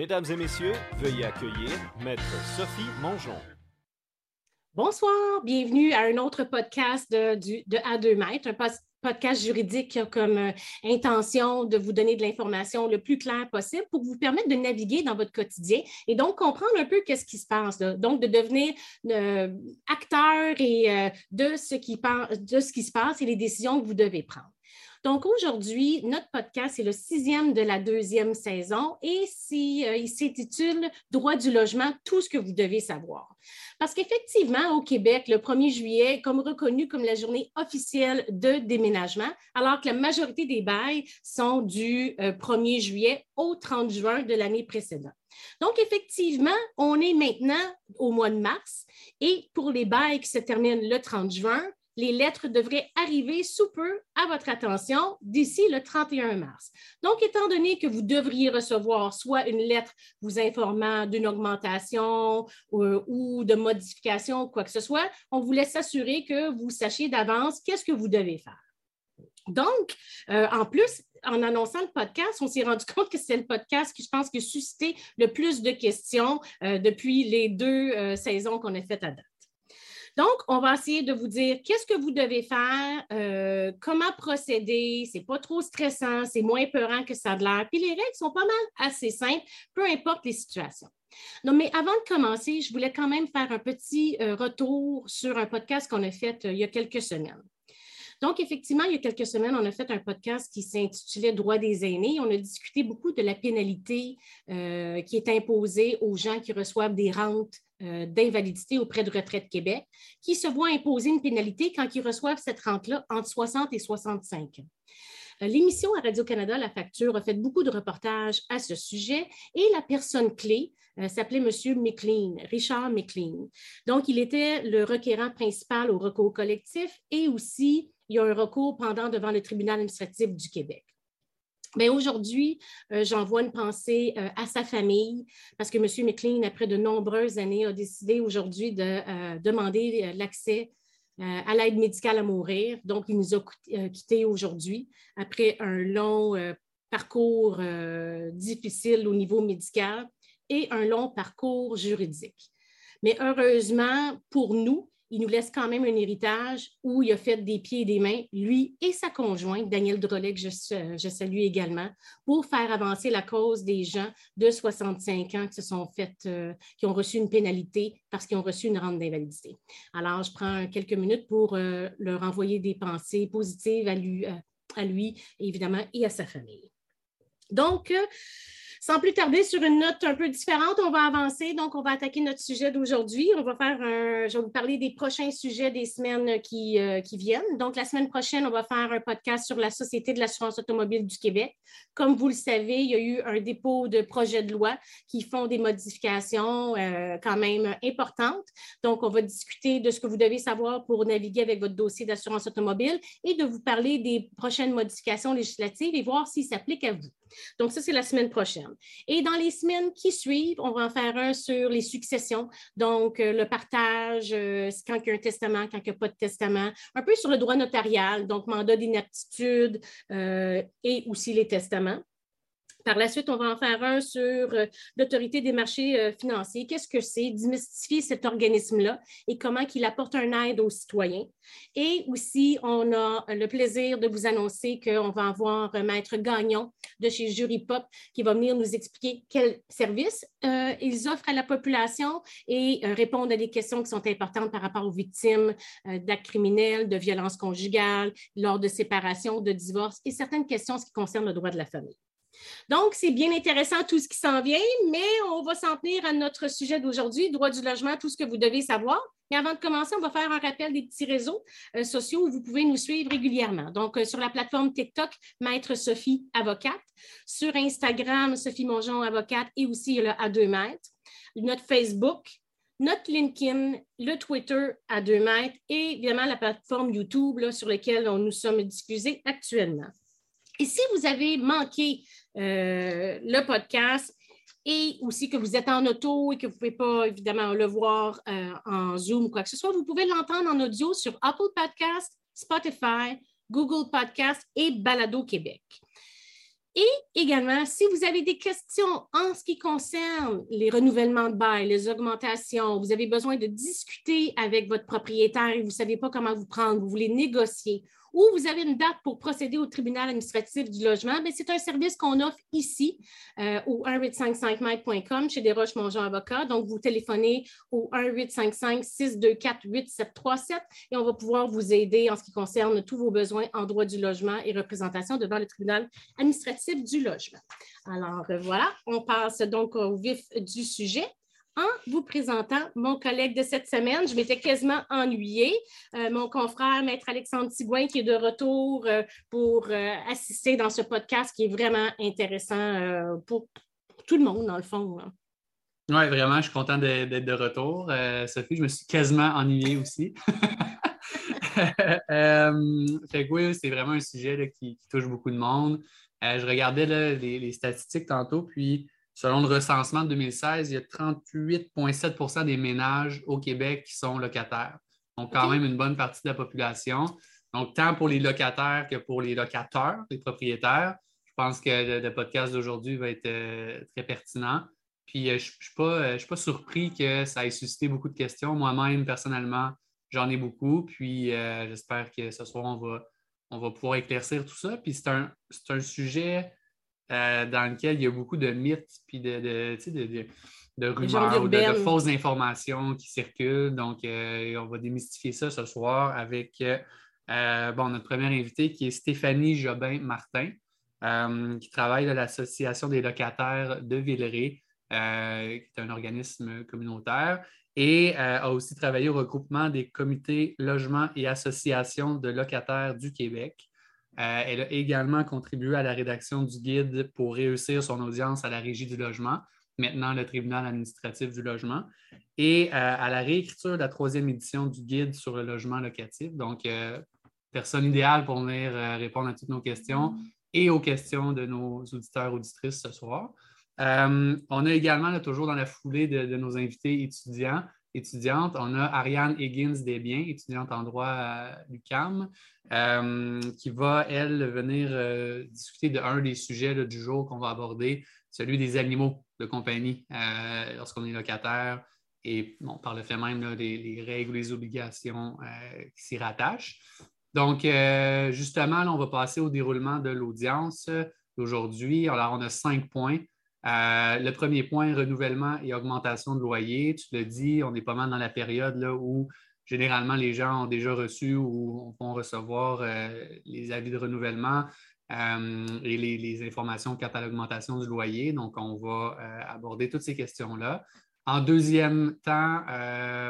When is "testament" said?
215.18-215.66, 216.16-216.70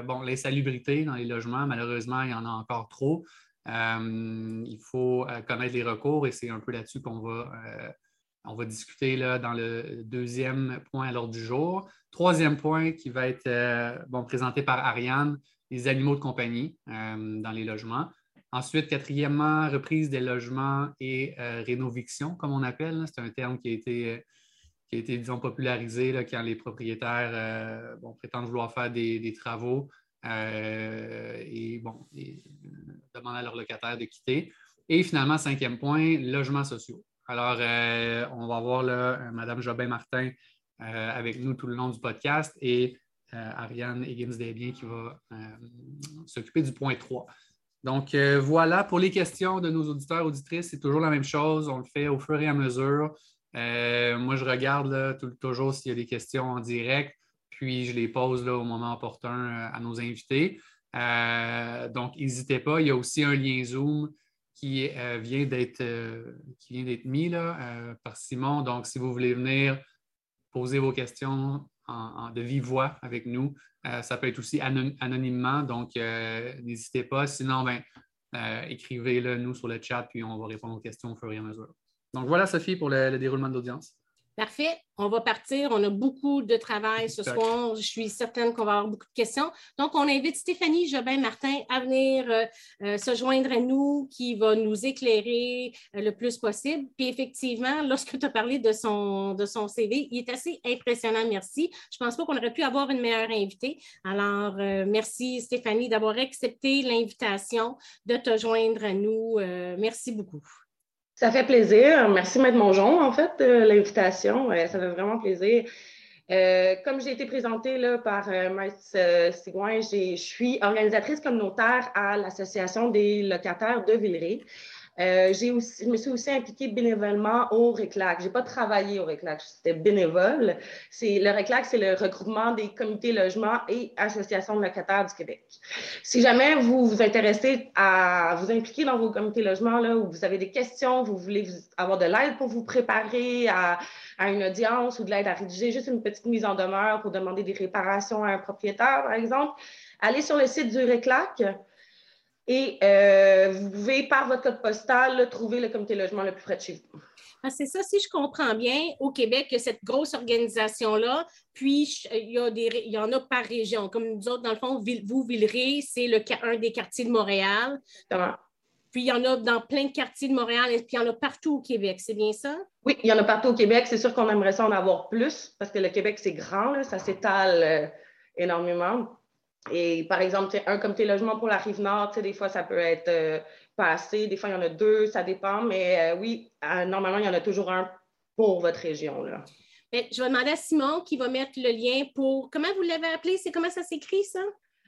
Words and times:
bon, 0.07 0.23
l'insalubrité 0.23 1.05
dans 1.05 1.17
les 1.17 1.27
logements, 1.27 1.67
malheureusement, 1.67 2.23
il 2.23 2.31
y 2.31 2.35
en 2.35 2.47
a 2.47 2.49
encore 2.49 2.89
trop. 2.89 3.27
il 3.67 4.79
faut 4.91 5.27
connaître 5.47 5.75
les 5.75 5.83
recours 5.83 6.27
et 6.27 6.33
c'est 6.33 6.49
un 6.49 6.61
peu 6.61 6.73
là-dessus 6.73 7.03
qu'on 7.03 7.19
va, 7.19 7.53
on 8.45 8.55
va 8.55 8.65
discuter 8.65 9.17
là, 9.17 9.39
dans 9.39 9.53
le 9.53 10.03
deuxième 10.05 10.81
point 10.91 11.09
à 11.09 11.13
l'ordre 11.13 11.33
du 11.33 11.43
jour. 11.43 11.89
Troisième 12.11 12.57
point 12.57 12.93
qui 12.93 13.11
va 13.11 13.29
être 13.29 14.09
bon, 14.09 14.25
présenté 14.25 14.63
par 14.63 14.79
Ariane, 14.79 15.39
les 15.71 15.89
animaux 15.89 16.15
de 16.15 16.21
compagnie 16.21 16.77
euh, 16.89 17.41
dans 17.41 17.53
les 17.53 17.65
logements. 17.65 18.11
Ensuite, 18.53 18.89
quatrièmement, 18.89 19.69
reprise 19.71 20.11
des 20.11 20.21
logements 20.21 20.89
et 20.99 21.35
euh, 21.39 21.65
comme 22.39 22.53
on 22.53 22.63
appelle. 22.65 23.05
C'est 23.07 23.21
un 23.21 23.31
terme 23.31 23.59
qui 23.59 23.69
a 23.69 23.73
été, 23.73 24.25
qui 24.89 24.97
a 24.97 24.99
été 24.99 25.19
disons, 25.19 25.39
popularisé 25.39 26.13
là, 26.13 26.25
quand 26.25 26.43
les 26.43 26.57
propriétaires 26.57 27.31
euh, 27.33 27.97
prétendent 28.19 28.47
vouloir 28.47 28.73
faire 28.73 28.91
des, 28.91 29.33
travaux 29.39 29.89
et, 30.25 31.81
bon, 31.83 32.09
demandent 33.15 33.37
à 33.37 33.43
leurs 33.43 33.57
locataires 33.57 33.97
de 33.97 34.05
quitter. 34.05 34.53
Et 34.89 35.05
finalement, 35.05 35.39
cinquième 35.39 35.79
point, 35.79 36.19
logements 36.19 36.65
sociaux. 36.65 37.05
Alors, 37.31 37.59
on 38.37 38.49
va 38.49 38.57
avoir 38.57 38.83
là 38.83 39.31
Mme 39.31 39.63
Jobin-Martin 39.63 40.31
avec 40.81 41.39
nous 41.39 41.55
tout 41.55 41.69
le 41.69 41.77
long 41.77 41.89
du 41.89 42.01
podcast 42.01 42.59
et 42.61 42.99
euh, 43.33 43.51
Ariane 43.57 44.05
Higgins-Desbiens 44.05 44.73
qui 44.73 44.85
va 44.87 45.21
euh, 45.33 45.37
s'occuper 46.27 46.63
du 46.63 46.73
point 46.73 46.97
3. 46.97 47.27
Donc, 47.85 48.13
euh, 48.13 48.41
voilà, 48.41 48.83
pour 48.83 48.99
les 48.99 49.13
questions 49.13 49.61
de 49.61 49.71
nos 49.71 49.89
auditeurs, 49.89 50.27
auditrices, 50.27 50.71
c'est 50.71 50.81
toujours 50.81 50.99
la 50.99 51.11
même 51.11 51.23
chose. 51.23 51.69
On 51.69 51.79
le 51.79 51.85
fait 51.85 52.09
au 52.09 52.19
fur 52.19 52.41
et 52.41 52.49
à 52.49 52.55
mesure. 52.55 53.15
moi, 53.55 54.35
je 54.35 54.45
regarde 54.45 55.17
toujours 55.39 55.73
s'il 55.73 55.91
y 55.91 55.93
a 55.93 55.95
des 55.95 56.07
questions 56.07 56.51
en 56.51 56.59
direct, 56.59 57.15
puis 57.51 57.87
je 57.87 57.93
les 57.93 58.09
pose 58.09 58.49
au 58.49 58.65
moment 58.65 58.93
opportun 58.95 59.71
à 59.73 59.79
nos 59.79 60.01
invités. 60.01 60.61
donc, 61.95 62.17
n'hésitez 62.17 62.59
pas. 62.59 62.81
Il 62.81 62.89
y 62.89 62.91
a 62.91 62.97
aussi 62.97 63.23
un 63.23 63.37
lien 63.37 63.63
Zoom 63.63 64.11
qui 64.61 64.89
vient 65.21 65.47
d'être 65.47 67.05
mis 67.05 67.29
là, 67.29 67.95
par 68.05 68.17
Simon. 68.17 68.63
Donc, 68.63 68.87
si 68.87 68.99
vous 68.99 69.13
voulez 69.13 69.35
venir 69.35 69.83
poser 70.53 70.79
vos 70.79 70.93
questions, 70.93 71.65
de 72.35 72.41
vive 72.41 72.65
voix 72.65 72.97
avec 73.03 73.27
nous. 73.27 73.55
Euh, 73.87 74.03
ça 74.03 74.17
peut 74.17 74.29
être 74.29 74.39
aussi 74.39 74.61
anonymement, 74.61 75.63
donc 75.63 75.97
euh, 75.97 76.53
n'hésitez 76.63 77.05
pas. 77.05 77.27
Sinon, 77.27 77.65
ben, 77.65 77.81
euh, 78.37 78.63
écrivez-le 78.69 79.39
nous 79.39 79.55
sur 79.55 79.69
le 79.69 79.81
chat, 79.81 80.07
puis 80.11 80.23
on 80.23 80.39
va 80.39 80.47
répondre 80.47 80.77
aux 80.77 80.81
questions 80.81 81.13
au 81.13 81.17
fur 81.17 81.33
et 81.33 81.39
à 81.39 81.43
mesure. 81.43 81.73
Donc 82.13 82.27
voilà, 82.27 82.47
Sophie, 82.47 82.77
pour 82.77 82.91
le 82.91 83.19
déroulement 83.19 83.49
de 83.49 83.55
l'audience. 83.55 83.97
Parfait. 84.41 84.79
On 84.97 85.11
va 85.11 85.21
partir. 85.21 85.69
On 85.71 85.85
a 85.85 85.91
beaucoup 85.91 86.41
de 86.41 86.57
travail 86.57 87.11
ce 87.11 87.23
soir. 87.23 87.77
Je 87.77 87.87
suis 87.87 88.09
certaine 88.09 88.55
qu'on 88.55 88.65
va 88.65 88.79
avoir 88.79 88.89
beaucoup 88.89 89.07
de 89.07 89.13
questions. 89.13 89.53
Donc, 89.79 89.95
on 89.95 90.09
invite 90.09 90.35
Stéphanie 90.35 90.89
Jobin-Martin 90.89 91.57
à 91.69 91.81
venir 91.81 92.25
euh, 92.31 92.47
euh, 92.83 92.97
se 92.97 93.15
joindre 93.15 93.53
à 93.53 93.61
nous, 93.61 94.09
qui 94.11 94.37
va 94.37 94.55
nous 94.55 94.87
éclairer 94.87 95.75
euh, 95.95 96.01
le 96.01 96.17
plus 96.17 96.39
possible. 96.39 96.89
Puis, 96.97 97.09
effectivement, 97.09 97.83
lorsque 97.87 98.19
tu 98.19 98.25
as 98.25 98.31
parlé 98.31 98.59
de 98.59 98.73
son, 98.73 99.35
de 99.35 99.45
son 99.45 99.69
CV, 99.69 100.09
il 100.11 100.21
est 100.21 100.31
assez 100.31 100.59
impressionnant. 100.65 101.29
Merci. 101.29 101.71
Je 101.93 101.99
ne 102.01 102.07
pense 102.07 102.17
pas 102.17 102.25
qu'on 102.25 102.39
aurait 102.39 102.55
pu 102.55 102.63
avoir 102.63 102.89
une 102.89 103.03
meilleure 103.03 103.31
invitée. 103.31 103.79
Alors, 104.05 104.55
merci 104.87 105.43
Stéphanie 105.43 105.91
d'avoir 105.91 106.17
accepté 106.17 106.81
l'invitation 106.81 107.77
de 108.07 108.17
te 108.17 108.39
joindre 108.39 108.85
à 108.85 108.95
nous. 108.95 109.37
merci 109.77 110.13
beaucoup. 110.13 110.41
Ça 111.21 111.31
fait 111.31 111.45
plaisir. 111.45 112.09
Merci, 112.09 112.39
Maître 112.39 112.57
Mongeon, 112.57 112.99
en 113.03 113.13
fait, 113.13 113.33
de 113.41 113.69
l'invitation. 113.69 114.49
ça 114.49 114.79
fait 114.81 114.89
vraiment 114.89 115.19
plaisir. 115.19 115.65
Euh, 116.31 116.77
comme 116.83 116.99
j'ai 116.99 117.13
été 117.13 117.27
présentée 117.27 117.77
là, 117.77 117.99
par 117.99 118.27
euh, 118.31 118.49
Maître 118.49 118.79
euh, 118.95 119.31
Sigouin, 119.31 119.83
je 119.83 120.17
suis 120.17 120.59
organisatrice 120.63 121.21
communautaire 121.21 121.91
à 121.95 122.17
l'Association 122.17 122.89
des 122.89 123.23
locataires 123.23 123.85
de 123.85 123.93
Villeray. 123.93 124.41
Euh, 125.01 125.31
aussi, 125.31 125.49
je 125.81 125.89
me 125.89 125.97
suis 125.97 126.11
aussi 126.11 126.31
impliquée 126.31 126.69
bénévolement 126.69 127.49
au 127.53 127.73
RECLAC. 127.73 128.21
Je 128.21 128.25
n'ai 128.27 128.31
pas 128.31 128.43
travaillé 128.43 129.01
au 129.01 129.07
RECLAC, 129.07 129.41
c'était 129.41 129.73
bénévole. 129.73 130.57
Le 131.01 131.31
RECLAC, 131.31 131.65
c'est 131.65 131.79
le 131.79 131.95
regroupement 131.95 132.53
des 132.55 132.69
comités 132.69 133.13
logements 133.13 133.61
et 133.69 133.93
associations 133.97 134.57
de 134.57 134.63
locataires 134.63 135.07
du 135.07 135.15
Québec. 135.15 135.43
Si 136.03 136.21
jamais 136.21 136.57
vous 136.57 136.87
vous 136.87 137.01
intéressez 137.01 137.71
à 137.75 138.37
vous 138.41 138.51
impliquer 138.51 138.85
dans 138.85 138.99
vos 138.99 139.11
comités 139.11 139.43
logements, 139.43 139.79
là, 139.79 139.97
ou 139.97 140.11
vous 140.11 140.25
avez 140.25 140.37
des 140.37 140.51
questions, 140.51 141.03
vous 141.03 141.17
voulez 141.17 141.49
avoir 141.79 141.97
de 141.97 142.05
l'aide 142.05 142.37
pour 142.37 142.49
vous 142.49 142.65
préparer 142.65 143.49
à, 143.49 143.79
à 144.19 144.31
une 144.31 144.43
audience 144.43 144.99
ou 144.99 145.05
de 145.05 145.11
l'aide 145.11 145.29
à 145.29 145.35
rédiger 145.35 145.73
juste 145.73 145.87
une 145.87 146.03
petite 146.03 146.27
mise 146.27 146.45
en 146.45 146.55
demeure 146.55 147.01
pour 147.01 147.11
demander 147.11 147.43
des 147.43 147.55
réparations 147.55 148.23
à 148.23 148.33
un 148.33 148.39
propriétaire, 148.39 149.05
par 149.05 149.15
exemple, 149.15 149.53
allez 150.01 150.21
sur 150.21 150.37
le 150.37 150.47
site 150.47 150.69
du 150.69 150.79
RECLAC. 150.79 151.43
Et 152.53 152.79
euh, 152.83 153.53
vous 153.53 153.71
pouvez, 153.71 154.09
par 154.09 154.27
votre 154.27 154.43
code 154.43 154.61
postal, 154.61 155.31
trouver 155.31 155.61
le 155.61 155.69
comité 155.69 155.95
logement 155.95 156.25
le 156.25 156.33
plus 156.33 156.43
près 156.43 156.57
de 156.57 156.61
chez 156.61 156.73
vous. 156.73 157.01
Ah, 157.45 157.49
c'est 157.49 157.67
ça, 157.67 157.81
si 157.85 158.01
je 158.01 158.09
comprends 158.09 158.57
bien, 158.57 158.77
au 158.99 159.13
Québec, 159.13 159.47
il 159.51 159.55
y 159.55 159.57
a 159.57 159.61
cette 159.61 159.85
grosse 159.85 160.15
organisation-là, 160.15 161.29
puis 161.55 161.89
il 162.13 162.33
y, 162.33 162.39
a 162.39 162.51
des, 162.51 162.83
il 162.87 162.91
y 162.91 162.99
en 162.99 163.13
a 163.13 163.21
par 163.21 163.45
région. 163.45 163.89
Comme 163.89 164.17
nous 164.17 164.29
autres, 164.29 164.43
dans 164.43 164.51
le 164.51 164.57
fond, 164.57 164.83
vous, 165.07 165.23
Villeray, 165.23 165.81
c'est 165.81 166.09
le, 166.09 166.25
un 166.43 166.57
des 166.57 166.73
quartiers 166.73 167.05
de 167.05 167.13
Montréal. 167.13 167.81
Puis 168.91 169.03
il 169.03 169.07
y 169.07 169.13
en 169.13 169.25
a 169.25 169.37
dans 169.37 169.61
plein 169.61 169.85
de 169.85 169.93
quartiers 169.93 170.27
de 170.27 170.35
Montréal, 170.35 170.73
et 170.73 170.79
puis 170.79 170.97
il 170.97 170.97
y 170.97 170.99
en 170.99 171.09
a 171.09 171.13
partout 171.13 171.59
au 171.59 171.61
Québec, 171.61 172.01
c'est 172.01 172.15
bien 172.15 172.33
ça? 172.33 172.59
Oui, 172.85 172.99
il 173.05 173.09
y 173.09 173.13
en 173.13 173.19
a 173.19 173.25
partout 173.25 173.51
au 173.51 173.55
Québec. 173.55 173.85
C'est 173.87 173.97
sûr 173.97 174.13
qu'on 174.13 174.29
aimerait 174.29 174.51
ça 174.51 174.67
en 174.67 174.73
avoir 174.73 175.09
plus, 175.09 175.55
parce 175.57 175.71
que 175.71 175.79
le 175.79 175.91
Québec, 175.91 176.19
c'est 176.19 176.33
grand, 176.33 176.83
ça 176.83 176.99
s'étale 176.99 177.63
euh, 177.63 177.87
énormément. 178.37 179.07
Et 179.71 180.05
par 180.05 180.21
exemple, 180.23 180.61
un 180.67 180.79
comité 180.79 181.05
logement 181.05 181.37
pour 181.39 181.49
la 181.49 181.59
rive 181.59 181.81
nord, 181.81 182.13
des 182.13 182.33
fois, 182.33 182.49
ça 182.49 182.63
peut 182.63 182.79
être 182.79 183.09
euh, 183.09 183.41
pas 183.77 183.91
assez, 183.91 184.27
des 184.27 184.37
fois, 184.37 184.49
il 184.49 184.53
y 184.53 184.55
en 184.55 184.63
a 184.63 184.71
deux, 184.71 185.07
ça 185.07 185.23
dépend. 185.23 185.63
Mais 185.63 186.13
euh, 186.13 186.17
oui, 186.17 186.51
euh, 186.65 186.85
normalement, 186.87 187.19
il 187.19 187.27
y 187.27 187.29
en 187.29 187.35
a 187.35 187.41
toujours 187.41 187.71
un 187.71 187.91
pour 188.37 188.61
votre 188.61 188.79
région. 188.81 189.23
Là. 189.23 189.45
je 189.93 190.23
vais 190.23 190.29
demander 190.29 190.53
à 190.53 190.57
Simon 190.57 191.03
qui 191.03 191.17
va 191.19 191.29
mettre 191.29 191.53
le 191.57 191.71
lien 191.71 192.07
pour. 192.15 192.51
Comment 192.51 192.73
vous 192.77 192.83
l'avez 192.83 193.09
appelé? 193.09 193.37
C'est 193.37 193.53
comment 193.53 193.71
ça 193.71 193.83
s'écrit, 193.83 194.25
ça? 194.25 194.41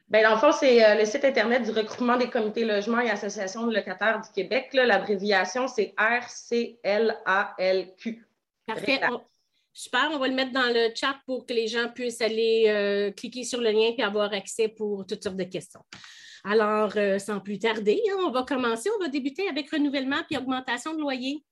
Bien, 0.08 0.22
dans 0.22 0.34
le 0.34 0.40
fond, 0.40 0.52
c'est 0.52 0.96
le 0.98 1.04
site 1.04 1.24
Internet 1.24 1.62
du 1.62 1.70
regroupement 1.70 2.16
des 2.16 2.28
comités 2.28 2.64
logements 2.64 3.00
et 3.00 3.10
associations 3.10 3.66
de 3.66 3.74
locataires 3.74 4.20
du 4.20 4.28
Québec. 4.30 4.70
L'abréviation, 4.72 5.68
c'est 5.68 5.94
RCLALQ. 5.96 6.82
Parfait. 8.66 9.00
Super, 9.74 10.10
on 10.12 10.18
va 10.18 10.28
le 10.28 10.34
mettre 10.34 10.52
dans 10.52 10.68
le 10.72 10.90
chat 10.94 11.16
pour 11.26 11.46
que 11.46 11.54
les 11.54 11.66
gens 11.66 11.88
puissent 11.88 12.20
aller 12.20 12.64
euh, 12.66 13.10
cliquer 13.10 13.42
sur 13.42 13.60
le 13.60 13.70
lien 13.70 13.92
et 13.96 14.02
avoir 14.02 14.32
accès 14.32 14.68
pour 14.68 15.06
toutes 15.06 15.22
sortes 15.22 15.36
de 15.36 15.44
questions. 15.44 15.80
Alors, 16.44 16.92
euh, 16.96 17.18
sans 17.18 17.40
plus 17.40 17.58
tarder, 17.58 18.02
hein, 18.10 18.16
on 18.26 18.30
va 18.30 18.42
commencer. 18.42 18.90
On 18.98 19.02
va 19.02 19.08
débuter 19.08 19.48
avec 19.48 19.70
renouvellement 19.70 20.22
puis 20.28 20.36
augmentation 20.36 20.94
de 20.94 21.00
loyer. 21.00 21.42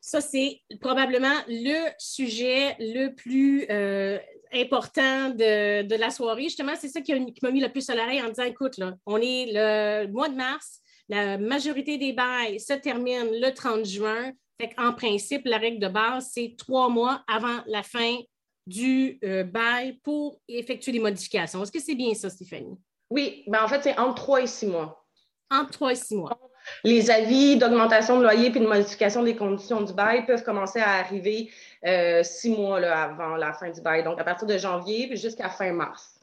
Ça, 0.00 0.20
c'est 0.20 0.60
probablement 0.80 1.34
le 1.48 1.90
sujet 1.98 2.76
le 2.78 3.08
plus 3.14 3.66
euh, 3.70 4.18
important 4.52 5.30
de, 5.30 5.96
la 5.96 6.10
soirée. 6.10 6.44
Justement, 6.44 6.74
c'est 6.78 6.88
ça 6.88 7.00
qui, 7.00 7.14
m'a 7.42 7.50
mis 7.50 7.60
le 7.60 7.70
plus 7.70 7.84
sur 7.84 7.94
l'oreille 7.94 8.22
en 8.22 8.28
disant, 8.28 8.44
écoute, 8.44 8.78
là, 8.78 8.94
on 9.06 9.18
est 9.20 9.46
le 9.50 10.12
mois 10.12 10.28
de 10.28 10.34
mars, 10.34 10.80
la 11.08 11.38
majorité 11.38 11.98
des 11.98 12.12
bails 12.12 12.60
se 12.60 12.74
terminent 12.74 13.30
le 13.30 13.50
30 13.50 13.84
juin. 13.84 14.32
En 14.78 14.92
principe, 14.92 15.46
la 15.46 15.58
règle 15.58 15.80
de 15.80 15.88
base, 15.88 16.30
c'est 16.32 16.54
trois 16.56 16.88
mois 16.88 17.24
avant 17.26 17.62
la 17.66 17.82
fin 17.82 18.18
du 18.66 19.18
euh, 19.24 19.44
bail 19.44 19.98
pour 20.02 20.40
effectuer 20.48 20.92
des 20.92 21.00
modifications. 21.00 21.62
Est-ce 21.62 21.72
que 21.72 21.80
c'est 21.80 21.94
bien 21.94 22.14
ça, 22.14 22.30
Stéphanie? 22.30 22.78
Oui, 23.10 23.44
ben 23.46 23.62
en 23.62 23.68
fait, 23.68 23.82
c'est 23.82 23.98
entre 23.98 24.14
trois 24.14 24.40
et 24.42 24.46
six 24.46 24.66
mois. 24.66 25.06
Entre 25.50 25.70
trois 25.72 25.92
et 25.92 25.96
six 25.96 26.16
mois. 26.16 26.38
Les 26.82 27.10
avis 27.10 27.56
d'augmentation 27.56 28.16
de 28.18 28.22
loyer 28.22 28.50
puis 28.50 28.60
de 28.60 28.66
modification 28.66 29.22
des 29.22 29.36
conditions 29.36 29.82
du 29.82 29.92
bail 29.92 30.24
peuvent 30.24 30.44
commencer 30.44 30.80
à 30.80 30.92
arriver 30.92 31.50
euh, 31.84 32.22
six 32.22 32.50
mois 32.50 32.78
avant 32.78 33.36
la 33.36 33.52
fin 33.52 33.70
du 33.70 33.82
bail, 33.82 34.02
donc 34.02 34.18
à 34.18 34.24
partir 34.24 34.46
de 34.46 34.56
janvier 34.56 35.14
jusqu'à 35.16 35.50
fin 35.50 35.72
mars. 35.72 36.18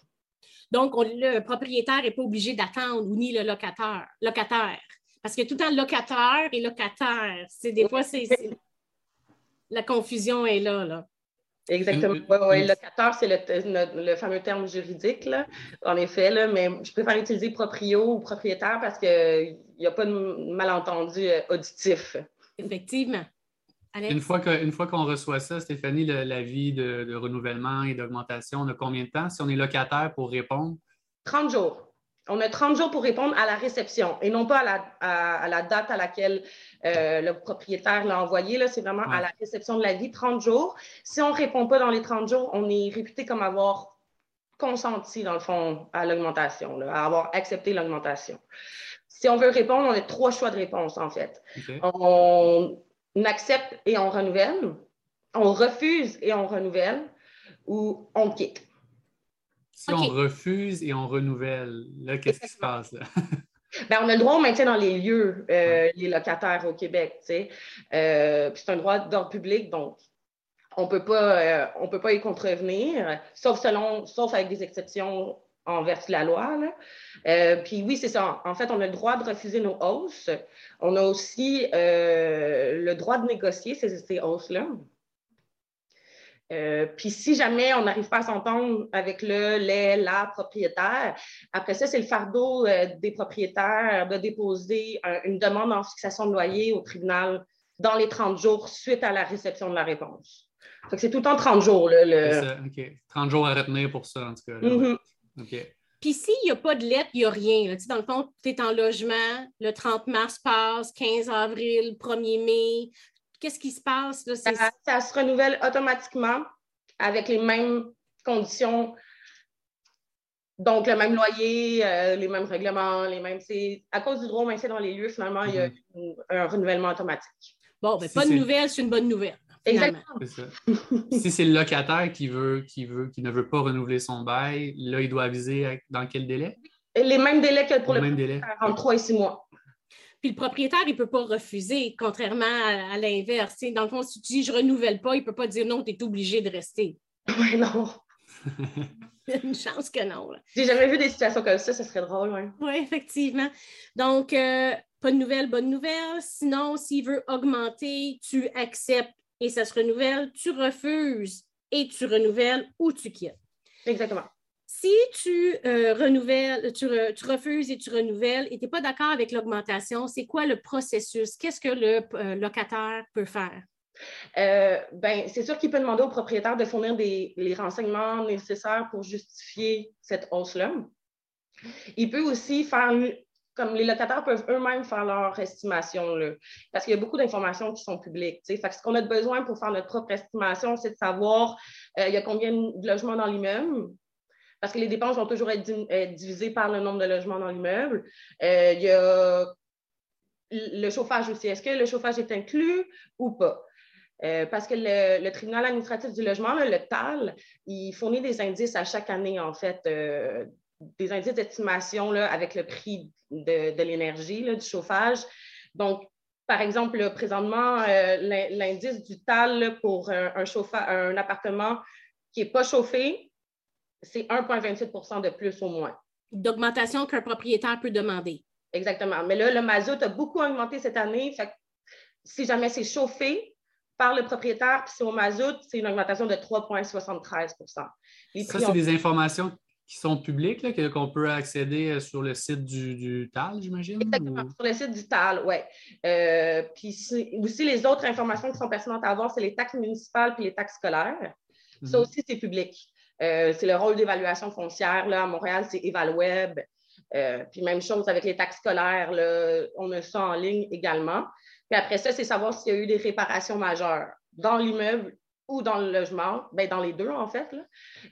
Donc, 0.71 0.93
le 0.95 1.39
propriétaire 1.41 2.01
n'est 2.01 2.11
pas 2.11 2.23
obligé 2.23 2.53
d'attendre 2.53 3.05
ou 3.05 3.15
ni 3.15 3.33
le 3.33 3.43
locataire. 3.43 4.07
locataire. 4.21 4.79
Parce 5.21 5.35
que 5.35 5.43
tout 5.43 5.53
le 5.53 5.57
temps 5.57 5.71
locataire 5.71 6.49
et 6.51 6.61
locataire. 6.61 7.45
C'est 7.49 7.71
des 7.71 7.87
fois, 7.87 8.03
c'est, 8.03 8.27
la 9.69 9.83
confusion 9.83 10.45
est 10.45 10.59
là. 10.59 10.85
là. 10.85 11.07
Exactement. 11.69 12.15
Oui, 12.49 12.67
locataire, 12.67 13.13
c'est 13.13 13.27
le, 13.27 14.15
fameux 14.15 14.41
terme 14.41 14.67
juridique, 14.67 15.25
là, 15.25 15.45
en 15.85 15.95
effet, 15.95 16.31
là, 16.31 16.47
mais 16.47 16.69
je 16.83 16.91
préfère 16.91 17.17
utiliser 17.17 17.51
proprio 17.51 18.15
ou 18.15 18.19
propriétaire 18.19 18.79
parce 18.81 18.97
qu'il 18.97 19.57
n'y 19.79 19.85
a 19.85 19.91
pas 19.91 20.05
de 20.05 20.53
malentendu 20.53 21.27
euh, 21.27 21.39
auditif. 21.49 22.17
Effectivement. 22.57 23.23
Une 23.93 24.21
fois, 24.21 24.41
fois 24.71 24.87
qu'on 24.87 25.05
reçoit 25.05 25.39
ça, 25.39 25.59
Stéphanie, 25.59 26.05
l'avis 26.05 26.71
de, 26.71 27.03
de 27.03 27.15
renouvellement 27.15 27.83
et 27.83 27.93
d'augmentation, 27.93 28.61
on 28.61 28.67
a 28.69 28.73
combien 28.73 29.03
de 29.03 29.09
temps? 29.09 29.29
Si 29.29 29.41
on 29.41 29.49
est 29.49 29.55
locataire 29.55 30.13
pour 30.15 30.31
répondre? 30.31 30.77
30 31.25 31.51
jours 31.51 31.90
on 32.27 32.39
a 32.39 32.49
30 32.49 32.77
jours 32.77 32.91
pour 32.91 33.03
répondre 33.03 33.35
à 33.37 33.45
la 33.45 33.55
réception 33.55 34.17
et 34.21 34.29
non 34.29 34.45
pas 34.45 34.59
à 34.99 35.47
la, 35.47 35.61
date 35.63 35.89
à 35.89 35.97
laquelle 35.97 36.43
euh, 36.85 37.21
le 37.21 37.39
propriétaire 37.39 38.05
l'a 38.05 38.21
envoyé. 38.21 38.65
C'est 38.67 38.81
vraiment 38.81 39.09
à 39.09 39.21
la 39.21 39.31
réception 39.39 39.77
de 39.77 39.83
la 39.83 39.93
vie, 39.93 40.11
30 40.11 40.41
jours. 40.41 40.75
Si 41.03 41.21
on 41.21 41.29
ne 41.29 41.35
répond 41.35 41.67
pas 41.67 41.79
dans 41.79 41.89
les 41.89 42.01
30 42.01 42.29
jours, 42.29 42.49
on 42.53 42.69
est 42.69 42.89
réputé 42.93 43.25
comme 43.25 43.41
avoir 43.41 43.97
consenti, 44.57 45.23
dans 45.23 45.33
le 45.33 45.39
fond, 45.39 45.87
à 45.91 46.05
l'augmentation, 46.05 46.79
à 46.81 47.05
avoir 47.05 47.31
accepté 47.33 47.73
l'augmentation. 47.73 48.39
Si 49.07 49.27
on 49.27 49.37
veut 49.37 49.49
répondre, 49.49 49.87
on 49.87 49.91
a 49.91 50.01
trois 50.01 50.31
choix 50.31 50.51
de 50.51 50.57
réponse, 50.57 50.97
en 50.97 51.09
fait. 51.09 51.41
On 51.81 52.77
accepte 53.25 53.79
et 53.85 53.97
on 53.97 54.09
renouvelle, 54.09 54.75
on 55.33 55.53
refuse 55.53 56.17
et 56.21 56.33
on 56.33 56.47
renouvelle, 56.47 57.01
ou 57.65 58.09
on 58.15 58.29
quitte. 58.29 58.67
Si 59.81 59.91
on 59.91 60.09
refuse 60.09 60.83
et 60.83 60.93
on 60.93 61.07
renouvelle, 61.07 61.85
là, 62.03 62.19
qu'est-ce 62.19 62.39
qui 62.39 62.47
se 62.47 62.57
passe? 62.57 62.93
Ben, 63.89 64.00
on 64.03 64.09
a 64.09 64.15
le 64.15 64.19
droit 64.19 64.35
au 64.35 64.41
maintien 64.41 64.65
dans 64.65 64.75
les 64.75 65.00
lieux, 65.00 65.45
euh, 65.50 65.89
les 65.95 66.09
locataires 66.09 66.65
au 66.67 66.73
Québec. 66.73 67.21
Euh, 67.29 68.51
c'est 68.53 68.69
un 68.69 68.75
droit 68.75 69.00
d'ordre 69.00 69.29
public, 69.29 69.69
donc 69.69 69.97
on 70.75 70.89
euh, 70.91 71.65
ne 71.81 71.88
peut 71.88 72.01
pas 72.01 72.11
y 72.11 72.19
contrevenir, 72.19 73.21
sauf, 73.33 73.61
selon, 73.61 74.05
sauf 74.05 74.33
avec 74.33 74.50
des 74.50 74.61
exceptions 74.61 75.39
envers 75.65 76.01
la 76.09 76.25
loi. 76.25 76.59
puis 77.63 77.81
oui, 77.83 77.95
c'est 77.95 78.09
ça. 78.09 78.41
En 78.43 78.55
fait, 78.55 78.69
on 78.71 78.81
a 78.81 78.88
le 78.88 78.91
droit 78.91 79.15
de 79.15 79.23
refuser 79.23 79.61
nos 79.61 79.77
hausses. 79.79 80.29
On 80.81 80.97
a 80.97 81.03
aussi 81.03 81.69
le 81.71 82.93
droit 82.95 83.19
de 83.19 83.27
négocier 83.27 83.73
ces, 83.75 84.00
ces 84.00 84.19
hausses-là. 84.19 84.67
Euh, 86.51 86.86
puis 86.98 87.10
si 87.10 87.36
jamais 87.36 87.74
on 87.74 87.84
n'arrive 87.84 88.10
pas 88.10 88.17
à 88.17 88.24
s'entendre 88.24 88.88
avec 88.91 89.22
le, 89.22 89.58
les, 89.58 89.96
la 89.96 90.29
propriétaire, 90.34 91.15
après 91.53 91.74
ça, 91.74 91.88
c'est 91.88 92.00
le 92.00 92.05
fardeau 92.05 92.65
euh, 92.65 92.88
des 93.00 93.12
propriétaires 93.12 94.08
de 94.10 94.17
déposer 94.17 95.00
une 95.24 95.39
demande 95.39 95.72
en 95.72 95.84
fixation 95.84 96.25
de 96.25 96.34
loyer 96.34 96.74
au 96.74 96.81
tribunal 96.81 97.46
dans 97.79 97.96
les 97.96 98.10
30 98.10 98.38
jours 98.38 98.67
suite 98.67 99.03
à 99.03 99.12
la 99.12 99.24
réception 99.24 99.70
de 99.70 99.75
la 99.75 99.84
réponse. 99.84 100.50
c'est 100.98 101.10
tout 101.10 101.17
le 101.17 101.24
temps 101.24 101.36
30 101.36 101.62
jours. 101.62 101.89
le... 101.89 102.91
30 103.10 103.29
jours 103.29 103.48
à 103.48 103.53
retenir 103.53 103.89
pour 103.89 104.05
ça, 104.05 104.27
en 104.27 104.36
tout 104.36 104.43
cas. 104.46 104.60
Mm-hmm. 104.60 104.98
Puis 106.01 106.13
s'il 106.13 106.34
n'y 106.43 106.51
a 106.51 106.55
pas 106.55 106.74
de 106.74 106.84
lettre, 106.84 107.10
il 107.13 107.20
n'y 107.20 107.25
a 107.25 107.29
rien. 107.29 107.75
Dans 107.88 107.96
le 107.96 108.01
fond, 108.03 108.27
tu 108.43 108.50
es 108.50 108.62
en 108.62 108.72
logement, 108.72 109.48
le 109.60 109.72
30 109.72 110.08
mars 110.08 110.39
passe, 110.39 110.91
15 110.93 111.29
avril, 111.29 111.96
1er 112.00 112.43
mai, 112.43 112.89
Qu'est-ce 113.41 113.60
qui 113.60 113.71
se 113.71 113.81
passe? 113.81 114.25
Là? 114.27 114.36
Ça, 114.36 115.01
se 115.01 115.13
renouvelle 115.13 115.60
automatiquement 115.67 116.43
avec 117.00 117.27
les 117.27 117.39
mêmes 117.39 117.86
conditions. 118.24 118.95
Donc, 120.60 120.86
le 120.86 120.95
même 120.95 121.15
loyer, 121.15 121.83
euh, 121.83 122.15
les 122.15 122.27
mêmes 122.27 122.45
règlements, 122.45 123.03
les 123.05 123.19
mêmes. 123.19 123.41
C'est 123.41 123.83
à 123.91 124.00
cause 124.00 124.21
du 124.21 124.27
droit 124.27 124.43
au 124.43 124.45
maintien 124.45 124.69
dans 124.69 124.77
les 124.77 124.93
lieux, 124.93 125.10
finalement, 125.10 125.43
il 125.45 125.55
y 125.55 125.57
a 125.57 125.69
mm-hmm. 125.69 126.15
un 126.29 126.48
renouvellement 126.48 126.89
automatique. 126.89 127.57
Bon, 127.81 127.98
ben, 127.98 128.07
pas 128.10 128.25
de 128.25 128.33
nouvelle, 128.33 128.69
c'est 128.69 128.83
une 128.83 128.91
bonne 128.91 129.07
nouvelle. 129.07 129.39
Exactement. 129.65 130.19
si 131.12 131.31
c'est 131.31 131.45
le 131.45 131.53
locataire 131.53 132.12
qui 132.12 132.27
veut, 132.27 132.63
qui 132.67 132.86
veut, 132.86 133.10
qui 133.10 133.24
ne 133.24 133.31
veut 133.31 133.48
pas 133.48 133.62
renouveler 133.62 134.00
son 134.00 134.21
bail, 134.21 134.75
là, 134.77 135.01
il 135.01 135.10
doit 135.10 135.24
aviser 135.24 135.81
dans 135.89 136.05
quel 136.05 136.27
délai? 136.27 136.57
Les 136.95 137.17
mêmes 137.17 137.41
délais 137.41 137.65
que 137.65 137.79
pour 137.79 137.95
le, 137.95 138.01
le 138.01 138.41
en 138.62 138.74
trois 138.74 138.95
et 138.95 138.98
six 139.00 139.13
mois. 139.13 139.48
Puis 140.21 140.29
le 140.29 140.35
propriétaire, 140.35 140.79
il 140.85 140.91
ne 140.91 140.97
peut 140.97 141.09
pas 141.09 141.25
refuser, 141.25 141.95
contrairement 141.97 142.45
à, 142.45 142.97
l'inverse. 142.97 143.57
Dans 143.73 143.83
le 143.83 143.89
fond, 143.89 144.03
si 144.03 144.21
tu 144.21 144.33
dis 144.33 144.43
je 144.43 144.51
renouvelle 144.51 145.01
pas, 145.01 145.15
il 145.15 145.21
ne 145.21 145.25
peut 145.25 145.35
pas 145.35 145.47
dire 145.47 145.65
non, 145.65 145.83
tu 145.83 145.91
es 145.91 146.03
obligé 146.03 146.41
de 146.41 146.49
rester. 146.49 146.97
Oui, 147.27 147.57
non. 147.57 147.89
Une 149.43 149.55
chance 149.55 149.89
que 149.89 150.03
non. 150.03 150.29
J'ai 150.55 150.65
jamais 150.65 150.87
vu 150.87 150.97
des 150.97 151.09
situations 151.09 151.41
comme 151.41 151.57
ça, 151.57 151.73
ce 151.73 151.83
serait 151.83 152.01
drôle, 152.01 152.31
oui. 152.33 152.41
Oui, 152.59 152.77
effectivement. 152.77 153.49
Donc, 153.95 154.33
euh, 154.33 154.73
pas 154.99 155.11
de 155.11 155.17
nouvelles, 155.17 155.49
bonne 155.49 155.69
nouvelle. 155.69 156.21
Sinon, 156.21 156.77
s'il 156.77 157.05
veut 157.05 157.23
augmenter, 157.27 158.19
tu 158.21 158.47
acceptes 158.49 159.13
et 159.39 159.49
ça 159.49 159.65
se 159.65 159.73
renouvelle. 159.73 160.31
Tu 160.33 160.51
refuses 160.51 161.45
et 161.71 161.87
tu 161.87 162.05
renouvelles 162.05 162.69
ou 162.77 162.91
tu 162.91 163.11
quittes. 163.11 163.39
Exactement. 163.85 164.25
Si 164.81 164.95
tu 165.13 165.55
euh, 165.63 165.93
renouvelles, 165.93 166.73
tu, 166.73 166.88
refuses 166.88 167.69
et 167.69 167.77
tu 167.77 167.91
renouvelles 167.91 168.47
et 168.50 168.57
tu 168.57 168.65
n'es 168.65 168.67
pas 168.67 168.81
d'accord 168.81 169.11
avec 169.11 169.31
l'augmentation, 169.31 170.07
c'est 170.07 170.25
quoi 170.25 170.47
le 170.47 170.59
processus? 170.59 171.38
Qu'est-ce 171.38 171.61
que 171.61 171.69
le 171.69 172.01
euh, 172.15 172.33
locataire 172.33 173.03
peut 173.13 173.25
faire? 173.25 173.61
Euh, 174.39 174.79
ben, 174.93 175.27
c'est 175.27 175.43
sûr 175.43 175.59
qu'il 175.59 175.69
peut 175.69 175.79
demander 175.79 176.01
au 176.01 176.09
propriétaire 176.09 176.57
de 176.57 176.65
fournir 176.65 176.95
les 176.97 177.53
renseignements 177.53 178.25
nécessaires 178.25 178.88
pour 178.89 179.03
justifier 179.03 179.91
cette 180.01 180.27
hausse-là. 180.31 180.73
Il 181.95 182.09
peut 182.09 182.23
aussi 182.23 182.63
faire, 182.63 182.91
comme 183.53 183.75
les 183.75 183.85
locataires 183.85 184.23
peuvent 184.23 184.45
eux-mêmes 184.50 184.83
faire 184.83 185.05
leur 185.05 185.38
estimation, 185.38 186.15
là, 186.15 186.31
parce 186.71 186.85
qu'il 186.85 186.95
y 186.95 186.97
a 186.97 187.00
beaucoup 187.00 187.17
d'informations 187.17 187.71
qui 187.71 187.83
sont 187.83 188.00
publiques. 188.00 188.41
Fait 188.47 188.73
ce 188.73 188.81
qu'on 188.81 188.95
a 188.95 189.03
besoin 189.03 189.43
pour 189.43 189.59
faire 189.59 189.69
notre 189.69 189.85
propre 189.85 190.09
estimation, 190.09 190.75
c'est 190.75 190.89
de 190.89 190.97
savoir 190.97 191.55
il 192.00 192.11
y 192.11 192.17
a 192.17 192.23
combien 192.23 192.51
de 192.51 192.88
logements 192.88 193.15
dans 193.15 193.27
l'immeuble, 193.27 193.91
parce 194.62 194.74
que 194.74 194.77
les 194.77 194.88
dépenses 194.88 195.18
vont 195.18 195.25
toujours 195.25 195.50
être, 195.50 195.63
divisées 196.15 196.51
par 196.51 196.70
le 196.70 196.80
nombre 196.80 197.00
de 197.00 197.06
logements 197.06 197.39
dans 197.39 197.50
l'immeuble. 197.50 198.06
Euh, 198.44 198.74
il 198.74 198.82
y 198.82 198.89
a 198.91 199.46
le 200.51 200.89
chauffage 200.89 201.30
aussi. 201.30 201.48
Est-ce 201.48 201.63
que 201.63 201.72
le 201.72 201.86
chauffage 201.88 202.20
est 202.20 202.32
inclus 202.32 202.86
ou 203.18 203.32
pas? 203.32 203.65
Euh, 204.24 204.46
parce 204.46 204.68
que 204.68 204.75
le, 204.77 205.30
tribunal 205.32 205.65
administratif 205.65 206.13
du 206.13 206.24
logement, 206.24 206.53
le 206.53 206.77
TAL, 206.88 207.36
il 207.65 207.91
fournit 207.94 208.22
des 208.22 208.39
indices 208.39 208.75
à 208.75 208.86
chaque 208.86 209.10
année, 209.10 209.39
en 209.39 209.53
fait, 209.53 209.82
euh, 209.88 210.46
des 211.00 211.12
indices 211.12 211.34
d'estimation 211.34 212.12
avec 212.12 212.53
le 212.53 212.63
prix 212.63 213.12
de, 213.32 213.82
l'énergie, 213.82 214.44
du 214.44 214.62
chauffage. 214.62 215.20
Donc, 215.74 216.03
par 216.46 216.62
exemple, 216.62 217.13
présentement, 217.15 217.77
l'indice 217.77 219.03
du 219.03 219.24
TAL 219.24 219.80
pour 219.80 220.12
un, 220.12 220.34
un 220.36 221.18
appartement 221.18 221.80
qui 222.32 222.44
n'est 222.44 222.51
pas 222.51 222.63
chauffé, 222.63 223.30
c'est 224.01 224.27
1,28% 224.27 225.22
de 225.22 225.29
plus 225.29 225.62
au 225.62 225.70
moins. 225.70 225.96
D'augmentation 226.31 227.05
qu'un 227.05 227.22
propriétaire 227.22 227.79
peut 227.79 227.91
demander. 227.91 228.43
Exactement. 228.74 229.24
Mais 229.25 229.36
là, 229.36 229.51
le 229.53 229.62
mazout 229.62 230.01
a 230.01 230.08
beaucoup 230.08 230.39
augmenté 230.39 230.79
cette 230.79 230.98
année. 230.98 231.36
si 232.24 232.46
jamais 232.46 232.70
c'est 232.70 232.84
chauffé 232.84 233.55
par 233.98 234.15
le 234.15 234.24
propriétaire, 234.24 234.84
puis 234.86 234.93
c'est 234.98 235.03
au 235.03 235.12
mazout, 235.12 235.58
c'est 235.67 235.79
une 235.79 235.88
augmentation 235.88 236.25
de 236.25 236.34
3,73% 236.34 237.67
Ça, 237.67 237.89
c'est 238.60 238.72
des 238.72 238.89
informations 238.89 239.51
qui 239.86 239.98
sont 239.98 240.17
publiques, 240.17 240.65
qu'on 240.93 241.10
peut 241.10 241.29
accéder 241.29 241.89
euh, 241.89 242.00
sur 242.00 242.22
le 242.22 242.34
site 242.34 242.63
du, 242.63 243.29
TAL, 243.34 243.62
j'imagine? 243.62 244.01
Exactement, 244.01 244.50
sur 244.50 244.65
le 244.65 244.74
site 244.74 244.91
du 244.91 245.05
TAL, 245.05 245.43
oui. 245.46 245.55
Euh, 246.05 246.63
puis 246.74 246.96
aussi, 247.39 247.65
les 247.65 247.86
autres 247.86 248.05
informations 248.05 248.50
qui 248.50 248.58
sont 248.58 248.70
pertinentes 248.70 249.03
à 249.03 249.10
avoir, 249.10 249.31
c'est 249.31 249.41
les 249.41 249.53
taxes 249.53 249.74
municipales 249.74 250.34
puis 250.36 250.46
les 250.46 250.55
taxes 250.55 250.75
scolaires. 250.75 251.34
Ça 251.84 251.98
mhm. 251.98 252.03
aussi, 252.03 252.24
c'est 252.25 252.38
public. 252.38 252.74
Euh, 253.21 253.53
c'est 253.53 253.67
le 253.67 253.75
rôle 253.75 253.95
d'évaluation 253.95 254.51
foncière. 254.51 255.07
Là, 255.07 255.23
à 255.23 255.27
Montréal, 255.27 255.65
c'est 255.69 255.81
EvalWeb. 255.83 256.59
Euh, 257.13 257.43
puis 257.51 257.61
même 257.61 257.81
chose 257.81 258.07
avec 258.07 258.23
les 258.23 258.35
taxes 258.35 258.57
scolaires, 258.57 259.11
on 259.77 259.91
a 259.91 260.01
ça 260.01 260.21
en 260.21 260.33
ligne 260.33 260.67
également. 260.71 261.25
Puis 261.69 261.79
après 261.79 261.97
ça, 261.97 262.11
c'est 262.11 262.23
savoir 262.23 262.53
s'il 262.53 262.73
y 262.73 262.77
a 262.77 262.79
eu 262.79 262.87
des 262.87 262.97
réparations 262.97 263.57
majeures 263.57 264.07
dans 264.33 264.57
l'immeuble 264.57 265.15
ou 265.51 265.61
dans 265.61 265.79
le 265.79 265.91
logement, 265.91 266.43
bien, 266.53 266.67
dans 266.67 266.79
les 266.79 266.93
deux, 266.93 267.09
en 267.09 267.27
fait. 267.27 267.51
Là, 267.51 267.65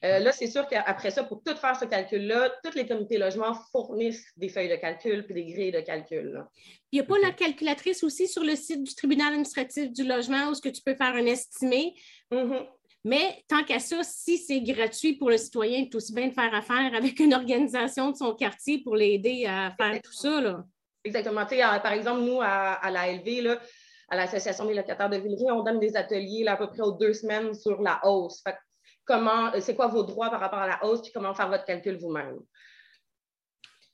euh, 0.03 0.19
là 0.19 0.31
c'est 0.31 0.47
sûr 0.47 0.67
qu'après 0.67 1.09
ça, 1.09 1.23
pour 1.23 1.41
tout 1.41 1.55
faire 1.55 1.75
ce 1.79 1.85
calcul-là, 1.85 2.51
tous 2.63 2.75
les 2.75 2.85
comités 2.85 3.17
logement 3.17 3.53
fournissent 3.71 4.27
des 4.35 4.49
feuilles 4.49 4.69
de 4.69 4.75
calcul 4.75 5.25
puis 5.25 5.33
des 5.33 5.45
grilles 5.45 5.71
de 5.71 5.79
calcul. 5.79 6.43
Il 6.91 6.99
n'y 6.99 7.05
a 7.05 7.07
pas 7.07 7.17
la 7.19 7.31
calculatrice 7.31 8.03
aussi 8.03 8.27
sur 8.27 8.43
le 8.43 8.55
site 8.55 8.83
du 8.83 8.93
tribunal 8.93 9.27
administratif 9.29 9.91
du 9.91 10.03
logement 10.03 10.49
où 10.49 10.53
ce 10.53 10.61
que 10.61 10.69
tu 10.69 10.81
peux 10.81 10.95
faire 10.95 11.15
un 11.15 11.25
estimé? 11.25 11.93
Mm-hmm. 12.31 12.67
Mais 13.05 13.43
tant 13.47 13.63
qu'à 13.63 13.79
ça, 13.79 14.03
si 14.03 14.37
c'est 14.37 14.61
gratuit 14.61 15.13
pour 15.13 15.29
le 15.29 15.37
citoyen, 15.37 15.79
il 15.79 15.83
est 15.85 15.95
aussi 15.95 16.13
bien 16.13 16.27
de 16.27 16.33
faire 16.33 16.53
affaire 16.53 16.93
avec 16.93 17.19
une 17.19 17.33
organisation 17.33 18.11
de 18.11 18.17
son 18.17 18.35
quartier 18.35 18.83
pour 18.83 18.95
l'aider 18.95 19.45
à 19.45 19.71
faire 19.77 20.01
tout 20.01 20.13
ça. 20.13 20.41
Là. 20.41 20.65
Exactement. 21.03 21.45
par 21.45 21.93
exemple, 21.93 22.21
nous, 22.21 22.41
à, 22.41 22.89
la 22.91 23.13
LV, 23.13 23.57
à 24.09 24.15
l'Association 24.17 24.65
des 24.65 24.73
locataires 24.73 25.09
de 25.09 25.17
Villeray, 25.17 25.51
on 25.51 25.63
donne 25.63 25.79
des 25.79 25.95
ateliers 25.95 26.45
à 26.47 26.57
peu 26.57 26.67
près 26.67 26.81
aux 26.81 26.91
deux 26.91 27.13
semaines 27.13 27.53
sur 27.53 27.81
la 27.81 28.05
hausse. 28.05 28.43
comment, 29.05 29.51
c'est 29.59 29.75
quoi 29.75 29.87
vos 29.87 30.03
droits 30.03 30.29
par 30.29 30.41
rapport 30.41 30.59
à 30.59 30.67
la 30.67 30.85
hausse, 30.85 31.01
puis 31.01 31.11
comment 31.13 31.33
faire 31.33 31.49
votre 31.49 31.65
calcul 31.65 31.97
vous-même? 31.97 32.39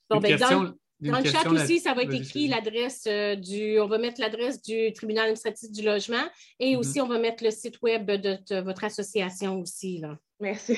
Bon, 0.09 0.19
ben, 0.19 0.37
dans 0.37 0.73
le 1.11 1.29
chat 1.29 1.47
aussi, 1.49 1.79
ça 1.79 1.93
va 1.93 2.03
être 2.03 2.13
écrit 2.13 2.47
l'adresse 2.47 3.05
euh, 3.07 3.35
du. 3.35 3.79
On 3.79 3.87
va 3.87 3.97
mettre 3.97 4.21
l'adresse 4.21 4.61
du 4.61 4.91
tribunal 4.93 5.25
administratif 5.25 5.71
du 5.71 5.83
logement 5.83 6.25
et 6.59 6.73
mhm. 6.73 6.79
aussi 6.79 7.01
on 7.01 7.07
va 7.07 7.19
mettre 7.19 7.43
le 7.43 7.51
site 7.51 7.81
web 7.81 8.09
de, 8.09 8.61
votre 8.61 8.83
association 8.83 9.59
aussi. 9.59 9.99
Là. 9.99 10.17
Merci. 10.39 10.77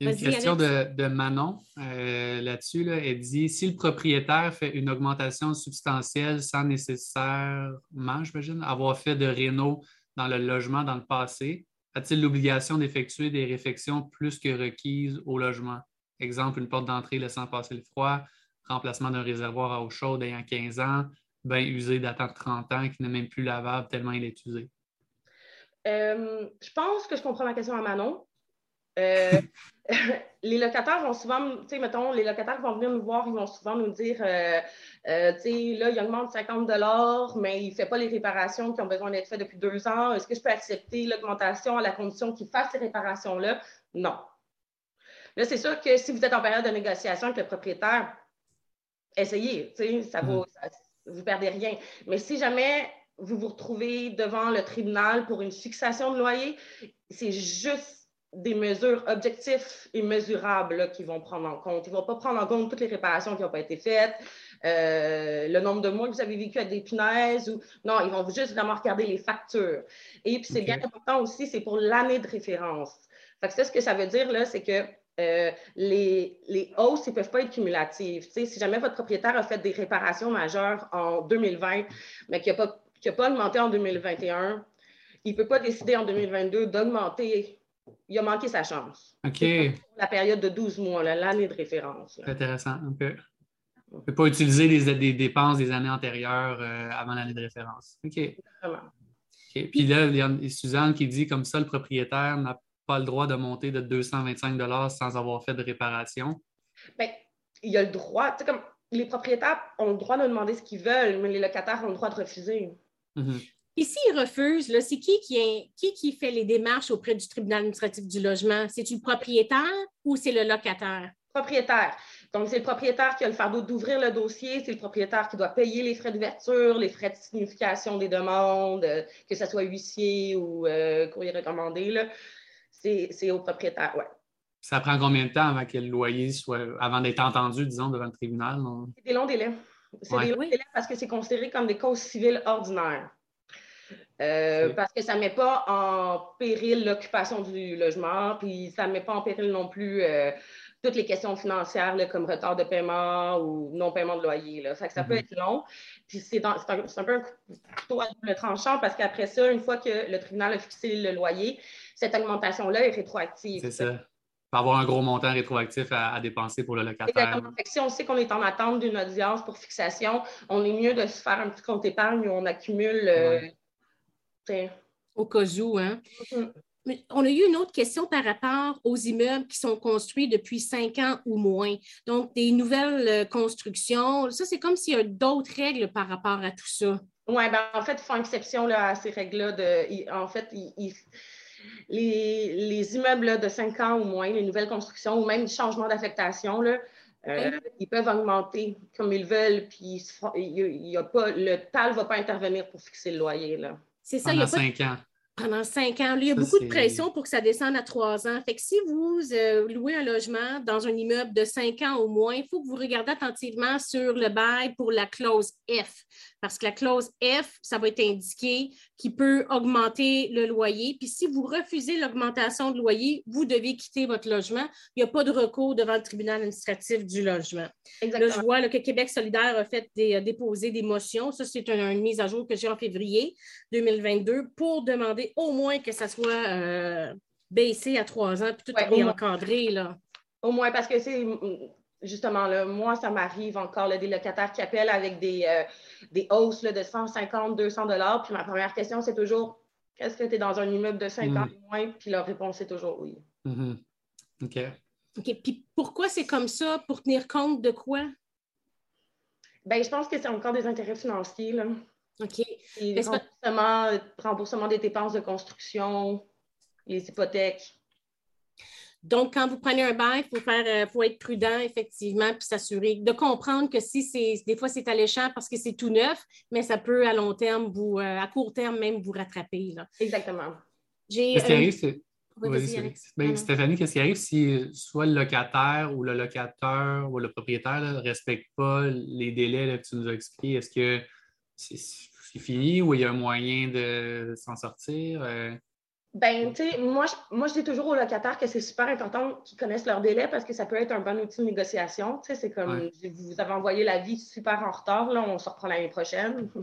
Il 0.00 0.08
y 0.08 0.10
a 0.10 0.12
une 0.12 0.18
question 0.18 0.56
de, 0.56 1.06
Manon 1.06 1.58
euh, 1.78 2.40
là-dessus. 2.40 2.88
Elle 2.88 3.20
dit 3.20 3.48
si 3.48 3.68
le 3.68 3.76
propriétaire 3.76 4.52
fait 4.52 4.70
une 4.70 4.90
augmentation 4.90 5.54
substantielle 5.54 6.42
sans 6.42 6.64
nécessairement, 6.64 8.24
j'imagine, 8.24 8.62
avoir 8.62 8.98
fait 8.98 9.14
de 9.14 9.26
réno 9.26 9.82
dans 10.16 10.26
le 10.26 10.38
logement 10.38 10.84
dans 10.84 10.94
le 10.94 11.04
passé, 11.04 11.66
a-t-il 11.94 12.20
l'obligation 12.20 12.78
d'effectuer 12.78 13.30
des 13.30 13.44
réfections 13.44 14.02
plus 14.02 14.38
que 14.38 14.48
requises 14.48 15.20
au 15.26 15.38
logement? 15.38 15.78
Exemple, 16.18 16.60
une 16.60 16.68
porte 16.68 16.86
d'entrée 16.86 17.18
laissant 17.18 17.46
passer 17.46 17.74
le 17.74 17.82
froid, 17.82 18.22
remplacement 18.66 19.10
d'un 19.10 19.22
réservoir 19.22 19.72
à 19.72 19.82
eau 19.82 19.90
chaude 19.90 20.22
ayant 20.22 20.42
15 20.42 20.80
ans, 20.80 21.04
bien 21.44 21.60
usé 21.60 21.98
datant 21.98 22.26
de 22.26 22.34
30 22.34 22.72
ans, 22.72 22.88
qui 22.88 23.02
n'est 23.02 23.08
même 23.08 23.28
plus 23.28 23.42
lavable 23.42 23.88
tellement 23.88 24.12
il 24.12 24.24
est 24.24 24.44
usé? 24.46 24.68
Euh, 25.86 26.48
je 26.62 26.70
pense 26.72 27.06
que 27.06 27.16
je 27.16 27.22
comprends 27.22 27.44
la 27.44 27.54
question 27.54 27.76
à 27.76 27.82
Manon. 27.82 28.26
Euh, 28.98 29.40
les 30.42 30.58
locataires 30.58 31.02
vont 31.02 31.12
souvent, 31.12 31.56
tu 31.58 31.68
sais, 31.68 31.78
mettons, 31.78 32.12
les 32.12 32.24
locataires 32.24 32.60
vont 32.60 32.74
venir 32.74 32.90
nous 32.90 33.02
voir, 33.02 33.24
ils 33.26 33.34
vont 33.34 33.46
souvent 33.46 33.76
nous 33.76 33.90
dire, 33.90 34.16
euh, 34.20 34.60
tu 35.34 35.40
sais, 35.40 35.76
là, 35.78 35.90
il 35.90 36.00
augmente 36.00 36.30
50 36.30 36.70
mais 37.36 37.62
il 37.62 37.70
ne 37.70 37.74
fait 37.74 37.86
pas 37.86 37.98
les 37.98 38.08
réparations 38.08 38.72
qui 38.72 38.80
ont 38.80 38.86
besoin 38.86 39.10
d'être 39.10 39.28
faites 39.28 39.40
depuis 39.40 39.58
deux 39.58 39.86
ans. 39.88 40.12
Est-ce 40.12 40.26
que 40.26 40.34
je 40.34 40.40
peux 40.40 40.50
accepter 40.50 41.06
l'augmentation 41.06 41.76
à 41.76 41.82
la 41.82 41.90
condition 41.90 42.32
qu'il 42.32 42.48
fasse 42.48 42.70
ces 42.72 42.78
réparations-là? 42.78 43.60
Non. 43.94 44.16
Là, 45.36 45.44
c'est 45.44 45.56
sûr 45.56 45.80
que 45.80 45.96
si 45.96 46.12
vous 46.12 46.24
êtes 46.24 46.32
en 46.32 46.40
période 46.40 46.64
de 46.64 46.70
négociation 46.70 47.28
avec 47.28 47.38
le 47.38 47.46
propriétaire, 47.46 48.16
essayez, 49.16 49.74
ça 50.02 50.22
mm. 50.22 50.44
vous 51.06 51.14
ne 51.14 51.22
perdez 51.22 51.48
rien. 51.48 51.76
Mais 52.06 52.18
si 52.18 52.38
jamais 52.38 52.90
vous 53.18 53.38
vous 53.38 53.48
retrouvez 53.48 54.10
devant 54.10 54.50
le 54.50 54.62
tribunal 54.62 55.26
pour 55.26 55.42
une 55.42 55.52
fixation 55.52 56.12
de 56.12 56.18
loyer, 56.18 56.56
c'est 57.10 57.32
juste 57.32 58.04
des 58.34 58.54
mesures 58.54 59.04
objectives 59.06 59.64
et 59.92 60.02
mesurables 60.02 60.90
qui 60.92 61.04
vont 61.04 61.20
prendre 61.20 61.48
en 61.48 61.56
compte. 61.58 61.86
Ils 61.86 61.90
ne 61.90 61.96
vont 61.96 62.02
pas 62.02 62.16
prendre 62.16 62.42
en 62.42 62.46
compte 62.46 62.70
toutes 62.70 62.80
les 62.80 62.88
réparations 62.88 63.36
qui 63.36 63.42
n'ont 63.42 63.50
pas 63.50 63.60
été 63.60 63.76
faites, 63.76 64.14
euh, 64.64 65.46
le 65.48 65.60
nombre 65.60 65.80
de 65.82 65.88
mois 65.88 66.08
que 66.08 66.14
vous 66.14 66.20
avez 66.20 66.36
vécu 66.36 66.58
avec 66.58 66.70
des 66.70 66.80
punaises. 66.80 67.48
Ou... 67.48 67.60
Non, 67.84 68.00
ils 68.04 68.10
vont 68.10 68.28
juste 68.28 68.52
vraiment 68.52 68.74
regarder 68.74 69.06
les 69.06 69.18
factures. 69.18 69.84
Et 70.24 70.40
puis, 70.40 70.48
c'est 70.52 70.62
bien 70.62 70.82
important 70.82 71.20
aussi, 71.20 71.46
c'est 71.46 71.60
pour 71.60 71.78
l'année 71.78 72.18
de 72.18 72.26
référence. 72.26 72.92
Fait 73.40 73.48
que 73.48 73.54
ça, 73.54 73.64
ce 73.64 73.70
que 73.70 73.80
ça 73.80 73.94
veut 73.94 74.06
dire, 74.06 74.30
là, 74.32 74.44
c'est 74.44 74.62
que 74.62 74.84
euh, 75.20 75.50
les, 75.76 76.36
les, 76.48 76.72
hausses 76.76 77.06
ne 77.06 77.12
peuvent 77.12 77.30
pas 77.30 77.42
être 77.42 77.50
cumulatives. 77.50 78.26
si 78.32 78.58
jamais 78.58 78.78
votre 78.78 78.94
propriétaire 78.94 79.36
a 79.36 79.44
fait 79.44 79.58
des 79.58 79.70
réparations 79.70 80.30
majeures 80.30 80.88
en 80.92 81.22
2020, 81.22 81.84
mais 82.28 82.40
qui 82.40 82.50
n'a 82.50 82.56
pas, 82.56 82.82
pas 83.16 83.30
augmenté 83.30 83.60
en 83.60 83.70
2021, 83.70 84.64
il 85.24 85.32
ne 85.32 85.36
peut 85.36 85.46
pas 85.46 85.60
décider 85.60 85.96
en 85.96 86.04
2022 86.04 86.66
d'augmenter. 86.66 87.58
Il 88.08 88.18
a 88.18 88.22
manqué 88.22 88.48
sa 88.48 88.64
chance. 88.64 89.16
OK. 89.24 89.44
La 89.96 90.06
période 90.08 90.40
de 90.40 90.48
12 90.48 90.78
mois, 90.78 91.02
l'année 91.02 91.46
de 91.46 91.54
référence. 91.54 92.20
Intéressant. 92.26 92.78
On 92.82 93.98
ne 93.98 94.02
peut 94.02 94.14
pas 94.14 94.26
utiliser 94.26 94.66
des, 94.66 95.12
dépenses 95.12 95.58
des 95.58 95.70
années 95.70 95.90
antérieures 95.90 96.60
euh, 96.60 96.90
avant 96.90 97.14
l'année 97.14 97.34
de 97.34 97.40
référence. 97.40 97.98
OK. 98.04 98.36
Puis 99.54 99.86
là, 99.86 100.06
il 100.06 100.16
y 100.16 100.20
a 100.20 100.28
Suzanne 100.50 100.94
qui 100.94 101.06
dit 101.06 101.28
comme 101.28 101.44
ça, 101.44 101.60
le 101.60 101.66
propriétaire 101.66 102.36
n'a 102.36 102.60
pas 102.86 102.98
le 102.98 103.04
droit 103.04 103.26
de 103.26 103.34
monter 103.34 103.70
de 103.70 103.80
225 103.80 104.60
sans 104.90 105.16
avoir 105.16 105.44
fait 105.44 105.54
de 105.54 105.62
réparation? 105.62 106.40
Bien, 106.98 107.10
il 107.62 107.72
y 107.72 107.76
a 107.76 107.82
le 107.82 107.90
droit. 107.90 108.32
Tu 108.32 108.38
sais, 108.38 108.44
comme 108.44 108.60
les 108.92 109.06
propriétaires 109.06 109.60
ont 109.78 109.90
le 109.90 109.96
droit 109.96 110.16
de 110.16 110.24
demander 110.24 110.54
ce 110.54 110.62
qu'ils 110.62 110.80
veulent, 110.80 111.20
mais 111.20 111.28
les 111.28 111.40
locataires 111.40 111.82
ont 111.84 111.88
le 111.88 111.94
droit 111.94 112.10
de 112.10 112.16
refuser. 112.16 112.70
Mm-hmm. 113.16 113.50
Et 113.76 113.84
s'ils 113.84 114.18
refusent, 114.18 114.78
c'est 114.80 114.98
qui 114.98 115.18
qui, 115.20 115.72
qui 115.76 115.94
qui 115.94 116.12
fait 116.12 116.30
les 116.30 116.44
démarches 116.44 116.90
auprès 116.90 117.14
du 117.14 117.26
tribunal 117.26 117.60
administratif 117.60 118.06
du 118.06 118.20
logement? 118.20 118.66
C'est-tu 118.68 118.94
le 118.94 119.00
propriétaire 119.00 119.86
ou 120.04 120.16
c'est 120.16 120.30
le 120.30 120.44
locataire? 120.44 121.10
Propriétaire. 121.32 121.96
Donc, 122.32 122.46
c'est 122.46 122.58
le 122.58 122.62
propriétaire 122.62 123.16
qui 123.16 123.24
a 123.24 123.28
le 123.28 123.34
fardeau 123.34 123.60
d'ouvrir 123.60 123.98
le 123.98 124.12
dossier, 124.12 124.62
c'est 124.64 124.70
le 124.70 124.78
propriétaire 124.78 125.28
qui 125.28 125.36
doit 125.36 125.48
payer 125.48 125.82
les 125.82 125.96
frais 125.96 126.12
d'ouverture, 126.12 126.78
les 126.78 126.88
frais 126.88 127.10
de 127.10 127.16
signification 127.16 127.98
des 127.98 128.08
demandes, 128.08 128.84
euh, 128.84 129.02
que 129.28 129.34
ce 129.34 129.44
soit 129.44 129.62
huissier 129.62 130.36
ou 130.36 130.64
euh, 130.68 131.08
courrier 131.08 131.32
recommandé. 131.32 131.90
Là 131.90 132.06
c'est 133.10 133.30
au 133.30 133.40
propriétaire, 133.40 133.92
oui. 133.96 134.04
Ça 134.60 134.80
prend 134.80 134.98
combien 134.98 135.26
de 135.26 135.32
temps 135.32 135.48
avant 135.48 135.66
que 135.66 135.76
le 135.76 135.88
loyer 135.88 136.32
soit, 136.32 136.60
avant 136.80 137.02
d'être 137.02 137.20
entendu, 137.20 137.66
disons, 137.66 137.90
devant 137.90 138.06
le 138.06 138.12
tribunal? 138.12 138.58
C'est 138.96 139.04
des 139.04 139.12
longs 139.12 139.26
délais. 139.26 139.50
C'est 140.00 140.18
des 140.20 140.30
longs 140.30 140.40
délais 140.40 140.64
parce 140.72 140.86
que 140.86 140.94
c'est 140.94 141.06
considéré 141.06 141.50
comme 141.50 141.66
des 141.66 141.76
causes 141.76 141.98
civiles 141.98 142.42
ordinaires. 142.46 143.10
Euh, 144.22 144.72
parce 144.72 144.92
que 144.92 145.02
ça 145.02 145.16
ne 145.16 145.20
met 145.20 145.34
pas 145.34 145.64
en 145.66 146.36
péril 146.38 146.84
l'occupation 146.84 147.40
du 147.40 147.76
logement, 147.76 148.36
puis 148.36 148.70
ça 148.70 148.86
ne 148.86 148.92
met 148.92 149.00
pas 149.00 149.14
en 149.14 149.22
péril 149.22 149.50
non 149.50 149.68
plus 149.68 150.02
euh, 150.02 150.30
toutes 150.84 150.94
les 150.94 151.04
questions 151.04 151.34
financières 151.34 151.96
comme 152.10 152.24
retard 152.24 152.54
de 152.54 152.62
paiement 152.62 153.38
ou 153.38 153.70
non-paiement 153.74 154.16
de 154.18 154.22
loyer. 154.22 154.62
Là. 154.62 154.74
Ça, 154.74 154.86
peut 155.02 155.14
mhm. 155.14 155.18
être 155.18 155.36
long. 155.36 155.64
Puis 156.06 156.20
c'est 156.20 156.44
un, 156.44 156.56
un, 156.68 157.04
peu 157.04 157.14
un 157.16 157.22
couteau 157.76 158.00
à 158.02 158.06
double 158.06 158.34
tranchant 158.36 158.78
parce 158.78 158.94
qu'après 158.94 159.26
ça, 159.26 159.50
une 159.50 159.60
fois 159.60 159.78
que 159.78 160.10
le 160.10 160.18
tribunal 160.18 160.52
a 160.52 160.58
fixé 160.58 160.94
le 160.94 161.12
loyer, 161.12 161.58
cette 161.94 162.14
augmentation-là 162.14 162.86
est 162.86 162.90
rétroactive. 162.90 163.60
C'est 163.62 163.70
ça. 163.70 163.84
Il 164.54 164.58
avoir 164.58 164.78
un 164.78 164.84
gros 164.84 165.02
montant 165.02 165.32
rétroactif 165.32 165.88
à, 165.90 166.20
dépenser 166.20 166.62
pour 166.62 166.76
le 166.76 166.82
locataire. 166.82 167.08
Exactement. 167.08 167.52
si 167.64 167.80
on 167.80 167.88
sait 167.88 168.04
qu'on 168.04 168.16
est 168.16 168.30
en 168.30 168.40
attente 168.40 168.78
d'une 168.78 168.96
audience 168.96 169.44
pour 169.44 169.58
fixation, 169.58 170.22
on 170.48 170.64
est 170.64 170.72
mieux 170.72 170.94
de 170.94 171.06
se 171.06 171.20
faire 171.20 171.40
un 171.40 171.50
petit 171.50 171.62
compte 171.62 171.84
épargne 171.84 172.28
où 172.28 172.30
on 172.30 172.46
accumule. 172.46 173.08
Euh, 173.08 173.40
au 175.16 175.26
cas 175.26 175.44
où, 175.60 175.78
hein? 175.78 176.00
Mm-hmm. 176.30 176.52
Mais 176.86 177.04
on 177.10 177.24
a 177.24 177.30
eu 177.30 177.46
une 177.48 177.56
autre 177.56 177.72
question 177.72 178.06
par 178.06 178.22
rapport 178.24 178.78
aux 178.84 178.96
immeubles 178.96 179.46
qui 179.46 179.58
sont 179.58 179.76
construits 179.76 180.28
depuis 180.28 180.60
cinq 180.60 180.98
ans 180.98 181.18
ou 181.24 181.38
moins. 181.38 181.74
Donc, 182.06 182.34
des 182.34 182.52
nouvelles 182.52 183.08
euh, 183.08 183.24
constructions. 183.24 184.30
Ça, 184.30 184.44
c'est 184.44 184.58
comme 184.58 184.76
s'il 184.76 184.94
y 184.94 185.00
a 185.00 185.02
d'autres 185.02 185.54
règles 185.56 185.90
par 185.90 186.08
rapport 186.08 186.44
à 186.44 186.50
tout 186.50 186.68
ça. 186.68 187.00
Oui, 187.26 187.48
ben, 187.50 187.60
en 187.72 187.80
fait, 187.82 187.94
ils 187.94 188.04
font 188.04 188.16
exception 188.16 188.66
là, 188.66 188.88
à 188.88 188.94
ces 188.94 189.10
règles-là. 189.10 189.56
En 190.12 190.28
fait, 190.28 190.48
les, 191.88 192.96
immeubles 192.96 193.40
de 193.40 193.48
cinq 193.48 193.80
ans 193.80 193.98
ou 193.98 194.04
moins, 194.04 194.30
les 194.30 194.42
nouvelles 194.42 194.68
constructions 194.68 195.20
ou 195.20 195.26
même 195.26 195.42
les 195.42 195.48
changements 195.48 195.88
d'affectation, 195.88 196.62
euh, 196.62 197.50
ils 197.80 197.88
peuvent 197.88 198.08
augmenter 198.08 198.76
comme 198.96 199.12
ils 199.12 199.24
veulent, 199.24 199.66
puis 199.68 200.04
il 200.36 200.88
y 200.88 200.96
a 200.96 201.02
pas, 201.02 201.30
le 201.30 201.56
TAL 201.72 201.92
ne 201.92 201.96
va 201.96 202.04
pas 202.04 202.16
intervenir 202.16 202.68
pour 202.68 202.80
fixer 202.80 203.12
le 203.12 203.18
loyer. 203.18 203.56
Là. 203.56 203.78
C'est 204.02 204.18
ça. 204.18 204.32
il 204.32 204.40
y 204.40 204.42
a 204.42 204.46
cinq 204.46 204.80
ans 204.80 204.96
pendant 205.36 205.64
cinq 205.64 206.00
ans. 206.00 206.16
il 206.16 206.28
y 206.28 206.30
a 206.30 206.34
beaucoup 206.34 206.60
de 206.60 206.68
pression 206.68 207.10
pour 207.10 207.24
que 207.24 207.28
ça 207.28 207.40
descende 207.40 207.74
à 207.76 207.82
trois 207.82 208.28
ans. 208.28 208.40
Fait 208.46 208.54
que 208.54 208.60
si 208.60 208.76
vous 208.86 209.20
euh, 209.32 209.66
louez 209.68 209.94
un 209.94 210.04
logement 210.04 210.60
dans 210.64 210.86
un 210.86 210.96
immeuble 210.96 211.32
de 211.34 211.44
cinq 211.44 211.82
ans 211.82 211.96
au 211.96 212.08
moins, 212.08 212.34
il 212.34 212.46
faut 212.48 212.62
que 212.62 212.68
vous 212.68 212.76
regardiez 212.76 213.12
attentivement 213.12 213.78
sur 213.78 214.12
le 214.12 214.28
bail 214.28 214.74
pour 214.76 214.92
la 214.92 215.06
clause 215.06 215.52
F. 215.68 216.04
Parce 216.40 216.58
que 216.58 216.66
la 216.66 216.72
clause 216.72 217.10
F, 217.22 217.58
ça 217.62 217.78
va 217.78 217.88
être 217.88 218.00
indiqué 218.00 218.70
qui 218.96 219.10
peut 219.10 219.44
augmenter 219.50 220.28
le 220.28 220.46
loyer. 220.46 220.96
Puis 221.00 221.08
si 221.08 221.26
vous 221.26 221.42
refusez 221.42 221.98
l'augmentation 221.98 222.70
de 222.70 222.78
loyer, 222.78 223.24
vous 223.26 223.44
devez 223.44 223.76
quitter 223.76 224.06
votre 224.06 224.28
logement. 224.28 224.66
Il 224.94 225.02
n'y 225.02 225.08
a 225.08 225.12
pas 225.12 225.24
de 225.24 225.32
recours 225.32 225.74
devant 225.74 225.94
le 225.94 226.02
tribunal 226.02 226.36
administratif 226.36 227.04
du 227.04 227.22
logement. 227.22 227.66
Là, 228.02 228.28
je 228.28 228.40
vois 228.40 228.68
que 228.68 228.78
Québec 228.78 229.08
solidaire 229.08 229.58
a 229.58 229.64
fait 229.64 229.90
des, 229.96 230.20
déposé 230.20 230.70
des 230.70 230.82
motions. 230.82 231.32
Ça, 231.32 231.44
c'est 231.44 231.68
une 231.68 232.02
mise 232.02 232.20
à 232.20 232.28
jour 232.28 232.46
que 232.46 232.54
j'ai 232.54 232.68
en 232.68 232.76
février 232.76 233.34
2022 233.72 234.48
pour 234.54 234.84
demander 234.84 235.23
au 235.36 235.52
moins 235.52 235.78
que 235.78 235.92
ça 235.92 236.08
soit 236.08 236.28
euh, 236.28 237.14
baissé 237.50 237.98
à 237.98 238.04
trois 238.04 238.42
ans, 238.42 238.52
puis 238.52 238.72
tout 238.72 238.78
est 238.78 239.02
encadré. 239.02 239.70
Là. 239.70 239.96
Au 240.42 240.52
moins, 240.52 240.70
parce 240.70 240.86
que 240.86 240.98
c'est 240.98 241.24
justement, 242.02 242.46
là, 242.46 242.64
moi, 242.64 242.96
ça 242.96 243.10
m'arrive 243.10 243.56
encore, 243.56 243.88
des 243.88 244.06
locataires 244.06 244.52
qui 244.52 244.60
appellent 244.60 244.90
avec 244.90 245.18
des, 245.18 245.44
euh, 245.48 245.62
des 246.12 246.26
hausses 246.30 246.62
de 246.62 246.82
150, 246.82 247.56
200 247.56 247.86
dollars. 247.86 248.22
Puis 248.22 248.34
ma 248.34 248.44
première 248.44 248.74
question, 248.74 249.00
c'est 249.00 249.14
toujours 249.14 249.60
est-ce 249.98 250.16
que 250.16 250.24
tu 250.24 250.34
es 250.34 250.38
dans 250.38 250.58
un 250.58 250.68
immeuble 250.68 250.98
de 250.98 251.08
5 251.08 251.36
ans 251.36 251.46
ou 251.46 251.68
moins? 251.70 251.90
Puis 251.92 252.10
leur 252.10 252.26
réponse 252.26 252.60
est 252.60 252.66
toujours 252.66 253.00
oui. 253.00 253.16
Mm-hmm. 253.46 253.76
OK. 254.42 254.58
OK. 255.18 255.42
Puis 255.42 255.66
pourquoi 255.74 256.08
c'est 256.08 256.26
comme 256.26 256.48
ça? 256.48 256.82
Pour 256.86 257.02
tenir 257.02 257.28
compte 257.28 257.62
de 257.62 257.70
quoi? 257.70 258.04
Bien, 259.64 259.82
je 259.82 259.88
pense 259.88 260.08
que 260.08 260.18
c'est 260.18 260.28
encore 260.28 260.52
des 260.52 260.66
intérêts 260.66 260.96
financiers. 260.96 261.52
Là. 261.52 261.64
OK. 262.20 262.40
Et 262.78 263.00
remboursement, 263.00 263.98
remboursement 264.18 264.68
des 264.68 264.78
dépenses 264.78 265.12
de 265.12 265.20
construction, 265.20 266.24
les 266.86 267.08
hypothèques. 267.08 267.74
Donc, 269.04 269.34
quand 269.34 269.46
vous 269.46 269.58
prenez 269.58 269.82
un 269.82 269.92
bail, 269.92 270.24
il 270.32 270.40
faut, 270.40 270.50
euh, 270.50 270.86
faut 270.86 271.02
être 271.02 271.18
prudent, 271.18 271.58
effectivement, 271.58 272.30
puis 272.30 272.40
s'assurer 272.40 272.96
de 272.96 273.12
comprendre 273.12 273.68
que 273.68 273.78
si 273.78 274.02
c'est 274.02 274.42
des 274.46 274.56
fois 274.56 274.68
c'est 274.68 274.88
alléchant 274.88 275.30
parce 275.34 275.46
que 275.50 275.58
c'est 275.58 275.74
tout 275.74 275.90
neuf, 275.90 276.24
mais 276.50 276.62
ça 276.62 276.78
peut 276.78 277.06
à 277.06 277.12
long 277.12 277.34
terme, 277.34 277.70
vous, 277.70 277.98
euh, 277.98 278.18
à 278.18 278.26
court 278.28 278.54
terme 278.54 278.78
même, 278.78 279.02
vous 279.02 279.12
rattraper. 279.12 279.72
Là. 279.76 279.86
Exactement. 280.00 280.54
Qu'est-ce 281.10 281.44
qui 281.44 281.52
arrive, 281.52 281.72
c'est. 281.72 282.00
Ben, 283.16 283.36
Stéphanie, 283.36 283.76
qu'est-ce 283.76 283.92
qui 283.92 284.00
arrive 284.00 284.16
si 284.16 284.68
soit 284.72 285.06
le 285.06 285.14
locataire 285.14 285.92
ou 285.94 286.02
le 286.02 286.14
locateur 286.14 287.12
ou 287.12 287.20
le 287.20 287.30
propriétaire 287.30 287.80
ne 287.80 287.98
respecte 287.98 288.46
pas 288.56 288.86
les 288.88 289.30
délais 289.30 289.78
que 289.78 289.88
tu 289.88 289.96
nous 289.96 290.08
as 290.08 290.14
expliqués? 290.14 290.54
Est-ce 290.54 290.70
que 290.70 291.00
c'est 291.56 292.38
fini 292.38 292.82
ou 292.82 292.94
il 292.94 293.00
y 293.00 293.04
a 293.04 293.10
un 293.10 293.14
moyen 293.14 293.68
de 293.68 294.34
s'en 294.36 294.56
sortir? 294.56 295.22
Euh? 295.22 295.54
Ben, 296.14 296.52
tu 296.52 296.70
sais, 296.70 296.78
moi, 296.78 297.06
je, 297.06 297.14
moi, 297.34 297.48
je 297.48 297.54
dis 297.54 297.64
toujours 297.64 297.88
aux 297.88 297.94
locataires 297.96 298.38
que 298.38 298.46
c'est 298.46 298.60
super 298.60 298.86
important 298.86 299.40
qu'ils 299.44 299.58
connaissent 299.58 299.84
leur 299.84 300.00
délai 300.00 300.28
parce 300.28 300.44
que 300.44 300.52
ça 300.52 300.64
peut 300.64 300.76
être 300.76 300.92
un 300.92 301.00
bon 301.00 301.18
outil 301.18 301.40
de 301.40 301.46
négociation. 301.46 302.18
Tu 302.18 302.26
sais, 302.28 302.40
c'est 302.40 302.50
comme, 302.52 302.88
vous 303.02 303.40
avez 303.40 303.52
envoyé 303.52 303.82
la 303.82 303.98
vie 303.98 304.16
super 304.16 304.62
en 304.62 304.70
retard, 304.70 305.12
là, 305.12 305.24
on 305.26 305.38
se 305.38 305.48
reprend 305.48 305.68
l'année 305.68 305.88
prochaine. 305.88 306.48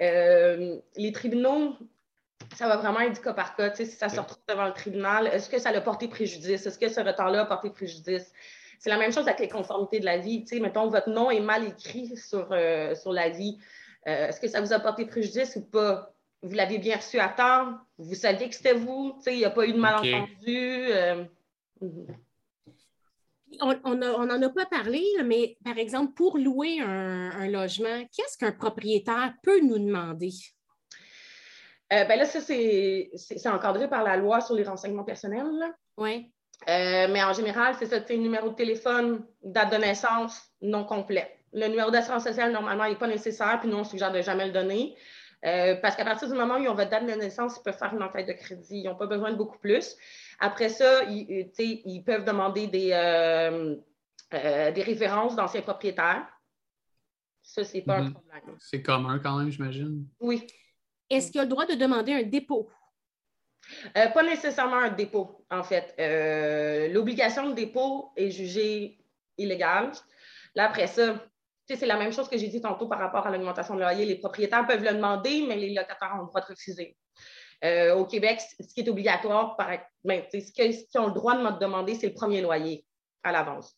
Euh, 0.00 0.78
les 0.96 1.12
tribunaux, 1.12 1.76
ça 2.56 2.66
va 2.66 2.76
vraiment 2.76 3.00
être 3.00 3.14
du 3.14 3.20
cas 3.20 3.32
par 3.32 3.54
cas. 3.56 3.70
Tu 3.70 3.78
sais, 3.78 3.84
si 3.84 3.96
ça 3.96 4.08
se 4.08 4.18
retrouve 4.18 4.42
devant 4.48 4.66
le 4.66 4.72
tribunal, 4.72 5.28
est-ce 5.28 5.48
que 5.48 5.58
ça 5.58 5.68
a 5.68 5.80
porté 5.80 6.08
préjudice? 6.08 6.66
Est-ce 6.66 6.78
que 6.78 6.88
ce 6.88 7.00
retard-là 7.00 7.42
a 7.42 7.46
porté 7.46 7.70
préjudice? 7.70 8.32
C'est 8.78 8.90
la 8.90 8.98
même 8.98 9.12
chose 9.12 9.28
avec 9.28 9.38
les 9.38 9.48
conformités 9.48 10.00
de 10.00 10.04
la 10.04 10.18
vie. 10.18 10.44
Tu 10.44 10.56
sais, 10.56 10.60
mettons, 10.60 10.88
votre 10.88 11.08
nom 11.08 11.30
est 11.30 11.40
mal 11.40 11.64
écrit 11.64 12.16
sur, 12.16 12.48
euh, 12.50 12.94
sur 12.94 13.12
la 13.12 13.28
vie. 13.28 13.58
Euh, 14.08 14.28
est-ce 14.28 14.40
que 14.40 14.48
ça 14.48 14.60
vous 14.60 14.72
a 14.72 14.80
porté 14.80 15.06
préjudice 15.06 15.56
ou 15.56 15.62
pas? 15.62 16.12
Vous 16.42 16.54
l'avez 16.54 16.78
bien 16.78 16.96
reçu 16.96 17.20
à 17.20 17.28
temps? 17.28 17.78
Vous 17.98 18.14
saviez 18.14 18.48
que 18.48 18.54
c'était 18.54 18.74
vous? 18.74 19.16
Il 19.26 19.36
n'y 19.36 19.44
a 19.44 19.50
pas 19.50 19.66
eu 19.66 19.72
de 19.72 19.78
malentendu? 19.78 20.32
Euh, 20.48 21.24
on 23.60 23.94
n'en 23.94 24.42
a 24.42 24.48
pas 24.48 24.66
parlé, 24.66 25.04
mais 25.24 25.56
par 25.64 25.78
exemple, 25.78 26.14
pour 26.14 26.38
louer 26.38 26.80
un, 26.80 27.48
logement, 27.48 28.02
qu'est-ce 28.16 28.38
qu'un 28.38 28.50
propriétaire 28.50 29.34
peut 29.42 29.60
nous 29.60 29.78
demander? 29.78 30.30
Euh, 31.92 32.04
ben 32.04 32.18
là, 32.18 32.24
ça, 32.24 32.40
c'est 32.40 33.10
encadré 33.46 33.88
par 33.88 34.02
la 34.02 34.16
loi 34.16 34.40
sur 34.40 34.54
les 34.54 34.64
renseignements 34.64 35.04
personnels. 35.04 35.46
Oui. 35.96 36.32
mais 36.66 37.22
en 37.22 37.34
général, 37.34 37.76
c'est 37.78 37.86
ça, 37.86 37.98
c'est 38.04 38.16
numéro 38.16 38.48
de 38.48 38.54
téléphone, 38.54 39.24
date 39.44 39.72
de 39.72 39.76
naissance 39.76 40.50
non 40.60 40.84
complet. 40.84 41.41
Le 41.52 41.68
numéro 41.68 41.90
d'assurance 41.90 42.24
sociale, 42.24 42.52
normalement, 42.52 42.88
n'est 42.88 42.96
pas 42.96 43.06
nécessaire, 43.06 43.58
puis 43.60 43.68
nous, 43.68 43.76
on 43.76 43.84
suggère 43.84 44.12
de 44.12 44.22
jamais 44.22 44.46
le 44.46 44.52
donner. 44.52 44.96
Euh, 45.44 45.74
parce 45.76 45.96
qu'à 45.96 46.04
partir 46.04 46.28
du 46.28 46.34
moment 46.34 46.54
où 46.56 46.62
ils 46.62 46.68
ont 46.68 46.74
votre 46.74 46.90
date 46.90 47.04
de 47.04 47.12
naissance, 47.12 47.56
ils 47.58 47.62
peuvent 47.62 47.76
faire 47.76 47.92
une 47.92 48.02
enquête 48.02 48.28
de 48.28 48.32
crédit. 48.32 48.80
Ils 48.80 48.84
n'ont 48.84 48.94
pas 48.94 49.06
besoin 49.06 49.32
de 49.32 49.36
beaucoup 49.36 49.58
plus. 49.58 49.96
Après 50.38 50.68
ça, 50.68 51.02
ils, 51.04 51.50
ils 51.58 52.04
peuvent 52.04 52.24
demander 52.24 52.68
des, 52.68 52.90
euh, 52.92 53.76
euh, 54.34 54.70
des 54.70 54.82
références 54.82 55.34
d'anciens 55.34 55.62
propriétaires. 55.62 56.26
Ça, 57.42 57.64
c'est 57.64 57.82
pas 57.82 57.96
un 57.96 58.04
mhm. 58.04 58.12
problème. 58.12 58.56
C'est 58.60 58.82
commun 58.82 59.18
quand 59.18 59.36
même, 59.36 59.50
j'imagine. 59.50 60.06
Oui. 60.20 60.46
Est-ce 61.10 61.32
qu'il 61.32 61.40
a 61.40 61.44
le 61.44 61.50
droit 61.50 61.66
de 61.66 61.74
demander 61.74 62.12
un 62.12 62.22
dépôt? 62.22 62.70
pas 63.94 64.22
nécessairement 64.24 64.78
un 64.78 64.90
dépôt, 64.90 65.44
en 65.50 65.62
fait. 65.62 65.94
L'obligation 66.92 67.50
de 67.50 67.54
dépôt 67.54 68.10
est 68.16 68.30
jugée 68.30 68.98
illégale. 69.38 69.92
Là, 70.54 70.66
après 70.66 70.88
ça, 70.88 71.24
c'est 71.68 71.86
la 71.86 71.96
même 71.96 72.12
chose 72.12 72.28
que 72.28 72.36
j'ai 72.36 72.48
dit 72.48 72.60
tantôt 72.60 72.86
par 72.86 72.98
rapport 72.98 73.26
à 73.26 73.30
l'augmentation 73.30 73.74
de 73.74 73.80
loyer. 73.80 74.04
Les 74.04 74.16
propriétaires 74.16 74.66
peuvent 74.66 74.82
le 74.82 74.94
demander, 74.94 75.44
mais 75.46 75.56
les 75.56 75.74
locataires 75.74 76.12
ont 76.16 76.22
le 76.22 76.26
droit 76.26 76.40
de 76.40 76.46
refuser. 76.46 76.96
Euh, 77.64 77.94
au 77.94 78.04
Québec, 78.04 78.40
ce 78.40 78.74
qui 78.74 78.80
est 78.80 78.88
obligatoire, 78.88 79.56
par, 79.56 79.70
ben, 80.04 80.22
ce 80.32 80.52
qu'ils 80.52 81.00
ont 81.00 81.06
le 81.06 81.14
droit 81.14 81.36
de 81.36 81.42
me 81.42 81.60
demander, 81.60 81.94
c'est 81.94 82.08
le 82.08 82.14
premier 82.14 82.40
loyer 82.40 82.84
à 83.22 83.30
l'avance. 83.30 83.76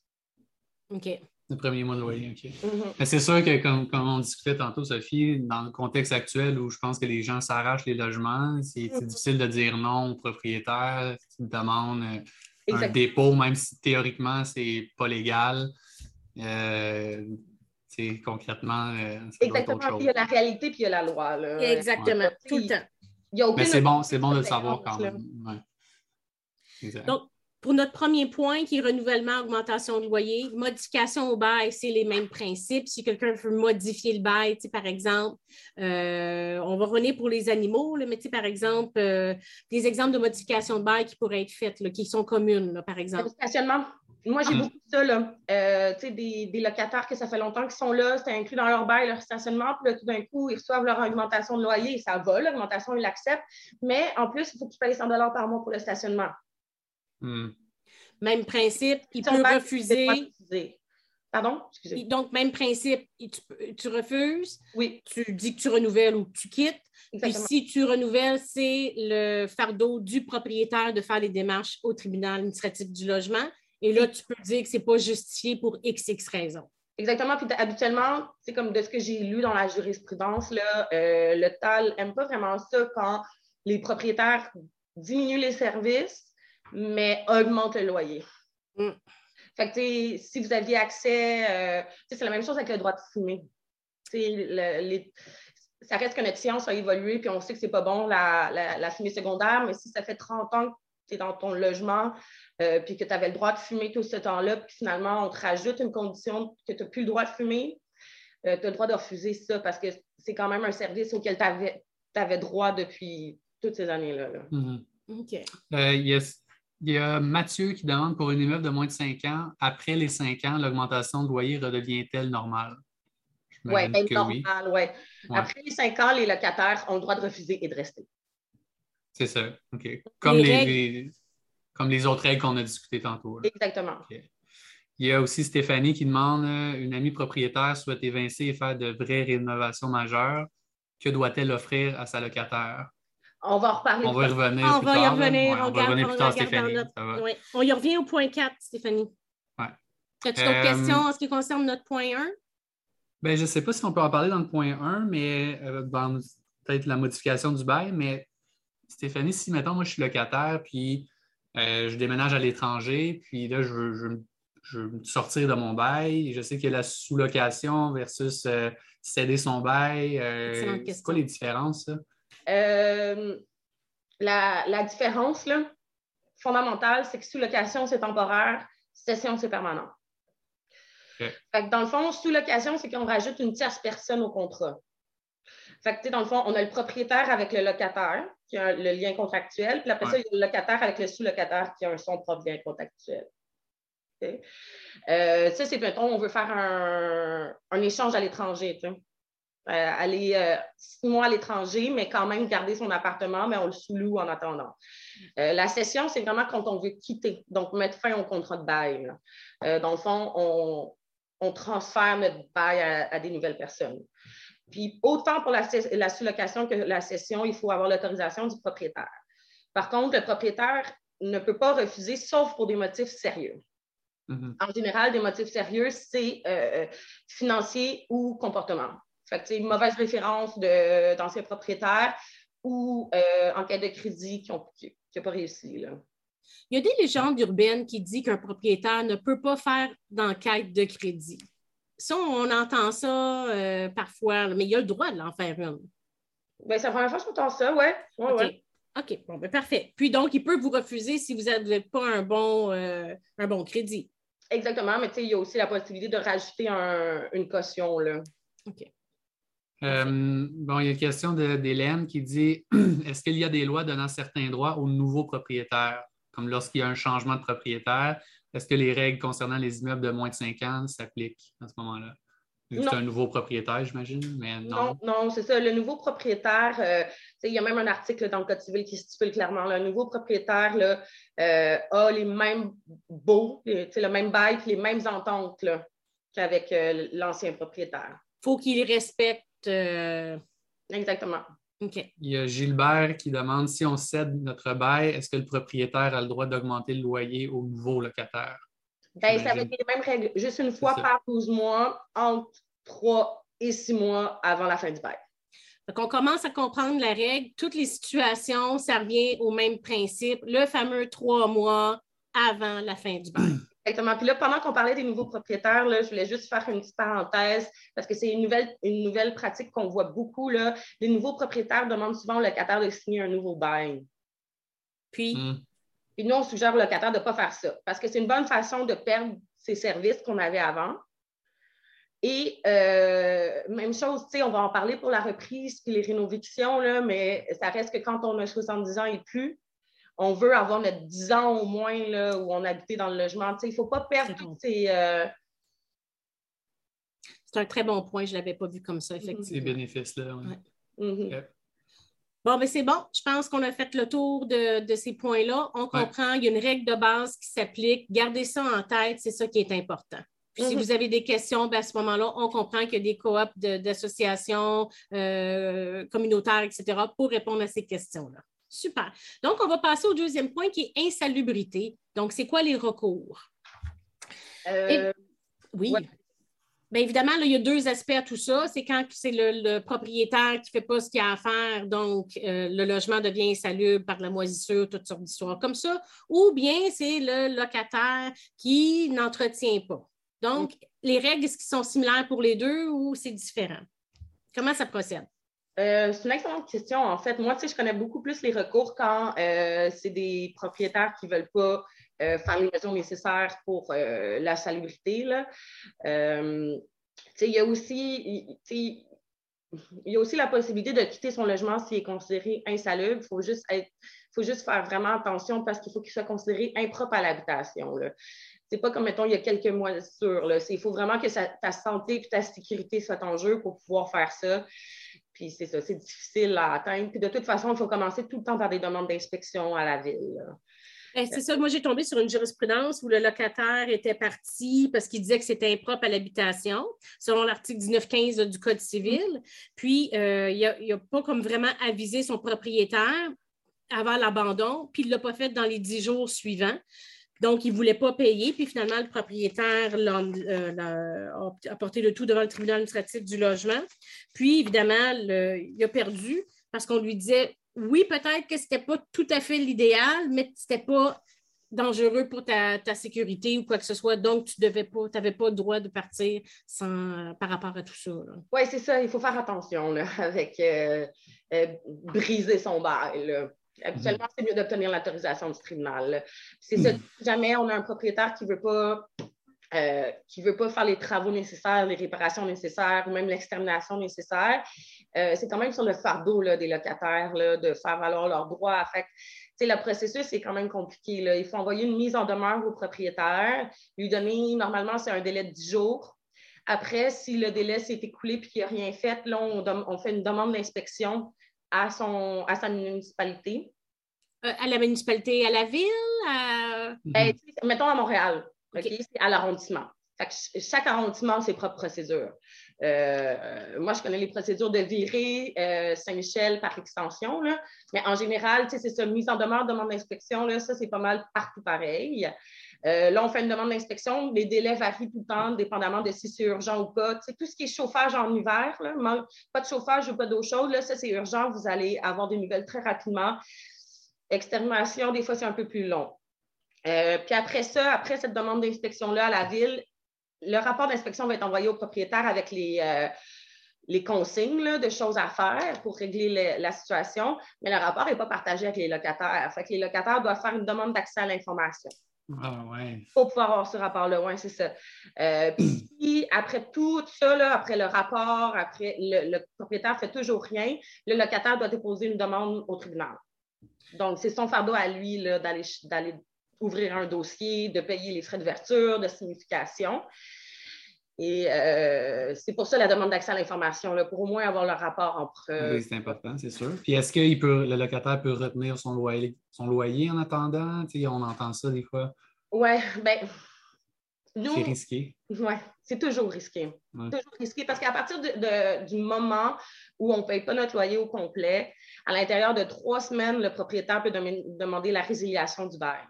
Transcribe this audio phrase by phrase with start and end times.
[0.89, 1.09] OK.
[1.51, 2.51] Le premier mois de loyer, OK.
[2.51, 3.05] Mm-hmm.
[3.05, 6.99] C'est sûr que, comme, on discutait tantôt, Sophie, dans le contexte actuel où je pense
[6.99, 9.05] que les gens s'arrachent les logements, c'est mm-hmm.
[9.05, 14.89] difficile de dire non au propriétaire qui demande euh, un dépôt, même si théoriquement, c'est
[14.97, 15.69] pas légal.
[16.39, 17.23] Euh,
[18.25, 19.99] concrètement, euh, Exactement.
[19.99, 21.39] il y a la réalité puis il y a la loi.
[21.63, 23.55] Exactement, tout le temps.
[23.57, 25.19] Mais c'est bon, c'est bon de le savoir quand même.
[27.07, 27.23] Donc,
[27.65, 32.05] pour notre premier point, qui est renouvellement, augmentation de loyer, modification au bail, c'est les
[32.05, 32.87] mêmes principes.
[32.89, 35.39] Si quelqu'un veut modifier le bail, par exemple,
[35.81, 39.35] euh, on va revenir pour les animaux, mais par exemple, euh,
[39.71, 43.25] des exemples de modification de bail qui pourraient être faites, qui sont communes, par exemple.
[43.25, 43.87] Le stationnement.
[44.27, 44.59] Moi, j'ai Mm.
[44.59, 45.35] beaucoup de ça, là.
[45.51, 48.57] Euh, tu sais, des, des locataires que ça fait longtemps qu'ils sont là, c'est inclus
[48.57, 51.63] dans leur bail, leur stationnement, puis là, tout d'un coup, ils reçoivent leur augmentation de
[51.63, 53.45] loyer, et ça va, l'augmentation, ils l'acceptent.
[53.83, 56.31] Mais en plus, il faut qu'ils payent 100 par mois pour le stationnement.
[57.21, 57.49] Hmm.
[58.21, 60.79] Même principe, il peut bail, refuser.
[61.31, 61.63] Pardon?
[61.71, 62.05] Excusez.
[62.05, 63.09] Donc, même principe,
[63.77, 66.81] tu, refuses, Oui, tu dis que tu renouvelles ou que tu quittes.
[67.21, 72.37] Puis si tu renouvelles, c'est le fardeau du propriétaire de faire les démarches au tribunal
[72.37, 73.51] administratif du logement.
[73.85, 76.71] Et là, tu peux dire que ce n'est pas justifié pour XX raisons.
[76.97, 77.37] Exactement.
[77.37, 81.51] Puis habituellement, c'est comme de ce que j'ai lu dans la jurisprudence, là, euh, le
[81.61, 83.23] TAL n'aime pas vraiment ça quand
[83.67, 84.51] les propriétaires
[84.97, 86.25] diminuent les services,
[86.73, 88.25] mais augmentent le loyer.
[88.77, 88.91] Mm.
[89.55, 93.01] Fait que, si vous aviez accès, euh, c'est la même chose avec le droit de
[93.13, 93.43] fumer.
[94.15, 95.13] Le- les-
[95.83, 98.51] ça reste que notre science a évolué, puis on sait que c'est pas bon la,
[98.51, 100.77] la- la fumée secondaire, mais si ça fait 30 ans que
[101.09, 102.13] tu es dans ton logement,
[102.63, 105.31] euh, puis que tu avais le droit de fumer tout ce temps-là, puis finalement, on
[105.31, 107.79] te rajoute une condition que tu n'as plus le droit de fumer,
[108.45, 109.87] tu as le droit de refuser ça parce que
[110.19, 111.45] c'est quand même un service auquel tu
[112.21, 114.29] avais, droit depuis toutes ces années-là.
[114.29, 114.41] là.
[114.51, 114.85] Mhm.
[115.09, 115.35] OK.
[115.75, 116.19] Euh, il, y a,
[116.81, 119.97] il y a Mathieu qui demande pour un immeuble de moins de 5 ans, après
[119.97, 122.77] les 5 ans, l'augmentation de loyer redevient-elle normale?
[123.65, 124.43] Oui, J'imagine ben, que oui.
[124.43, 124.95] normal, ouais.
[125.31, 125.39] Ouais.
[125.39, 128.07] Après les cinq ans, les locataires ont le droit de refuser et de rester.
[129.15, 129.43] C'est ça.
[129.73, 129.89] OK.
[130.19, 131.11] Comme Les les, règles- les-
[131.75, 133.41] comme les autres règles qu'on a discutées tantôt.
[133.41, 133.49] là.
[133.53, 133.99] Exactement.
[134.99, 138.79] Il y a aussi Stéphanie qui demande euh, une amie propriétaire souhaite évincer et faire
[138.79, 140.47] de vraies rénovations majeures.
[141.03, 142.89] Que doit-elle offrir à sa locataire?
[143.43, 144.07] On va en reparler.
[144.07, 145.53] On va y revenir On plus va y tard, revenir.
[145.53, 146.75] Ouais, on on va garde- revenir on plus tard, regarde Stéphanie.
[146.75, 147.39] notre-.
[147.55, 149.11] On y revient au point 4, Stéphanie.
[149.59, 149.67] Ouais.
[150.25, 152.31] As-tu d'autres Euh, questions en ce qui concerne notre point 1?
[153.21, 155.61] Ben, je ne sais pas si on peut en parler dans le point 1, mais
[155.63, 156.19] euh, dans
[156.65, 158.27] peut-être la modification du bail, mais
[158.89, 161.11] Stéphanie, si mettons, moi je suis locataire, puis
[161.57, 163.93] euh, je déménage à l'étranger, puis là, je veux,
[164.63, 168.71] je, veux sortir de mon bail, je sais qu'il y a la sous-location versus euh,
[169.03, 170.19] céder son bail.
[170.19, 171.89] euh, c'est quoi les différences?
[172.49, 173.39] Euh,
[174.21, 175.71] la, la différence là,
[176.39, 179.89] fondamentale, c'est que sous-location, c'est temporaire, cession, c'est permanent.
[181.21, 181.33] OK.
[181.53, 184.79] Fait que dans le fond, sous-location, c'est qu'on rajoute une tierce personne au contrat.
[185.85, 188.93] Fait que, dans le fond, on a le propriétaire avec le locataire, qui a le
[188.93, 191.91] lien contractuel, puis après ça, il y a le locataire avec le sous-locataire qui a
[191.91, 193.27] un son propre lien contractuel.
[194.23, 194.29] OK?
[195.11, 198.81] Euh, ça, c'est, mettons, on veut faire un, un échange à l'étranger.
[199.67, 203.67] Euh, aller euh, six mois à l'étranger, mais quand même garder son appartement, mais on
[203.67, 204.75] le sous-loue en attendant.
[205.39, 208.65] Euh, la cession, c'est vraiment quand on veut quitter, donc mettre fin au contrat de
[208.65, 209.11] bail.
[209.63, 210.95] dans le fond, on,
[211.41, 214.01] on transfère notre bail à, à des nouvelles personnes.
[214.71, 215.69] Puis autant pour la,
[216.09, 219.11] sous-location que la cession, il faut avoir l'autorisation du propriétaire.
[219.73, 223.63] Par contre, le propriétaire ne peut pas refuser, sauf pour des motifs sérieux.
[224.29, 224.57] Mhm.
[224.61, 226.87] En général, des motifs sérieux, c'est euh,
[227.29, 228.93] financier ou comportement.
[229.29, 232.15] Fait que, une mauvaise référence de- d'anciens propriétaires
[232.63, 234.67] ou euh, enquête de crédit qui n'ont
[235.23, 235.79] pas réussi.
[235.79, 235.91] Là.
[236.71, 240.73] Il y a des légendes urbaines qui disent qu'un propriétaire ne peut pas faire d'enquête
[240.73, 241.39] de crédit.
[242.07, 245.79] Ça, on entend ça euh, parfois, mais il a le droit de l'en faire une.
[246.67, 247.97] Ben, c'est la première fois que j'entends ça, ouais.
[248.19, 248.39] ouais, OK.
[248.41, 248.63] ouais.
[248.99, 249.95] OK, bon, ben parfait.
[249.97, 253.65] Puis donc, il peut vous refuser si vous n'avez pas un bon, euh, un bon
[253.65, 254.11] crédit.
[254.51, 257.99] Exactement, mais tu sais, il y a aussi la possibilité de rajouter un- une caution.
[257.99, 258.23] Là.
[259.83, 262.67] Euh, bon, il y a une question de- d'Hélène qui dit
[263.07, 266.83] Est-ce qu'il y a des lois donnant certains droits aux nouveaux propriétaires, comme lorsqu'il y
[266.83, 268.21] a un changement de propriétaire?
[268.55, 271.75] Est-ce que les règles concernant les immeubles de moins de 5 ans s'appliquent à ce
[271.79, 272.15] moment-là?
[272.71, 274.95] C'est un nouveau propriétaire, j'imagine, mais non.
[274.95, 275.61] Non, non, c'est ça.
[275.61, 277.05] Le nouveau propriétaire, euh,
[277.45, 279.87] il y a même un article dans le Code civil qui stipule clairement, là, le
[279.89, 281.01] nouveau propriétaire là,
[281.41, 282.73] euh, a les mêmes
[283.09, 285.65] baux, les- sais, le même bail, les mêmes ententes
[286.33, 288.19] qu'avec euh, l'ancien propriétaire.
[288.43, 289.45] faut qu'il respecte.
[289.69, 290.37] euh,
[290.91, 291.43] Exactement.
[292.21, 296.15] Il y a Gilbert qui demande si on cède notre bail, est-ce que le propriétaire
[296.15, 298.59] a le droit d'augmenter le loyer au nouveau locataire?
[299.15, 302.51] Ben, ça avait été les mêmes règles, juste une fois par 12 mois, entre
[302.85, 305.17] 3 et 6 mois avant la fin du bail.
[305.87, 307.51] Donc, on commence à comprendre la règle.
[307.57, 312.01] Toutes les situations, ça revient au même principe, le fameux trois mois
[312.33, 313.59] avant la fin du bail.
[313.87, 314.17] Exactement.
[314.17, 316.97] Puis là, pendant qu'on parlait des nouveaux propriétaires, là, je voulais juste faire une petite
[316.97, 320.49] parenthèse parce que c'est une nouvelle, une nouvelle pratique qu'on voit beaucoup.
[320.49, 320.75] Là.
[321.01, 324.03] Les nouveaux propriétaires demandent souvent au locataire de signer un nouveau bail.
[325.11, 325.55] Puis, Hmm.
[326.17, 328.27] Puis nous, on suggère au locataire de ne pas faire ça parce que c'est une
[328.27, 330.97] bonne façon de perdre ces services qu'on avait avant.
[332.23, 337.03] Et euh, même chose, on va en parler pour la reprise puis les rénovictions, là,
[337.03, 339.59] mais ça reste que quand on a 70 ans et plus,
[340.17, 343.19] on veut avoir notre 10 ans au moins là, où on a habité dans le
[343.19, 343.57] logement.
[343.63, 344.87] il ne faut pas perdre tous ces.
[344.89, 345.27] Euh,
[347.53, 349.45] C'est un très bon point, je ne l'avais pas vu comme ça, effectivement.
[349.45, 350.37] Ces bénéfices-là.
[350.99, 351.45] Mm-hmm.
[352.45, 353.05] Bon, ben c'est bon.
[353.15, 355.71] Je pense qu'on a fait le tour de, ces points-là.
[355.75, 358.11] On comprend, il y a une règle de base qui s'applique.
[358.11, 360.21] Gardez ça en tête, c'est ça qui est important.
[360.53, 360.83] Puis si mhm.
[360.83, 363.51] vous avez des questions, ben, à ce moment-là, on comprend qu'il y a des coops
[363.57, 366.85] d'associations euh, communautaires, etc.,
[367.17, 368.41] pour répondre à ces questions-là.
[368.75, 369.13] Super.
[369.41, 371.97] Donc, on va passer au deuxième point qui est insalubrité.
[372.17, 373.41] Donc, c'est quoi les recours?
[374.67, 375.13] Euh,
[375.73, 375.95] oui.
[376.91, 378.67] Bien évidemment, il y a deux aspects à tout ça.
[378.67, 382.37] C'est quand c'est le, propriétaire qui ne fait pas ce qu'il a à faire, donc
[382.37, 386.91] euh, le logement devient insalubre par la moisissure, toutes sortes d'histoires comme ça, ou bien
[386.91, 390.09] c'est le locataire qui n'entretient pas.
[390.43, 393.83] Donc, les règles, est-ce qu'ils sont similaires pour les deux ou c'est différent?
[394.53, 395.27] Comment ça procède?
[395.79, 396.99] Euh, c'est une excellente question.
[397.01, 400.53] En fait, moi, tu sais, je connais beaucoup plus les recours quand euh, c'est des
[400.57, 401.85] propriétaires qui ne veulent pas
[402.23, 405.25] euh, faire les mesures nécessaires pour la salubrité.
[405.25, 405.47] Là.
[406.05, 406.81] il
[407.41, 408.59] y a aussi.
[410.07, 413.23] Il y a aussi la possibilité de quitter son logement s'il est considéré insalubre.
[413.23, 413.67] Il faut juste
[414.33, 417.93] faut juste faire vraiment attention parce qu'il faut qu'il soit considéré impropre à l'habitation
[418.71, 420.51] c'est pas comme, mettons, il y a quelques mois sûr.
[420.69, 421.29] Il faut vraiment que
[421.61, 424.67] ta santé et ta sécurité soient en jeu pour pouvoir faire ça.
[425.35, 427.11] Puis c'est ça, c'est difficile à atteindre.
[427.11, 429.85] Puis de toute façon, il faut commencer tout le temps par des demandes d'inspection à
[429.85, 430.41] la ville.
[431.15, 431.57] Ben, c'est ça.
[431.57, 435.45] Moi, j'ai tombé sur une jurisprudence où le locataire était parti parce qu'il disait que
[435.45, 436.85] c'était impropre à l'habitation,
[437.21, 439.43] selon l'article 1915 du Code civil.
[439.77, 443.31] Puis, euh, il n'a pas comme vraiment avisé son propriétaire
[443.91, 446.79] avant l'abandon, puis il ne l'a pas fait dans les dix jours suivants.
[447.41, 452.27] Donc, il ne voulait pas payer, puis finalement, le propriétaire euh, a porté le tout
[452.27, 453.83] devant le tribunal administratif du logement.
[454.35, 458.99] Puis, évidemment, il a perdu parce qu'on lui disait oui, peut-être que ce n'était pas
[459.13, 461.21] tout à fait l'idéal, mais ce n'était pas
[461.71, 464.17] dangereux pour ta, sécurité ou quoi que ce soit.
[464.17, 468.13] Donc, tu n'avais pas, pas le droit de partir sans, par rapport à tout ça.
[468.53, 469.03] Oui, c'est ça.
[469.03, 471.07] Il faut faire attention avec euh,
[471.53, 473.49] euh, briser son bail.
[473.83, 476.25] Habituellement, c'est mieux d'obtenir l'autorisation du tribunal.
[476.61, 479.07] C'est ça, jamais on a un propriétaire qui ne veut pas
[479.75, 484.63] euh, qui veut pas faire les travaux nécessaires, les réparations nécessaires ou même l'extermination nécessaire,
[485.17, 488.47] euh, c'est quand même sur le fardeau là, des locataires là, de faire valoir leurs
[488.47, 488.85] droits.
[488.93, 489.05] Fait
[489.61, 491.23] le processus est quand même compliqué.
[491.23, 491.37] Là.
[491.37, 495.43] Il faut envoyer une mise en demeure au propriétaire, lui donner, normalement, c'est un délai
[495.43, 496.19] de 10 jours.
[496.67, 499.99] Après, si le délai s'est écoulé et qu'il n'y a rien fait, là, on, on
[499.99, 501.33] fait une demande d'inspection
[501.75, 503.73] à, son, à sa municipalité.
[504.45, 505.89] Euh, à la municipalité, à la ville?
[507.05, 507.33] Ben,
[507.63, 508.45] mettons à Montréal.
[508.75, 509.87] C'est à l'arrondissement.
[510.61, 512.33] Chaque arrondissement a ses propres procédures.
[512.83, 517.41] Euh, moi, je connais les procédures de virer euh, Saint-Michel par extension,
[517.93, 521.63] mais en général, c'est ça, mise en demeure, demande d'inspection, ça, c'est pas mal partout
[521.63, 522.29] pareil.
[522.87, 524.33] Euh, là, on fait une demande d'inspection.
[524.33, 527.15] Les délais varient tout le temps, dépendamment de si c'est urgent ou pas.
[527.15, 528.79] tout ce qui est chauffage en hiver,
[529.53, 531.51] pas de chauffage ou pas d'eau chaude, là, ça, c'est urgent.
[531.51, 533.39] Vous allez avoir des nouvelles très rapidement.
[534.29, 536.11] Extermination, des fois, c'est un peu plus long.
[536.87, 539.83] Euh, puis après ça, après cette demande d'inspection-là à la ville,
[540.43, 545.29] le rapport d'inspection va être envoyé au propriétaire avec les, euh, consignes de choses à
[545.29, 549.51] faire pour régler la situation, mais le rapport n'est pas partagé avec les locataires.
[549.55, 551.91] Fait que les locataires doivent faire une demande d'accès à l'information.
[552.43, 553.03] Ah ouais.
[553.13, 554.73] Pour pouvoir avoir ce rapport-là, oui, c'est ça.
[555.21, 560.77] Euh, puis après tout ça, après le rapport, après le, propriétaire ne fait toujours rien,
[561.07, 563.17] le locataire doit déposer une demande au tribunal.
[563.99, 566.15] Donc, c'est son fardeau à lui d'aller
[566.61, 570.03] ouvrir un dossier, de payer les frais d'ouverture, de signification.
[571.19, 574.73] Et euh, c'est pour ça la demande d'accès à l'information, pour au moins avoir le
[574.73, 575.75] rapport en preuve.
[575.75, 576.71] Oui, c'est important, c'est sûr.
[576.83, 580.85] Puis est-ce que le locataire peut retenir son loyer, son loyer en attendant?
[580.95, 582.13] on entend ça des fois.
[582.51, 582.71] Oui,
[583.05, 583.19] bien.
[584.37, 585.17] C'est risqué.
[585.31, 586.73] Oui, c'est toujours risqué.
[586.93, 588.21] Toujours risqué parce qu'à partir
[588.85, 589.57] du moment
[590.01, 591.73] où on ne paye pas notre loyer au complet,
[592.05, 596.01] à l'intérieur de trois semaines, le propriétaire peut demander la résiliation du bail.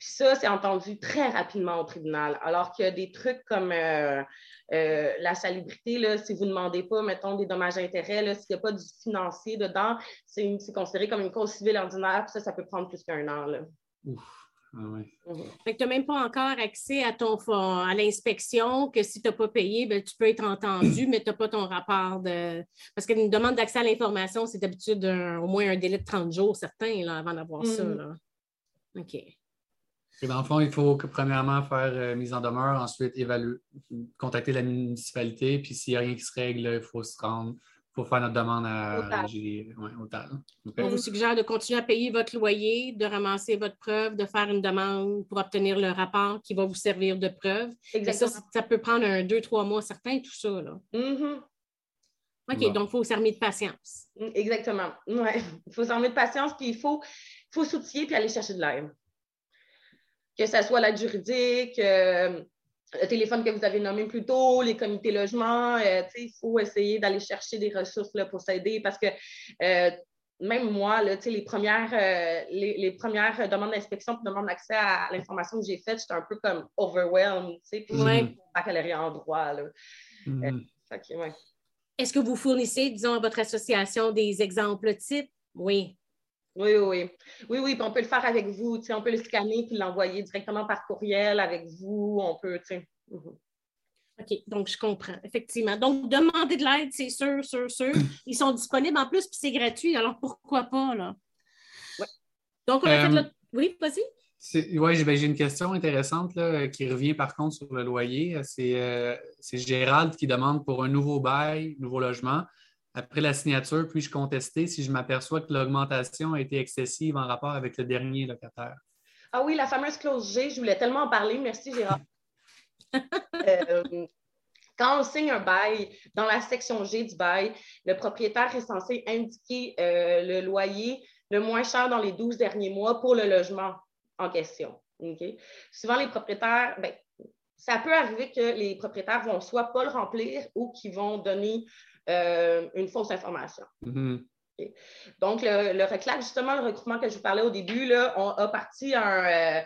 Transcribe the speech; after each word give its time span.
Puis 0.00 0.08
ça, 0.12 0.34
c'est 0.34 0.48
entendu 0.48 0.98
très 0.98 1.28
rapidement 1.28 1.78
au 1.78 1.84
tribunal. 1.84 2.40
Alors 2.42 2.72
qu'il 2.72 2.86
y 2.86 2.88
a 2.88 2.90
des 2.90 3.12
trucs 3.12 3.44
comme 3.44 3.70
euh, 3.70 4.22
euh, 4.72 5.12
la 5.20 5.34
salubrité, 5.34 5.98
là, 5.98 6.16
si 6.16 6.32
vous 6.32 6.46
ne 6.46 6.48
demandez 6.48 6.84
pas, 6.84 7.02
mettons, 7.02 7.36
des 7.36 7.44
dommages 7.44 7.76
intérêts, 7.76 8.34
s'il 8.34 8.46
n'y 8.48 8.56
a 8.56 8.60
pas 8.60 8.72
du 8.72 8.84
financier 9.02 9.58
dedans, 9.58 9.98
c'est 10.24 10.56
considéré 10.74 11.06
comme 11.06 11.20
une 11.20 11.30
cause 11.30 11.52
civile 11.52 11.76
ordinaire, 11.76 12.24
puis 12.24 12.32
ça, 12.32 12.40
ça 12.40 12.52
peut 12.52 12.64
prendre 12.64 12.88
plus 12.88 13.04
qu'un 13.04 13.28
an. 13.28 13.44
Là. 13.44 13.60
Ouf. 14.06 14.22
Ah 14.72 14.78
ouais. 14.78 15.12
Mhm. 15.26 15.44
tu 15.66 15.76
n'as 15.80 15.86
même 15.86 16.06
pas 16.06 16.24
encore 16.24 16.58
accès 16.58 17.02
à 17.02 17.12
ton 17.12 17.36
à 17.36 17.92
l'inspection, 17.94 18.88
que 18.88 19.02
si 19.02 19.20
tu 19.20 19.28
n'as 19.28 19.34
pas 19.34 19.48
payé, 19.48 19.84
ben, 19.84 20.02
tu 20.02 20.16
peux 20.16 20.28
être 20.28 20.44
entendu, 20.44 21.08
mais 21.08 21.18
tu 21.18 21.28
n'as 21.28 21.36
pas 21.36 21.48
ton 21.48 21.66
rapport 21.66 22.20
de. 22.20 22.64
Parce 22.94 23.04
qu'une 23.06 23.28
demande 23.28 23.56
d'accès 23.56 23.80
à 23.80 23.82
l'information, 23.82 24.46
c'est 24.46 24.58
d'habitude 24.58 25.04
au 25.04 25.46
moins 25.46 25.68
un 25.68 25.76
délai 25.76 25.98
de 25.98 26.04
30 26.04 26.32
jours, 26.32 26.56
certains, 26.56 27.04
là, 27.04 27.18
avant 27.18 27.34
d'avoir 27.34 27.66
ça. 27.66 27.84
Mhm. 27.84 27.98
Là. 27.98 28.14
OK 28.96 29.39
dans 30.26 30.38
le 30.38 30.44
fond, 30.44 30.60
il 30.60 30.70
faut 30.70 30.96
que, 30.96 31.06
premièrement 31.06 31.62
faire 31.62 31.92
euh, 31.94 32.14
mise 32.14 32.32
en 32.34 32.40
demeure, 32.40 32.80
ensuite 32.80 33.12
évaluer, 33.16 33.58
contacter 34.18 34.52
la 34.52 34.62
municipalité, 34.62 35.58
puis 35.58 35.74
s'il 35.74 35.92
n'y 35.94 35.96
a 35.96 36.00
rien 36.00 36.14
qui 36.14 36.20
se 36.24 36.32
règle, 36.34 36.78
il 36.80 36.82
faut 36.82 37.02
se 37.02 37.18
rendre, 37.18 37.54
il 37.56 37.60
pour 37.92 38.08
faire 38.08 38.20
notre 38.20 38.34
demande 38.34 38.64
à 38.66 39.00
Au 39.00 39.10
TAL. 39.10 39.26
GD, 39.28 39.74
ouais, 39.76 39.90
au 40.00 40.06
TAL. 40.06 40.30
On 40.78 40.88
vous 40.88 40.98
suggère 40.98 41.34
de 41.34 41.42
continuer 41.42 41.80
à 41.80 41.82
payer 41.82 42.10
votre 42.10 42.36
loyer, 42.36 42.92
de 42.92 43.04
ramasser 43.04 43.56
votre 43.56 43.76
preuve, 43.78 44.16
de 44.16 44.24
faire 44.26 44.48
une 44.48 44.62
demande 44.62 45.26
pour 45.28 45.38
obtenir 45.38 45.78
le 45.78 45.90
rapport 45.90 46.40
qui 46.42 46.54
va 46.54 46.64
vous 46.64 46.74
servir 46.74 47.18
de 47.18 47.28
preuve. 47.28 47.70
Ça, 47.82 47.98
Exactement. 47.98 48.46
ça 48.52 48.62
peut 48.62 48.78
prendre 48.78 49.04
un, 49.04 49.24
deux, 49.24 49.40
trois 49.40 49.64
mois 49.64 49.82
certains, 49.82 50.20
tout 50.20 50.34
ça. 50.34 50.62
Là. 50.62 50.78
Mhm. 50.94 51.40
OK, 52.52 52.58
Bon. 52.58 52.70
donc 52.72 52.88
il 52.88 52.90
faut 52.90 53.04
s'armer 53.04 53.32
de 53.32 53.38
patience. 53.38 54.06
Mm, 54.18 54.28
Exactement. 54.34 54.90
Ouais. 55.06 55.42
Il 55.66 55.72
faut 55.74 55.84
s'en 55.84 55.98
mettre 56.00 56.14
de 56.14 56.20
patience, 56.20 56.56
puis 56.56 56.68
il 56.68 56.76
faut, 56.76 57.02
faut 57.52 57.64
s'outiller 57.64 58.06
puis 58.06 58.14
aller 58.14 58.28
chercher 58.28 58.54
de 58.54 58.60
l'aide. 58.60 58.90
Que 60.40 60.46
ce 60.46 60.62
soit 60.62 60.80
l'aide 60.80 60.96
juridique, 60.96 61.78
euh, 61.78 62.42
le 62.94 63.06
téléphone 63.06 63.44
que 63.44 63.50
vous 63.50 63.62
avez 63.62 63.78
nommé 63.78 64.06
plus 64.06 64.24
tôt, 64.24 64.62
les 64.62 64.74
comités 64.74 65.12
logement, 65.12 65.76
euh, 65.76 66.02
tu 66.04 66.10
sais, 66.10 66.24
il 66.24 66.32
faut 66.40 66.58
essayer 66.58 66.98
d'aller 66.98 67.20
chercher 67.20 67.58
des 67.58 67.68
ressources 67.68 68.14
là, 68.14 68.24
pour 68.24 68.40
s'aider 68.40 68.80
parce 68.80 68.96
que 68.96 69.08
euh, 69.62 69.90
même 70.40 70.70
moi, 70.70 71.02
là, 71.02 71.18
tu 71.18 71.24
sais, 71.24 71.30
les, 71.30 71.42
premières, 71.42 71.92
euh, 71.92 72.46
les, 72.50 72.78
les 72.78 72.92
premières 72.92 73.50
demandes 73.50 73.72
d'inspection 73.72 74.14
et 74.14 74.24
demandes 74.24 74.46
d'accès 74.46 74.76
à 74.76 75.10
l'information 75.12 75.60
que 75.60 75.66
j'ai 75.66 75.76
faite, 75.76 76.00
j'étais 76.00 76.14
un 76.14 76.24
peu 76.26 76.36
comme 76.42 76.66
overwhelmed, 76.78 77.56
tu 77.70 77.84
sais, 77.84 77.86
mon 77.90 78.34
baccalauréat 78.54 79.02
en 79.02 79.10
droit. 79.10 79.52
Là. 79.52 79.64
Fait 80.24 81.00
que, 81.00 81.18
ouais. 81.18 81.34
Est-ce 81.98 82.14
que 82.14 82.18
vous 82.18 82.36
fournissez, 82.36 82.88
disons, 82.88 83.12
à 83.12 83.18
votre 83.18 83.40
association 83.40 84.10
des 84.10 84.40
exemples 84.40 84.96
types? 84.96 85.30
Oui. 85.54 85.98
Oui, 86.56 86.74
oui, 86.76 86.78
oui. 86.78 87.10
Oui, 87.48 87.58
oui, 87.60 87.74
puis 87.74 87.82
on 87.82 87.92
peut 87.92 88.00
le 88.00 88.06
faire 88.06 88.24
avec 88.24 88.46
vous. 88.48 88.78
tu 88.78 88.84
sais, 88.86 88.94
On 88.94 89.02
peut 89.02 89.10
le 89.12 89.18
scanner 89.22 89.66
puis 89.66 89.76
l'envoyer 89.76 90.22
directement 90.22 90.66
par 90.66 90.84
courriel 90.86 91.38
avec 91.40 91.66
vous. 91.80 92.18
On 92.20 92.36
peut, 92.40 92.58
tu 92.58 92.64
sais. 92.66 92.88
Mhm. 93.10 93.36
OK, 94.20 94.38
donc 94.48 94.68
je 94.68 94.76
comprends, 94.76 95.16
effectivement. 95.24 95.76
Donc, 95.78 96.10
demander 96.10 96.56
de 96.58 96.64
l'aide, 96.64 96.90
c'est 96.92 97.08
sûr, 97.08 97.42
sûr, 97.44 97.70
sûr. 97.70 97.92
Ils 98.26 98.36
sont 98.36 98.52
disponibles 98.52 98.98
en 98.98 99.08
plus, 99.08 99.22
puis 99.26 99.38
c'est 99.40 99.52
gratuit, 99.52 99.96
alors 99.96 100.18
pourquoi 100.20 100.64
pas, 100.64 100.94
là? 100.94 101.14
Ouais. 101.98 102.06
Donc, 102.66 102.82
on 102.84 102.86
a 102.88 102.96
Euh, 102.96 103.08
fait 103.10 103.22
le... 103.22 103.30
Oui, 103.54 103.76
vas-y. 103.80 104.02
C'est- 104.38 104.78
Ouais, 104.78 104.94
j'ai 104.94 105.04
ben, 105.04 105.16
j'ai 105.16 105.26
une 105.26 105.34
question 105.34 105.72
intéressante 105.72 106.34
là, 106.34 106.42
euh, 106.42 106.66
qui 106.68 106.88
revient 106.88 107.14
par 107.14 107.34
contre 107.34 107.54
sur 107.56 107.72
le 107.72 107.82
loyer. 107.82 108.40
C'est 108.42 108.80
euh, 108.80 109.16
c'est 109.40 109.58
Gérald 109.58 110.16
qui 110.16 110.26
demande 110.26 110.64
pour 110.66 110.82
un 110.84 110.88
nouveau 110.88 111.20
bail, 111.20 111.76
nouveau 111.78 112.00
logement. 112.00 112.42
Après 112.94 113.20
la 113.20 113.32
signature, 113.32 113.86
puis-je 113.88 114.10
contester 114.10 114.66
si 114.66 114.82
je 114.82 114.90
m'aperçois 114.90 115.40
que 115.40 115.52
l'augmentation 115.52 116.34
a 116.34 116.40
été 116.40 116.58
excessive 116.58 117.16
en 117.16 117.26
rapport 117.26 117.50
avec 117.52 117.76
le 117.78 117.84
dernier 117.84 118.26
locataire? 118.26 118.76
Ah 119.32 119.42
oui, 119.44 119.54
la 119.54 119.66
fameuse 119.66 119.96
clause 119.96 120.34
G, 120.34 120.50
je 120.50 120.56
voulais 120.58 120.76
tellement 120.76 121.04
en 121.04 121.08
parler. 121.08 121.38
Merci, 121.38 121.72
Gérard. 121.72 122.00
Euh, 123.46 123.84
quand 124.76 124.98
on 124.98 125.04
signe 125.04 125.30
un 125.30 125.40
bail, 125.40 125.96
dans 126.14 126.24
la 126.24 126.40
section 126.40 126.84
G 126.84 127.04
du 127.04 127.14
bail, 127.14 127.54
le 127.84 127.94
propriétaire 127.94 128.54
est 128.54 128.60
censé 128.60 129.04
indiquer 129.06 129.74
euh, 129.78 130.22
le 130.22 130.40
loyer 130.40 131.00
le 131.30 131.40
moins 131.40 131.62
cher 131.62 131.88
dans 131.88 132.02
les 132.02 132.12
12 132.12 132.36
derniers 132.36 132.70
mois 132.70 133.00
pour 133.00 133.14
le 133.14 133.28
logement 133.28 133.74
en 134.18 134.28
question. 134.28 134.80
Souvent, 135.72 135.96
les 135.96 136.08
propriétaires, 136.08 136.76
ben, 136.80 136.92
ça 137.56 137.78
peut 137.78 137.94
arriver 137.94 138.32
que 138.32 138.56
les 138.56 138.76
propriétaires 138.76 139.22
vont 139.22 139.40
soit 139.40 139.72
pas 139.72 139.84
le 139.84 139.90
remplir 139.90 140.42
ou 140.54 140.72
qu'ils 140.72 140.94
vont 140.94 141.18
donner 141.18 141.64
euh, 142.08 142.68
une 142.74 142.88
fausse 142.88 143.10
information. 143.10 143.64
Mhm. 143.82 144.26
Donc, 145.18 145.40
le, 145.42 145.72
le 145.72 145.84
RECLAC, 145.84 146.20
justement, 146.20 146.54
le 146.54 146.66
recrutement 146.66 146.98
que 146.98 147.08
je 147.08 147.14
vous 147.16 147.22
parlais 147.22 147.42
au 147.42 147.50
début, 147.50 147.86
là, 147.86 148.12
on 148.16 148.28
a 148.30 148.48
parti 148.48 148.94
un, 148.94 149.24
euh, 149.24 149.60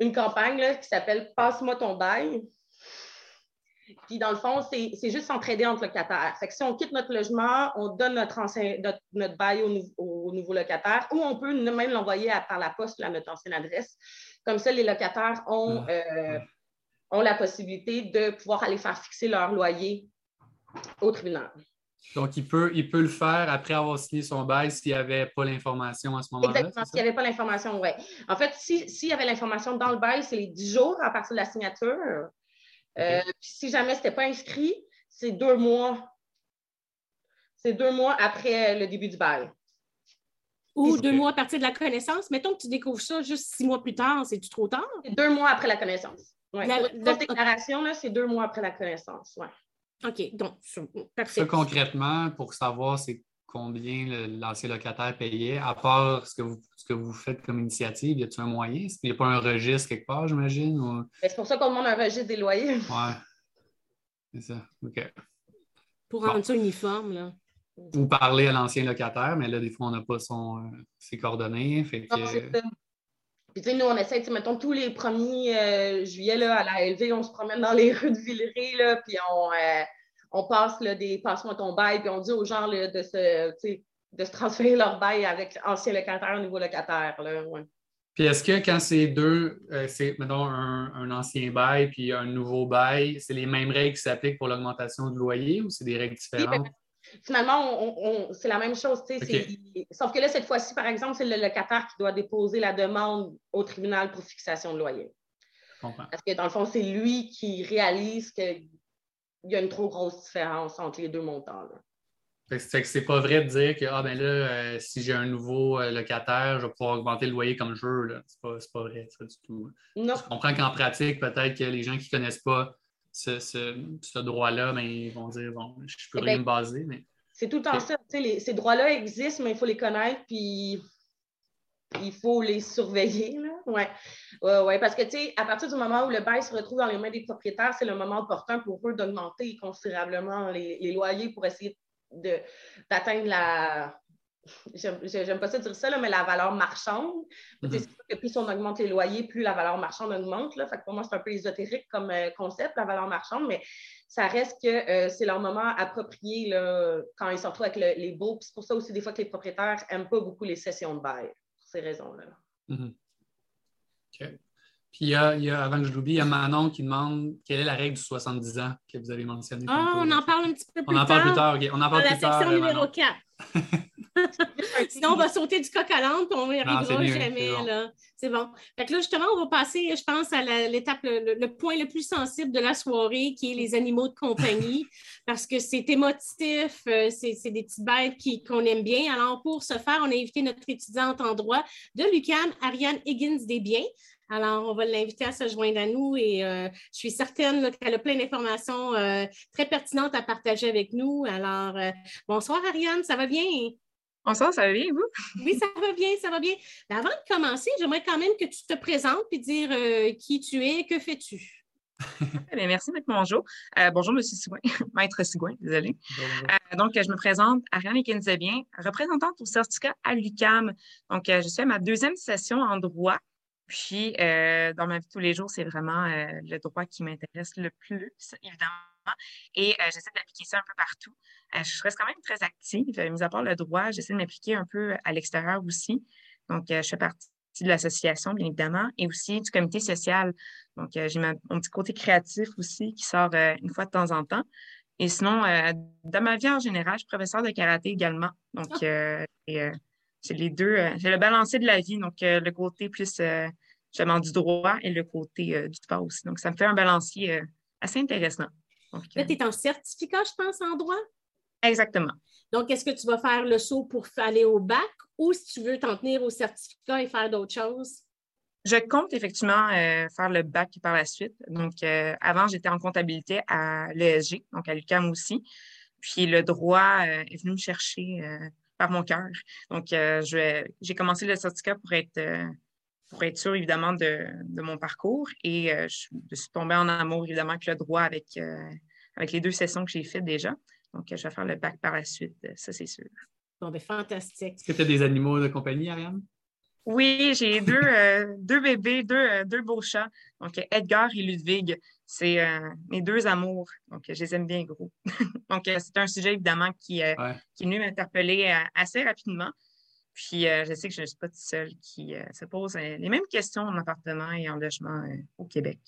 une 0.00 0.12
campagne 0.12 0.58
là, 0.58 0.74
qui 0.74 0.88
s'appelle 0.88 1.32
Passe-moi 1.36 1.76
ton 1.76 1.94
bail. 1.94 2.42
Puis, 4.06 4.18
dans 4.18 4.30
le 4.30 4.36
fond, 4.36 4.62
c'est 4.62 5.10
juste 5.10 5.26
s'entraider 5.26 5.66
entre 5.66 5.82
locataires. 5.82 6.34
Fait 6.40 6.48
que 6.48 6.54
si 6.54 6.62
on 6.62 6.74
quitte 6.74 6.92
notre 6.92 7.12
logement, 7.12 7.72
on 7.76 7.94
donne 7.94 8.14
notre, 8.14 8.38
ancien, 8.38 8.76
notre, 8.82 8.98
notre 9.12 9.36
bail 9.36 9.62
au, 9.62 9.68
nou- 9.68 9.94
au 9.98 10.32
nouveau 10.32 10.54
locataire 10.54 11.06
ou 11.12 11.22
on 11.22 11.38
peut 11.38 11.52
même 11.52 11.90
l'envoyer 11.90 12.32
par 12.48 12.58
la 12.58 12.70
poste 12.70 13.00
à 13.02 13.10
notre 13.10 13.30
ancienne 13.30 13.54
adresse. 13.54 13.96
Comme 14.44 14.58
ça, 14.58 14.72
les 14.72 14.82
locataires 14.82 15.42
ont, 15.46 15.86
euh, 15.88 16.38
ont 17.10 17.20
la 17.20 17.34
possibilité 17.34 18.02
de 18.02 18.30
pouvoir 18.30 18.64
aller 18.64 18.78
faire 18.78 18.98
fixer 18.98 19.28
leur 19.28 19.52
loyer 19.52 20.08
au 21.00 21.10
tribunal. 21.10 21.50
Donc, 22.14 22.36
il 22.36 22.46
peut, 22.46 22.70
il 22.74 22.90
peut 22.90 23.00
le 23.00 23.08
faire 23.08 23.48
après 23.50 23.74
avoir 23.74 23.98
signé 23.98 24.22
son 24.22 24.42
bail 24.42 24.70
s'il 24.70 24.92
n'y 24.92 24.98
avait 24.98 25.26
pas 25.26 25.44
l'information 25.44 26.16
à 26.16 26.22
ce 26.22 26.28
moment-là. 26.34 26.58
Exactement. 26.60 26.84
S'il 26.84 26.94
n'y 26.94 27.00
avait 27.00 27.14
pas 27.14 27.22
l'information, 27.22 27.80
oui. 27.80 27.88
En 28.28 28.36
fait, 28.36 28.52
si- 28.54 28.88
s'il 28.88 29.08
y 29.08 29.12
avait 29.12 29.24
l'information 29.24 29.76
dans 29.76 29.90
le 29.90 29.96
bail, 29.98 30.22
c'est 30.22 30.36
les 30.36 30.48
10 30.48 30.74
jours 30.74 30.96
à 31.02 31.10
partir 31.10 31.34
de 31.34 31.40
la 31.40 31.44
signature. 31.46 31.96
Euh, 32.98 33.20
puis 33.22 33.32
si 33.40 33.70
jamais 33.70 33.92
ce 33.92 33.98
n'était 33.98 34.10
pas 34.10 34.24
inscrit, 34.24 34.74
c'est 35.08 35.32
deux 35.32 35.56
mois. 35.56 36.06
C'est 37.56 37.72
deux 37.72 37.92
mois 37.92 38.14
après 38.20 38.78
le 38.78 38.86
début 38.88 39.08
du 39.08 39.16
bail. 39.16 39.50
Ou 40.74 40.96
deux 40.98 41.12
mois 41.12 41.30
à 41.30 41.32
partir 41.34 41.58
de 41.58 41.64
la 41.64 41.70
connaissance. 41.72 42.30
Mettons 42.30 42.54
que 42.54 42.62
tu 42.62 42.68
découvres 42.68 43.00
ça 43.00 43.22
juste 43.22 43.54
six 43.54 43.64
mois 43.64 43.82
plus 43.82 43.94
tard, 43.94 44.26
c'est-tu 44.26 44.48
trop 44.48 44.68
tard? 44.68 44.84
C'est 45.04 45.14
deux 45.14 45.30
mois 45.30 45.50
après 45.50 45.68
la 45.68 45.76
connaissance. 45.76 46.34
Ouais. 46.52 46.66
La- 46.66 46.80
la- 46.80 47.14
déclaration, 47.14 47.82
là, 47.82 47.94
c'est 47.94 48.10
deux 48.10 48.26
mois 48.26 48.44
après 48.44 48.60
la 48.62 48.70
connaissance. 48.72 49.34
Ouais. 49.36 49.46
OK, 50.04 50.34
donc, 50.34 50.58
parfait. 51.14 51.40
Ça, 51.40 51.46
concrètement, 51.46 52.30
pour 52.30 52.54
savoir 52.54 52.98
c'est 52.98 53.22
combien 53.46 54.26
l'ancien 54.28 54.68
locataire 54.70 55.16
payait, 55.16 55.58
à 55.58 55.74
part 55.74 56.26
ce 56.26 56.34
que 56.34 56.42
vous, 56.42 56.60
ce 56.76 56.84
que 56.86 56.94
vous 56.94 57.12
faites 57.12 57.42
comme 57.42 57.60
initiative, 57.60 58.18
y 58.18 58.24
a-t-il 58.24 58.40
un 58.40 58.46
moyen? 58.46 58.86
Il 59.02 59.10
n'y 59.10 59.10
a 59.10 59.14
pas 59.14 59.26
un 59.26 59.38
registre 59.38 59.90
quelque 59.90 60.06
part, 60.06 60.26
j'imagine? 60.26 60.80
Ou... 60.80 61.04
Mais 61.22 61.28
C'est 61.28 61.36
pour 61.36 61.46
ça 61.46 61.58
qu'on 61.58 61.68
demande 61.68 61.86
un 61.86 61.94
registre 61.94 62.26
des 62.26 62.36
loyers. 62.36 62.76
Ouais. 62.76 63.12
C'est 64.34 64.40
ça. 64.40 64.66
OK. 64.84 65.12
Pour 66.08 66.22
Bon. 66.22 66.28
rendre 66.32 66.44
ça 66.44 66.54
uniforme, 66.54 67.12
là. 67.12 67.32
Ou 67.94 68.06
parler 68.06 68.46
à 68.46 68.52
l'ancien 68.52 68.84
locataire, 68.84 69.36
mais 69.36 69.48
là, 69.48 69.58
des 69.60 69.70
fois, 69.70 69.86
on 69.88 69.90
n'a 69.90 70.02
pas 70.02 70.18
son, 70.18 70.58
euh, 70.58 70.68
ses 70.98 71.18
coordonnées. 71.18 71.84
Fait 71.84 72.06
que, 72.06 72.16
Non. 72.16 72.62
Puis, 73.52 73.62
tu 73.62 73.70
sais, 73.70 73.76
nous, 73.76 73.84
on 73.84 73.96
essaie, 73.96 74.20
tu 74.20 74.26
sais, 74.26 74.30
mettons, 74.30 74.56
tous 74.56 74.72
les 74.72 74.90
1er 74.90 75.56
euh, 75.56 76.04
juillet, 76.04 76.36
là, 76.36 76.56
à 76.56 76.64
la 76.64 76.90
LV, 76.90 77.12
on 77.12 77.22
se 77.22 77.30
promène 77.30 77.60
dans 77.60 77.72
les 77.72 77.92
rues 77.92 78.12
de 78.12 78.18
Villeray, 78.18 78.76
là, 78.78 78.96
puis 79.06 79.16
on, 79.30 79.50
euh, 79.50 79.82
on 80.30 80.44
passe 80.44 80.80
là, 80.80 80.94
des 80.94 81.18
passe-moi 81.18 81.54
ton 81.54 81.74
bail, 81.74 82.00
puis 82.00 82.08
on 82.08 82.20
dit 82.20 82.32
aux 82.32 82.44
gens 82.44 82.66
là, 82.66 82.88
de, 82.88 83.02
se, 83.02 83.52
de 84.12 84.24
se 84.24 84.32
transférer 84.32 84.76
leur 84.76 84.98
bail 84.98 85.26
avec 85.26 85.58
ancien 85.66 85.92
locataire, 85.92 86.40
nouveau 86.40 86.58
locataire. 86.58 87.14
Là, 87.22 87.42
ouais. 87.42 87.66
Puis 88.14 88.24
est-ce 88.24 88.44
que 88.44 88.64
quand 88.64 88.78
c'est 88.78 89.06
deux, 89.06 89.62
euh, 89.70 89.86
c'est, 89.88 90.16
mettons, 90.18 90.44
un, 90.44 90.92
un 90.94 91.10
ancien 91.10 91.50
bail 91.50 91.90
puis 91.90 92.12
un 92.12 92.26
nouveau 92.26 92.66
bail, 92.66 93.18
c'est 93.20 93.32
les 93.32 93.46
mêmes 93.46 93.70
règles 93.70 93.96
qui 93.96 94.02
s'appliquent 94.02 94.38
pour 94.38 94.48
l'augmentation 94.48 95.10
du 95.10 95.18
loyer 95.18 95.62
ou 95.62 95.70
c'est 95.70 95.84
des 95.84 95.96
règles 95.96 96.16
différentes? 96.16 96.68
Finalement, 97.24 97.82
on- 97.82 98.28
on- 98.30 98.32
c'est 98.32 98.48
la 98.48 98.58
même 98.58 98.74
chose. 98.74 99.02
Sauf 99.90 100.12
que 100.12 100.18
là, 100.18 100.28
cette 100.28 100.44
fois-ci, 100.44 100.74
par 100.74 100.86
exemple, 100.86 101.14
c'est 101.14 101.24
le 101.24 101.36
locataire 101.40 101.86
qui 101.88 101.94
doit 101.98 102.12
déposer 102.12 102.60
la 102.60 102.72
demande 102.72 103.36
au 103.52 103.62
tribunal 103.64 104.10
pour 104.10 104.22
fixation 104.22 104.72
de 104.74 104.78
loyer. 104.78 105.10
Parce 105.80 106.22
que 106.26 106.34
dans 106.34 106.44
le 106.44 106.50
fond, 106.50 106.64
c'est 106.64 106.82
lui 106.82 107.28
qui 107.28 107.64
réalise 107.64 108.30
qu'il 108.32 108.68
y 109.44 109.56
a 109.56 109.60
une 109.60 109.68
trop 109.68 109.88
grosse 109.88 110.22
différence 110.24 110.78
entre 110.78 111.00
les 111.00 111.08
deux 111.08 111.22
montants. 111.22 111.62
là. 111.62 111.80
Fait 112.48 112.58
que, 112.82 112.86
c'est 112.86 113.04
pas 113.04 113.20
vrai 113.20 113.44
de 113.44 113.48
dire 113.48 113.76
que 113.76 113.84
ah, 113.86 114.02
ben 114.02 114.18
là, 114.18 114.24
euh, 114.24 114.78
si 114.78 115.02
j'ai 115.02 115.12
un 115.14 115.24
nouveau 115.26 115.80
euh, 115.80 115.90
locataire, 115.90 116.60
je 116.60 116.66
vais 116.66 116.72
pouvoir 116.72 116.98
augmenter 116.98 117.26
le 117.26 117.32
loyer 117.32 117.56
comme 117.56 117.74
je 117.74 117.86
veux. 117.86 118.22
C'est, 118.26 118.40
pas, 118.40 118.60
c'est 118.60 118.72
pas 118.72 118.82
vrai, 118.82 119.06
ça 119.08 119.24
du 119.24 119.36
tout. 119.44 119.70
Non. 119.96 120.14
Je 120.16 120.22
comprends 120.24 120.52
qu'en 120.54 120.70
pratique, 120.70 121.18
peut-être 121.18 121.56
que 121.56 121.64
les 121.64 121.82
gens 121.82 121.96
qui 121.96 122.08
ne 122.12 122.18
connaissent 122.18 122.42
pas 122.42 122.76
ce, 123.12 123.38
ce- 123.38 123.76
ce 124.00 124.18
droit-là, 124.18 124.72
ben, 124.72 124.80
ils 124.80 125.12
vont 125.12 125.28
dire 125.28 125.52
bon, 125.52 125.76
je 125.86 125.96
peux 126.10 126.18
Eh 126.18 126.22
rien 126.22 126.38
me 126.38 126.44
baser. 126.44 126.84
Mais... 126.84 127.04
C'est 127.32 127.48
tout 127.48 127.58
le 127.58 127.62
temps 127.62 127.78
ça. 127.80 127.96
les- 128.14 128.40
ces 128.40 128.54
droits-là 128.54 128.90
existent, 128.92 129.44
mais 129.44 129.50
il 129.52 129.56
faut 129.56 129.66
les 129.66 129.76
connaître, 129.76 130.20
puis 130.26 130.82
il 132.02 132.12
faut 132.12 132.40
les 132.40 132.60
surveiller. 132.60 133.38
Là. 133.38 133.50
Ouais. 133.66 133.88
Ouais, 134.40 134.60
ouais, 134.60 134.78
parce 134.80 134.94
que, 134.94 135.02
tu 135.02 135.10
sais, 135.10 135.34
à 135.36 135.44
partir 135.44 135.68
du 135.68 135.74
moment 135.74 136.06
où 136.06 136.10
le 136.10 136.20
bail 136.20 136.42
se 136.42 136.54
retrouve 136.54 136.78
dans 136.78 136.86
les 136.86 136.96
mains 136.98 137.10
des 137.10 137.24
propriétaires, 137.24 137.74
c'est 137.78 137.84
le 137.84 137.94
moment 137.94 138.20
opportun 138.20 138.60
pour 138.60 138.80
eux 138.88 138.94
d'augmenter 138.94 139.56
considérablement 139.56 140.50
les, 140.50 140.78
les 140.80 140.92
loyers 140.92 141.28
pour 141.32 141.44
essayer 141.44 141.76
d'atteindre 142.90 143.26
la. 143.26 143.98
J'aime 144.74 145.38
pas 145.38 145.46
ça 145.46 145.58
dire 145.60 145.74
ça, 145.76 145.88
là, 145.88 145.98
mais 145.98 146.08
la 146.10 146.24
valeur 146.24 146.52
marchande. 146.52 147.12
Mhm. 147.62 147.70
C'est 147.70 147.78
sûr 147.80 147.96
que 148.08 148.16
plus 148.16 148.36
on 148.36 148.48
augmente 148.50 148.80
les 148.80 148.88
loyers, 148.88 149.22
plus 149.28 149.42
la 149.42 149.52
valeur 149.52 149.78
marchande 149.78 150.10
augmente. 150.12 150.56
Là. 150.56 150.66
Fait 150.66 150.78
que 150.78 150.84
pour 150.84 150.94
moi, 150.94 151.04
c'est 151.04 151.14
un 151.14 151.20
peu 151.20 151.30
ésotérique 151.30 151.86
comme 151.90 152.10
euh, 152.10 152.30
concept, 152.36 152.72
la 152.76 152.84
valeur 152.84 153.06
marchande, 153.06 153.46
mais 153.46 153.62
ça 154.08 154.26
reste 154.26 154.56
que 154.60 154.68
euh, 154.68 155.08
c'est 155.08 155.26
leur 155.26 155.38
moment 155.38 155.74
approprié 155.76 156.48
là, 156.50 157.00
quand 157.16 157.30
ils 157.30 157.38
se 157.38 157.46
retrouvent 157.46 157.66
avec 157.66 157.76
le- 157.76 158.00
les. 158.02 158.16
Puis 158.18 158.38
C'est 158.40 158.54
pour 158.54 158.64
ça 158.64 158.74
aussi 158.74 158.92
des 158.92 159.00
fois 159.00 159.12
que 159.12 159.18
les 159.22 159.28
propriétaires 159.28 159.82
n'aiment 159.90 160.08
pas 160.08 160.20
beaucoup 160.20 160.44
les 160.44 160.56
sessions 160.56 160.94
de 160.96 161.00
bail, 161.00 161.26
pour 161.28 161.68
ces 161.68 161.80
raisons-là. 161.80 162.24
Mhm. 162.68 162.92
OK. 164.20 164.28
Puis 164.90 165.06
il 165.06 165.08
y 165.08 165.14
a, 165.14 165.34
il 165.36 165.44
y 165.44 165.50
a- 165.50 165.64
avant 165.64 165.78
que 165.78 165.84
je 165.84 165.92
l'oublie, 165.94 166.14
il 166.14 166.18
y 166.18 166.20
a 166.20 166.24
Manon 166.26 166.68
qui 166.68 166.82
demande 166.82 167.36
quelle 167.46 167.60
est 167.60 167.64
la 167.64 167.74
règle 167.74 167.96
du 167.96 168.02
70 168.02 168.58
ans 168.58 168.74
que 168.92 168.98
vous 168.98 169.10
avez 169.10 169.24
mentionnée. 169.24 169.64
Ah, 169.68 169.94
on 169.96 170.10
en 170.10 170.22
parle 170.22 170.46
un 170.46 170.52
petit 170.52 170.66
peu 170.74 170.84
plus 170.84 170.94
On 170.94 170.98
en 170.98 171.06
tard. 171.06 171.06
parle 171.06 171.22
plus 171.22 171.34
tard, 171.34 171.54
OK. 171.54 171.68
On 171.72 171.76
en 171.76 171.78
Dans 171.78 171.90
parle 171.90 172.02
la 172.02 172.08
plus 172.10 172.18
tard. 172.20 172.34
section 172.34 172.50
euh, 172.50 172.54
numéro 172.56 172.74
Manon. 172.80 172.90
4. 172.92 173.16
Sinon, 174.88 175.10
on 175.12 175.16
va 175.16 175.28
sauter 175.28 175.60
du 175.60 175.70
coq 175.70 175.90
à 175.90 176.00
l'âne, 176.00 176.26
puis 176.28 176.38
on 176.38 176.52
n'y 176.52 176.60
arrivera 176.60 177.04
jamais. 177.04 177.50
C'est 178.16 178.28
bon. 178.28 178.46
Fait 178.78 178.86
que 178.86 178.92
là, 178.92 178.98
justement, 178.98 179.24
on 179.34 179.40
va 179.40 179.46
passer, 179.46 179.92
je 179.96 180.04
pense, 180.04 180.32
à 180.32 180.42
l'étape, 180.68 181.00
le, 181.02 181.46
point 181.46 181.76
le 181.76 181.88
plus 181.88 182.06
sensible 182.06 182.52
de 182.52 182.60
la 182.60 182.72
soirée, 182.74 183.34
qui 183.36 183.50
est 183.50 183.54
les 183.54 183.74
animaux 183.74 184.06
de 184.06 184.14
compagnie, 184.14 184.86
parce 185.26 185.44
que 185.46 185.58
c'est 185.58 185.88
émotif, 185.88 186.82
euh, 186.86 187.10
c'est 187.10 187.50
des 187.50 187.64
petites 187.64 187.84
bêtes 187.84 188.46
qu'on 188.46 188.64
aime 188.64 188.84
bien. 188.84 189.12
Alors, 189.12 189.42
pour 189.42 189.62
ce 189.62 189.74
faire, 189.74 190.00
on 190.02 190.10
a 190.10 190.14
invité 190.14 190.42
notre 190.42 190.62
étudiante 190.68 191.20
en 191.20 191.34
droit 191.34 191.64
de 191.96 192.04
l'UQAM, 192.04 192.52
Ariane 192.60 193.00
Higgins 193.06 193.44
Desbiens. 193.44 193.82
Alors, 194.28 194.68
on 194.68 194.74
va 194.74 194.84
l'inviter 194.84 195.24
à 195.24 195.32
se 195.32 195.48
joindre 195.48 195.80
à 195.80 195.86
nous 195.86 196.16
et 196.16 196.44
euh, 196.44 196.68
je 196.92 196.98
suis 196.98 197.10
certaine 197.10 197.70
qu'elle 197.72 197.94
a 197.94 197.98
plein 197.98 198.14
d'informations 198.14 198.94
euh, 198.94 199.26
très 199.52 199.66
pertinentes 199.66 200.14
à 200.14 200.22
partager 200.22 200.70
avec 200.70 200.92
nous. 200.92 201.24
Alors, 201.28 201.74
bonsoir 202.28 202.62
Ariane, 202.64 203.02
ça 203.02 203.16
va 203.16 203.26
bien? 203.26 203.42
Bonsoir, 204.24 204.54
ça 204.54 204.66
va 204.66 204.72
bien, 204.72 204.84
vous? 204.92 205.42
Oui, 205.44 205.58
ça 205.58 205.66
va 205.80 205.92
bien, 205.94 206.10
ça 206.20 206.30
va 206.30 206.38
bien. 206.38 206.54
avant 206.90 207.08
de 207.08 207.34
commencer, 207.34 207.70
j'aimerais 207.80 208.04
quand 208.04 208.18
même 208.18 208.30
que 208.38 208.44
tu 208.44 208.64
te 208.68 208.74
présentes 208.78 209.26
et 209.32 209.38
dire 209.38 209.68
euh, 209.72 210.12
qui 210.12 210.38
tu 210.38 210.64
es, 210.64 210.86
que 210.86 211.00
fais-tu? 211.00 211.64
merci, 212.54 212.92
Maître 212.92 213.06
Bonjour. 213.08 213.44
Euh, 213.80 213.90
bonjour, 213.90 214.14
M. 214.14 214.22
Sigouin, 214.22 214.60
Maître 214.94 215.24
Sigouin, 215.24 215.54
désolé. 215.58 215.96
Euh, 216.20 216.76
donc, 216.76 216.92
je 216.94 217.10
me 217.10 217.16
présente, 217.16 217.64
Ariane 217.72 218.04
Kenzabien, 218.04 218.62
représentante 218.78 219.40
au 219.40 219.44
certificat 219.44 219.96
à 220.04 220.14
l'UCAM. 220.14 220.72
Donc, 221.10 221.24
je 221.26 221.48
suis 221.48 221.62
à 221.62 221.66
ma 221.66 221.80
deuxième 221.80 222.14
session 222.14 222.60
en 222.60 222.76
droit. 222.76 223.18
Puis, 223.66 224.12
dans 224.12 224.86
ma 224.86 224.98
vie 224.98 225.06
de 225.06 225.10
tous 225.10 225.18
les 225.18 225.34
jours, 225.34 225.50
c'est 225.50 225.64
vraiment 225.64 226.06
le 226.06 226.58
droit 226.58 226.86
qui 226.86 227.02
m'intéresse 227.02 227.56
le 227.56 227.70
plus, 227.70 228.12
évidemment. 228.44 228.91
Et 229.54 229.74
j'essaie 229.86 230.10
d'appliquer 230.14 230.44
ça 230.44 230.58
un 230.58 230.62
peu 230.66 230.74
partout. 230.76 231.14
Euh, 231.54 231.62
je 231.64 231.82
reste 231.82 231.98
quand 231.98 232.06
même 232.06 232.14
très 232.22 232.42
active. 232.42 232.98
Euh, 232.98 233.10
mis 233.10 233.22
à 233.22 233.28
part 233.28 233.42
le 233.42 233.54
droit, 233.56 233.90
j'essaie 233.90 234.12
de 234.12 234.18
m'impliquer 234.18 234.54
un 234.54 234.66
peu 234.70 234.94
à 235.04 235.12
l'extérieur 235.12 235.62
aussi. 235.64 236.04
Donc, 236.48 236.70
euh, 236.70 236.82
je 236.82 236.88
fais 236.88 236.96
partie 236.96 237.28
de 237.60 237.68
l'association, 237.68 238.32
bien 238.32 238.46
évidemment, 238.46 238.88
et 238.96 239.06
aussi 239.06 239.40
du 239.40 239.50
comité 239.50 239.80
social. 239.80 240.32
Donc, 240.76 240.90
j'ai 240.94 241.20
mon 241.20 241.60
petit 241.60 241.70
côté 241.70 241.92
créatif 241.92 242.48
aussi 242.56 242.94
qui 242.94 243.04
sort 243.04 243.34
une 243.34 243.72
fois 243.74 243.84
de 243.84 243.90
temps 243.90 244.10
en 244.10 244.24
temps. 244.24 244.42
Et 244.98 245.08
sinon, 245.08 245.42
dans 246.04 246.22
ma 246.22 246.38
vie 246.38 246.48
en 246.48 246.58
général, 246.58 246.94
je 246.94 247.00
suis 247.00 247.06
professeur 247.06 247.42
de 247.42 247.50
karaté 247.50 247.90
également. 247.90 248.30
Donc, 248.54 248.82
ah. 248.82 249.26
j'ai 249.46 249.72
les 250.30 250.48
deux, 250.48 250.78
j'ai 250.96 251.10
le 251.10 251.18
balancé 251.18 251.58
de 251.58 251.66
la 251.66 251.78
vie, 251.80 251.98
donc 251.98 252.14
le 252.22 252.50
côté 252.50 252.88
plus 252.88 253.20
justement 253.92 254.18
du 254.18 254.32
droit 254.32 254.78
et 254.80 254.90
le 254.90 255.04
côté 255.04 255.68
du 255.68 255.74
sport 255.74 256.04
aussi. 256.04 256.24
Donc, 256.24 256.38
ça 256.38 256.50
me 256.50 256.56
fait 256.56 256.64
un 256.64 256.74
balancier 256.74 257.42
assez 257.82 258.00
intéressant. 258.00 258.46
Là, 258.92 259.24
tu 259.24 259.32
es 259.32 259.42
en 259.42 259.52
certificat, 259.52 260.22
je 260.24 260.32
pense, 260.36 260.60
en 260.60 260.76
droit? 260.76 261.00
Exactement. 261.62 262.12
Donc, 262.52 262.70
est-ce 262.70 262.84
que 262.84 262.90
tu 262.90 263.06
vas 263.06 263.18
faire 263.18 263.44
le 263.44 263.58
saut 263.58 263.84
pour 263.84 264.06
aller 264.16 264.44
au 264.44 264.58
bac 264.60 264.90
ou 265.16 265.32
si 265.32 265.44
tu 265.54 265.62
veux 265.62 265.78
t'en 265.78 265.96
tenir 265.96 266.22
au 266.22 266.30
certificat 266.30 267.02
et 267.02 267.08
faire 267.08 267.30
d'autres 267.30 267.54
choses? 267.54 268.02
Je 268.64 268.76
compte 268.76 269.12
effectivement 269.12 269.68
euh, 269.70 270.06
faire 270.14 270.28
le 270.28 270.42
bac 270.42 270.70
par 270.82 270.94
la 270.94 271.04
suite. 271.04 271.34
Donc, 271.48 271.72
euh, 271.82 272.14
avant, 272.20 272.46
j'étais 272.46 272.68
en 272.68 272.78
comptabilité 272.78 273.40
à 273.48 273.88
l'ESG, 273.94 274.44
donc 274.52 274.68
à 274.68 274.74
l'UQAM 274.74 275.10
aussi. 275.10 275.42
Puis 276.00 276.26
le 276.26 276.42
droit 276.42 277.00
euh, 277.00 277.24
est 277.28 277.42
venu 277.42 277.52
me 277.52 277.56
chercher 277.56 278.20
par 278.76 278.90
mon 278.90 279.02
cœur. 279.02 279.28
Donc, 279.70 279.86
j'ai 279.88 280.94
commencé 280.96 281.26
le 281.26 281.36
certificat 281.36 281.76
pour 281.76 281.92
être, 281.92 282.20
pour 283.12 283.22
être 283.22 283.38
sûr, 283.38 283.54
évidemment, 283.54 283.92
de, 283.92 284.26
mon 284.60 284.78
parcours. 284.78 285.28
Et 285.44 285.70
je, 285.88 286.08
suis 286.34 286.50
tombée 286.52 286.74
en 286.74 286.88
amour, 286.88 287.24
évidemment, 287.26 287.50
avec 287.50 287.66
le 287.66 287.76
droit, 287.76 288.02
avec, 288.02 288.38
avec 289.16 289.32
les 289.32 289.40
deux 289.40 289.52
sessions 289.52 289.84
que 289.84 289.90
j'ai 289.92 290.02
faites 290.02 290.24
déjà. 290.24 290.56
Donc, 290.94 291.06
je 291.10 291.22
vais 291.22 291.30
faire 291.30 291.44
le 291.44 291.56
bac 291.56 291.78
par 291.80 291.94
la 291.94 292.04
suite, 292.04 292.36
euh, 292.44 292.52
ça, 292.54 292.72
c'est 292.72 292.86
sûr. 292.86 293.06
Bon, 293.60 293.70
bien, 293.70 293.80
fantastique. 293.80 294.54
Est-ce 294.54 294.64
que 294.64 294.72
tu 294.72 294.82
as 294.82 294.84
des 294.84 295.02
animaux 295.02 295.40
de 295.40 295.48
compagnie, 295.48 295.88
Ariane? 295.88 296.22
Oui, 296.84 297.32
j'ai 297.34 297.60
deux, 297.60 297.80
euh, 297.80 298.34
deux 298.38 298.60
bébés, 298.60 299.04
deux, 299.04 299.14
euh, 299.14 299.44
deux, 299.44 299.62
beaux 299.62 299.80
chats. 299.80 300.08
Donc, 300.40 300.60
Edgar 300.70 301.08
et 301.14 301.22
Ludwig, 301.22 301.80
c'est 302.04 302.44
mes 302.90 303.00
deux 303.00 303.26
amours. 303.26 303.70
Donc, 303.88 304.02
je 304.06 304.18
les 304.18 304.34
aime 304.34 304.46
bien 304.46 304.64
gros. 304.64 304.90
Donc, 305.48 305.62
c'est 305.64 305.96
un 305.96 306.06
sujet, 306.06 306.34
évidemment, 306.34 306.70
qui, 306.78 307.00
qui 307.54 307.62
est 307.62 307.64
venu 307.64 307.78
m'interpeller 307.78 308.54
assez 308.74 309.02
rapidement. 309.02 309.50
Puis, 310.14 310.42
je 310.42 310.74
sais 310.74 310.88
que 310.88 310.94
je 310.94 311.00
ne 311.00 311.06
suis 311.06 311.16
pas 311.16 311.28
toute 311.28 311.36
seule 311.36 311.70
qui 311.80 312.14
se 312.32 312.44
pose 312.44 312.74
les 312.74 313.08
mêmes 313.08 313.26
questions 313.30 313.62
en 313.62 313.76
appartement 313.78 314.30
et 314.32 314.48
en 314.50 314.56
logement 314.56 315.02
au 315.38 315.46
Québec. 315.46 315.78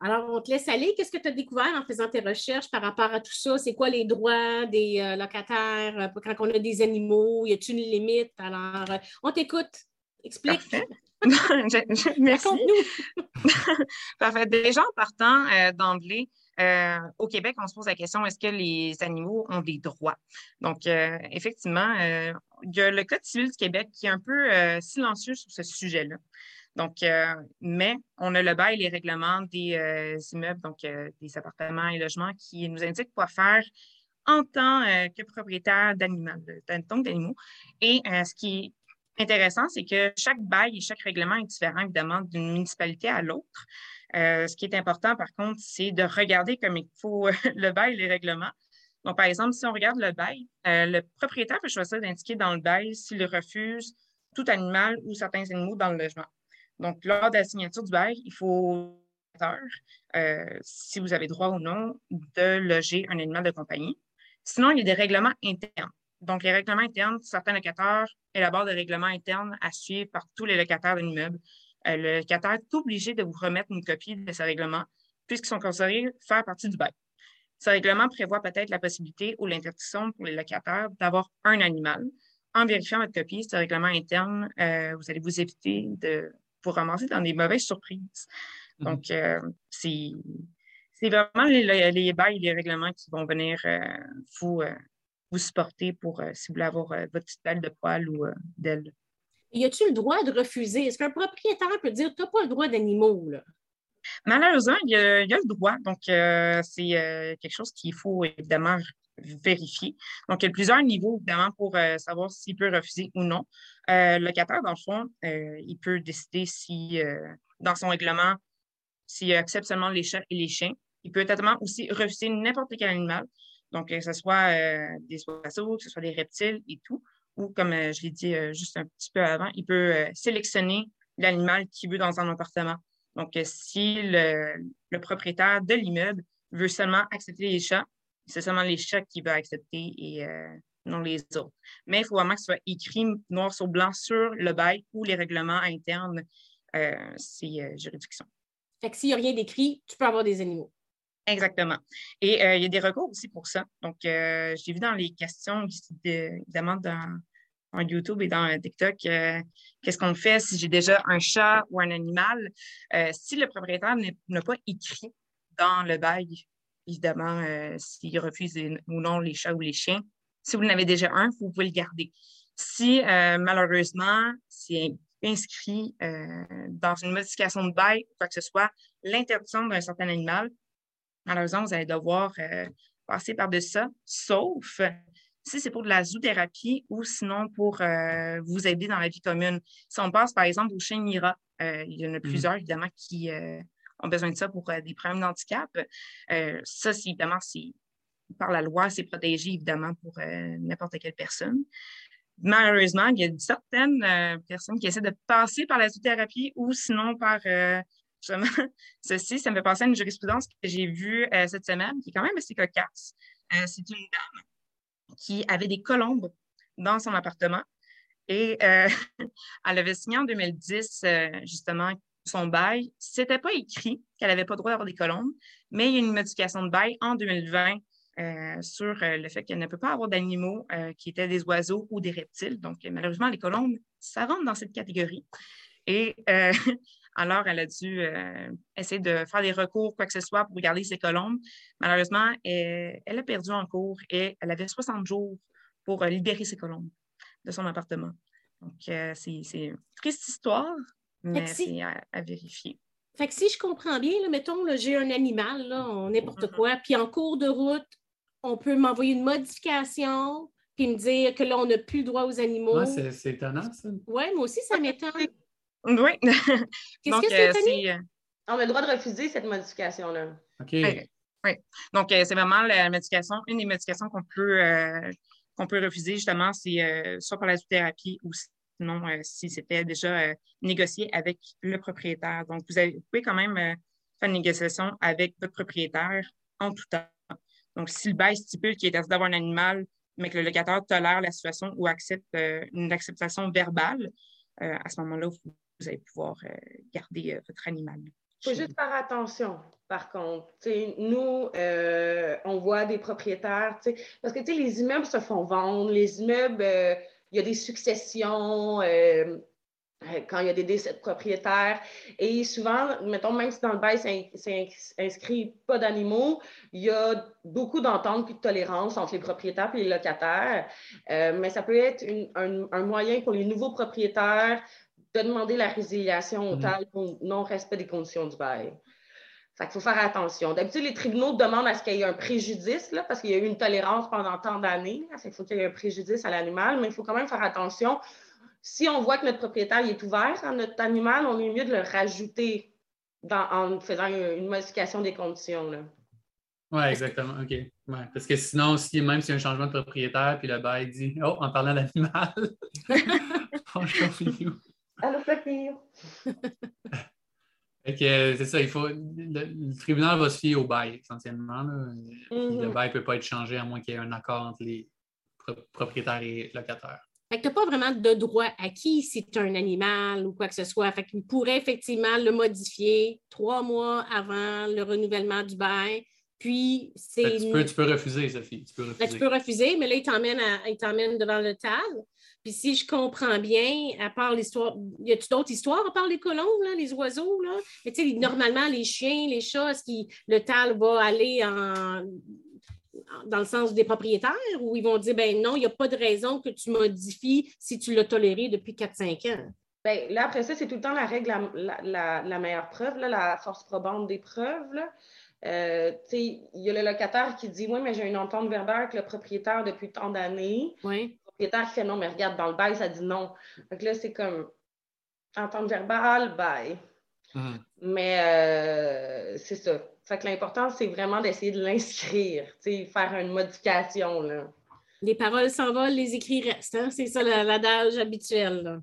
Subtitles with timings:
[0.00, 0.94] Alors, on te laisse aller.
[0.96, 3.58] Qu'est-ce que tu as découvert en faisant tes recherches par rapport à tout ça?
[3.58, 7.46] C'est quoi les droits des euh, locataires euh, quand on a des animaux?
[7.46, 8.32] Y a-t-il une limite?
[8.38, 9.86] Alors, euh, on t'écoute.
[10.22, 10.60] Explique.
[12.18, 12.48] Merci.
[12.48, 13.44] nous
[14.20, 14.46] Parfait.
[14.46, 16.28] Déjà, en partant d'emblée,
[17.18, 20.18] au Québec, on se pose la question est-ce que les animaux ont des droits?
[20.60, 25.34] Donc, effectivement, il y a le Code civil du Québec qui est un peu silencieux
[25.34, 26.16] sur ce sujet-là.
[26.78, 31.10] Donc, euh, mais on a le bail et les règlements des euh, immeubles, donc euh,
[31.20, 33.64] des appartements et logements, qui nous indiquent quoi faire
[34.26, 34.84] en tant
[35.16, 37.34] que propriétaire d'animaux.
[37.80, 38.74] Et ce qui
[39.16, 43.22] est intéressant, c'est que chaque bail et chaque règlement est différent, évidemment, d'une municipalité à
[43.22, 43.64] l'autre.
[44.14, 47.96] Ce qui est important, par contre, c'est de regarder comme il faut le bail et
[47.96, 48.50] les règlements.
[49.04, 52.60] Donc, par exemple, si on regarde le bail, le propriétaire peut choisir d'indiquer dans le
[52.60, 53.94] bail s'il refuse
[54.34, 56.26] tout animal ou certains animaux dans le logement.
[56.78, 59.02] Donc, lors de la signature du bail, il faut,
[60.14, 63.98] euh, si vous avez droit ou non, de loger un animal de compagnie.
[64.44, 65.90] Sinon, il y a des règlements internes.
[66.20, 70.56] Donc, les règlements internes, certains locataires élaborent des règlements internes à suivre par tous les
[70.56, 71.38] locataires de l'immeuble.
[71.86, 74.84] Euh, le locataire est obligé de vous remettre une copie de ces règlements
[75.28, 76.90] puisqu'ils sont considérés faire partie du bail.
[77.58, 82.04] Ce règlement prévoit peut-être la possibilité ou l'interdiction pour les locataires d'avoir un animal.
[82.54, 87.06] En vérifiant votre copie, ce règlement interne, euh, vous allez vous éviter de pour ramasser
[87.06, 88.26] dans des mauvaises surprises.
[88.78, 88.84] Mhm.
[88.84, 90.12] Donc, euh, c'est
[91.02, 93.78] vraiment les, les, bails et les règlements qui vont venir euh,
[94.40, 94.62] vous,
[95.30, 98.26] vous supporter pour, si vous voulez avoir votre petite balle de poil ou
[98.56, 98.92] d'aile.
[99.52, 100.86] Y a-t-il le droit de refuser?
[100.86, 103.30] Est-ce qu'un propriétaire peut dire tu n'as pas le droit d'animaux?
[104.26, 105.76] Malheureusement, il y, a, le droit.
[105.84, 108.78] Donc, c'est quelque chose qu'il faut évidemment
[109.20, 109.96] vérifier.
[110.28, 113.44] Donc, il y a plusieurs niveaux, évidemment, pour euh, savoir s'il peut refuser ou non.
[113.90, 117.00] Euh, le locataire, dans le fond, euh, il peut décider si,
[117.60, 118.34] dans son règlement,
[119.06, 120.72] s'il accepte seulement les chats et les chiens.
[121.04, 123.24] Il peut totalement aussi refuser n'importe quel animal.
[123.72, 124.52] Donc, que ce soit
[125.00, 127.02] des oiseaux, que ce soit des reptiles et tout.
[127.38, 131.90] Ou, comme je l'ai dit juste un petit peu avant, il peut sélectionner l'animal qu'il
[131.90, 132.76] veut dans un appartement.
[133.16, 136.22] Donc, si le propriétaire de l'immeuble
[136.52, 137.84] veut seulement accepter les chats,
[138.28, 141.52] c'est seulement les chats qu'il va accepter et euh, non les autres.
[141.86, 145.04] Mais il faut vraiment que ce soit écrit noir sur blanc sur le bail ou
[145.04, 146.22] les règlements internes,
[146.76, 148.26] euh, ces euh, juridictions.
[148.80, 150.70] Fait que s'il n'y a rien d'écrit, tu peux avoir des animaux.
[151.26, 151.76] Exactement.
[152.22, 153.66] Et il y a des recours aussi pour ça.
[153.82, 155.66] Donc, j'ai vu dans les questions,
[156.02, 157.20] évidemment, dans,
[157.74, 162.50] YouTube et dans TikTok, qu'est-ce qu'on fait si j'ai déjà un chat ou un animal?
[163.12, 163.96] si le propriétaire
[164.28, 165.12] n'a pas écrit
[165.58, 166.46] dans le bail,
[166.86, 167.42] évidemment,
[167.78, 168.56] s'il refuse
[168.86, 170.00] ou non les chats ou les chiens,
[170.42, 172.12] si vous en avez déjà un, vous pouvez le garder.
[172.56, 178.70] Si malheureusement, c'est inscrit dans une modification de bail, quoi que ce soit,
[179.02, 180.50] l'interdiction d'un certain animal,
[181.26, 182.32] malheureusement, vous allez devoir
[183.06, 184.80] passer par-dessus ça, sauf
[185.48, 189.20] si c'est pour de la zoothérapie ou sinon pour euh, vous aider dans la vie
[189.20, 189.60] commune.
[189.88, 192.22] Si on passe, par exemple, au chien Mira, euh, il y en a mmh.
[192.22, 193.60] plusieurs, évidemment, qui euh,
[194.00, 195.70] ont besoin de ça pour des problèmes d'handicap.
[196.64, 197.72] ça, c'est évidemment, c'est
[198.38, 201.64] par la loi, c'est protégé, évidemment, pour n'importe quelle personne.
[202.40, 207.16] Malheureusement, il y a certaines personnes qui essaient de passer par la zoothérapie ou sinon
[207.16, 207.40] par
[208.20, 208.46] justement,
[209.00, 212.12] ceci, ça me fait penser à une jurisprudence que j'ai vue cette semaine, qui est
[212.12, 213.14] quand même assez cocasse.
[213.66, 214.44] c'est une dame
[215.16, 216.32] qui avait des colombes
[216.76, 217.62] dans son appartement.
[218.28, 218.88] Et euh,
[219.66, 221.92] elle avait signé en 2010, euh, justement,
[222.24, 222.92] son bail.
[222.98, 225.32] Ce n'était pas écrit qu'elle n'avait pas le droit d'avoir des colombes,
[225.70, 227.76] mais il y a une modification de bail en 2020
[228.18, 230.66] euh, sur le fait qu'elle ne peut pas avoir d'animaux
[230.98, 232.60] qui étaient des oiseaux ou des reptiles.
[232.60, 235.24] Donc, malheureusement, les colombes, ça rentre dans cette catégorie.
[235.86, 236.16] Et
[237.18, 240.54] alors, elle a dû euh, essayer de faire des recours, quoi que ce soit, pour
[240.60, 241.38] garder ses colombes.
[241.80, 245.36] Malheureusement, elle, a perdu en cours et elle avait 60 jours
[245.84, 246.88] pour euh, libérer ses colombes
[247.44, 248.12] de son appartement.
[248.62, 250.76] Donc, euh, c'est une triste histoire,
[251.24, 252.78] mais c'est à, vérifier.
[253.16, 255.68] Fait que si je comprends bien, mettons, j'ai un animal,
[256.12, 256.54] n'importe mm-hmm.
[256.54, 257.88] quoi, puis en cours de route,
[258.44, 262.26] on peut m'envoyer une modification, puis me dire que là, on n'a plus le droit
[262.26, 262.84] aux animaux.
[262.84, 263.88] c'est étonnant, ça.
[264.06, 265.26] Oui, moi aussi, ça m'étonne.
[265.88, 266.18] Oui.
[267.02, 267.98] Qu'est-ce que c'est, euh, euh,
[268.48, 270.36] On a le droit de refuser cette modification-là.
[270.60, 270.72] OK.
[271.44, 271.54] Oui.
[271.94, 274.60] Donc, euh, c'est vraiment la médication, une des médications qu'on peut,
[275.56, 281.08] qu'on peut refuser, justement, c'est soit par la thérapie ou sinon si c'était déjà négocié
[281.14, 282.44] avec le propriétaire.
[282.46, 286.24] Donc, vous, avez, pouvez quand même faire une négociation avec votre propriétaire
[286.60, 287.06] en tout temps.
[287.76, 289.86] Donc, si le bail stipule qu'il est interdit d'avoir un animal,
[290.16, 292.36] mais que le locataire tolère la situation ou accepte
[292.72, 294.10] une acceptation verbale,
[294.60, 296.48] à ce moment-là, vous vous allez pouvoir euh,
[296.92, 298.00] garder euh, votre animal.
[298.00, 299.58] Il faut juste faire attention,
[299.88, 300.46] par contre.
[300.98, 303.80] nous, euh, on voit des propriétaires,
[304.22, 306.64] parce que les immeubles se font vendre, les immeubles,
[307.32, 308.80] il y a des successions
[310.28, 311.80] quand il y a des décès de propriétaires.
[312.16, 316.40] Et souvent, mettons, même si dans le bail, c'est inscrit pas d'animaux,
[316.72, 320.68] il y a beaucoup d'entente et de tolérance entre les propriétaires et les locataires.
[321.08, 322.06] mais ça peut être
[322.36, 324.62] un, moyen pour les nouveaux propriétaires
[325.22, 328.72] de demander la résiliation au mm pour non-respect des conditions du bail.
[329.60, 330.54] Il faut faire attention.
[330.54, 333.34] D'habitude, les tribunaux demandent à ce qu'il y ait un préjudice, là, parce qu'il y
[333.34, 335.02] a eu une tolérance pendant tant d'années.
[335.24, 337.42] Il faut qu'il y ait un préjudice à l'animal, mais il faut quand même faire
[337.42, 337.98] attention.
[338.62, 341.72] Si on voit que notre propriétaire est ouvert à notre animal, on est mieux de
[341.72, 342.72] le rajouter
[343.30, 345.70] en faisant une, modification des conditions.
[346.70, 347.34] Oui, exactement.
[347.42, 347.54] OK.
[348.12, 350.88] parce que sinon, si, même s'il y a un changement de propriétaire, puis le bail
[350.88, 352.34] dit Oh, en parlant d'animal,
[353.66, 354.08] franchement,
[355.02, 355.70] Allô, Sophie!
[357.96, 358.88] c'est ça, il faut.
[358.88, 361.62] Le, tribunal va se fier au bail essentiellement.
[361.62, 362.72] Le mhm.
[362.72, 364.88] bail ne peut pas être changé à moins qu'il y ait un accord entre les
[365.72, 367.00] propriétaires et locataires.
[367.30, 370.48] Fait que tu n'as pas vraiment de droit acquis si tu un animal ou quoi
[370.48, 370.90] que ce soit.
[370.92, 376.04] Fait qu'il pourrait effectivement le modifier trois mois avant le renouvellement du bail.
[376.38, 377.38] Puis, c'est.
[377.38, 378.64] Tu peux, tu peux, refuser, Sophie.
[378.64, 379.08] Tu peux refuser.
[379.08, 382.04] tu peux refuser, mais là, il t'emmène devant le table.
[382.48, 386.18] Puis si je comprends bien, à part l'histoire, y a-t-il d'autres histoires à part les
[386.18, 386.46] colombes,
[386.78, 387.42] les oiseaux?
[387.42, 387.58] Là?
[387.84, 392.06] Mais tu sais, normalement, les chiens, les chats, est-ce que le tal va aller en,
[393.26, 395.88] dans le sens des propriétaires ou ils vont dire, ben non, il n'y a pas
[395.88, 399.52] de raison que tu modifies si tu l'as toléré depuis 4-5 ans?
[399.84, 403.66] Bien, là, après ça, c'est tout le temps la règle, la, meilleure preuve, la force
[403.66, 404.80] probante des preuves.
[405.44, 408.94] Euh, il y a le locataire qui dit Oui, mais j'ai une entente verbale avec
[408.94, 410.74] le propriétaire depuis tant d'années.
[410.82, 413.32] Oui propriétaire qui fait non, mais regarde, dans le bail, ça dit non.
[413.70, 414.48] Donc là, c'est comme
[415.36, 416.76] entente verbale, bail.
[417.34, 417.58] Mhm.
[417.82, 419.80] Mais euh, c'est ça.
[420.04, 424.22] Fait que l'important, c'est vraiment d'essayer de l'inscrire, faire une modification.
[424.22, 424.48] Là.
[425.02, 426.74] Les paroles s'envolent, les écrits restent.
[426.74, 426.90] Hein?
[426.90, 428.62] C'est ça l'adage habituel.
[428.62, 428.78] Là.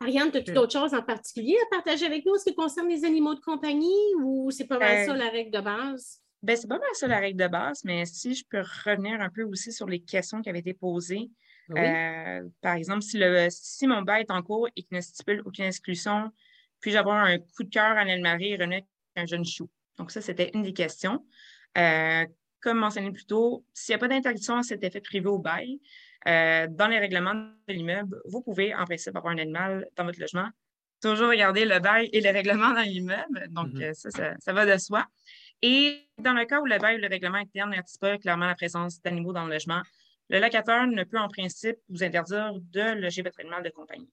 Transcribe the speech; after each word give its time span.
Ariane, 0.00 0.30
as-tu 0.34 0.52
d'autres 0.52 0.72
choses 0.72 0.92
en 0.92 1.02
particulier 1.02 1.56
à 1.56 1.76
partager 1.76 2.04
avec 2.04 2.26
nous, 2.26 2.36
ce 2.36 2.44
qui 2.44 2.54
concerne 2.54 2.88
les 2.88 3.04
animaux 3.04 3.34
de 3.34 3.40
compagnie 3.40 4.14
ou 4.22 4.50
c'est 4.50 4.66
pas 4.66 4.78
mal 4.78 4.98
euh, 4.98 5.06
ça 5.06 5.16
la 5.16 5.30
règle 5.30 5.50
de 5.50 5.60
base? 5.60 6.20
Ben, 6.44 6.56
c'est 6.56 6.68
pas 6.68 6.78
mal 6.78 6.88
ça 6.92 7.08
la 7.08 7.20
règle 7.20 7.38
de 7.38 7.48
base, 7.48 7.84
mais 7.84 8.04
si 8.04 8.34
je 8.34 8.44
peux 8.46 8.60
revenir 8.60 9.18
un 9.22 9.30
peu 9.30 9.44
aussi 9.44 9.72
sur 9.72 9.86
les 9.86 10.00
questions 10.00 10.42
qui 10.42 10.50
avaient 10.50 10.58
été 10.58 10.74
posées. 10.74 11.30
Euh, 11.70 12.42
par 12.60 12.74
exemple, 12.74 13.00
si, 13.00 13.16
le, 13.16 13.46
si 13.48 13.86
mon 13.86 14.02
bail 14.02 14.24
est 14.24 14.30
en 14.30 14.42
cours 14.42 14.68
et 14.76 14.82
qu'il 14.82 14.94
ne 14.94 15.00
stipule 15.00 15.40
aucune 15.46 15.64
exclusion, 15.64 16.30
puis-je 16.80 16.98
avoir 16.98 17.24
un 17.24 17.38
coup 17.38 17.62
de 17.62 17.70
cœur 17.70 17.96
à 17.96 18.04
l'Anne-Marie 18.04 18.52
et 18.52 18.56
renaître 18.56 18.86
un 19.16 19.24
jeune 19.24 19.46
chou? 19.46 19.70
Donc, 19.96 20.10
ça, 20.10 20.20
c'était 20.20 20.50
une 20.52 20.60
des 20.60 20.74
questions. 20.74 21.24
Euh, 21.78 22.26
comme 22.60 22.78
mentionné 22.78 23.10
plus 23.10 23.24
tôt, 23.24 23.64
s'il 23.72 23.92
n'y 23.92 23.96
a 23.96 23.98
pas 24.00 24.08
d'interdiction 24.08 24.58
à 24.58 24.62
cet 24.62 24.84
effet 24.84 25.00
privé 25.00 25.26
au 25.26 25.38
bail, 25.38 25.80
euh, 26.28 26.66
dans 26.68 26.88
les 26.88 26.98
règlements 26.98 27.34
de 27.34 27.72
l'immeuble, 27.72 28.20
vous 28.26 28.42
pouvez 28.42 28.74
en 28.74 28.84
principe 28.84 29.16
avoir 29.16 29.32
un 29.32 29.38
animal 29.38 29.88
dans 29.96 30.04
votre 30.04 30.20
logement. 30.20 30.48
Toujours 31.00 31.28
regarder 31.28 31.64
le 31.64 31.78
bail 31.78 32.10
et 32.12 32.20
le 32.20 32.30
règlement 32.30 32.72
dans 32.72 32.82
l'immeuble. 32.82 33.46
Donc, 33.48 33.68
mm-hmm. 33.68 33.94
ça, 33.94 34.34
ça, 34.38 34.52
va 34.52 34.66
de 34.66 34.78
soi. 34.78 35.06
Et 35.66 36.06
dans 36.18 36.34
le 36.34 36.44
cas 36.44 36.60
où 36.60 36.66
le 36.66 36.78
bail 36.78 36.98
ou 36.98 37.00
le 37.00 37.08
règlement 37.08 37.38
interne 37.38 37.70
n'interdit 37.70 37.96
pas 37.98 38.18
clairement 38.18 38.46
la 38.46 38.54
présence 38.54 39.00
d'animaux 39.00 39.32
dans 39.32 39.46
le 39.46 39.52
logement, 39.54 39.80
le 40.28 40.38
locataire 40.38 40.86
ne 40.86 41.04
peut 41.04 41.18
en 41.18 41.28
principe 41.28 41.78
vous 41.88 42.04
interdire 42.04 42.52
de 42.54 43.00
loger 43.00 43.22
votre 43.22 43.40
animal 43.40 43.62
de 43.62 43.70
compagnie. 43.70 44.12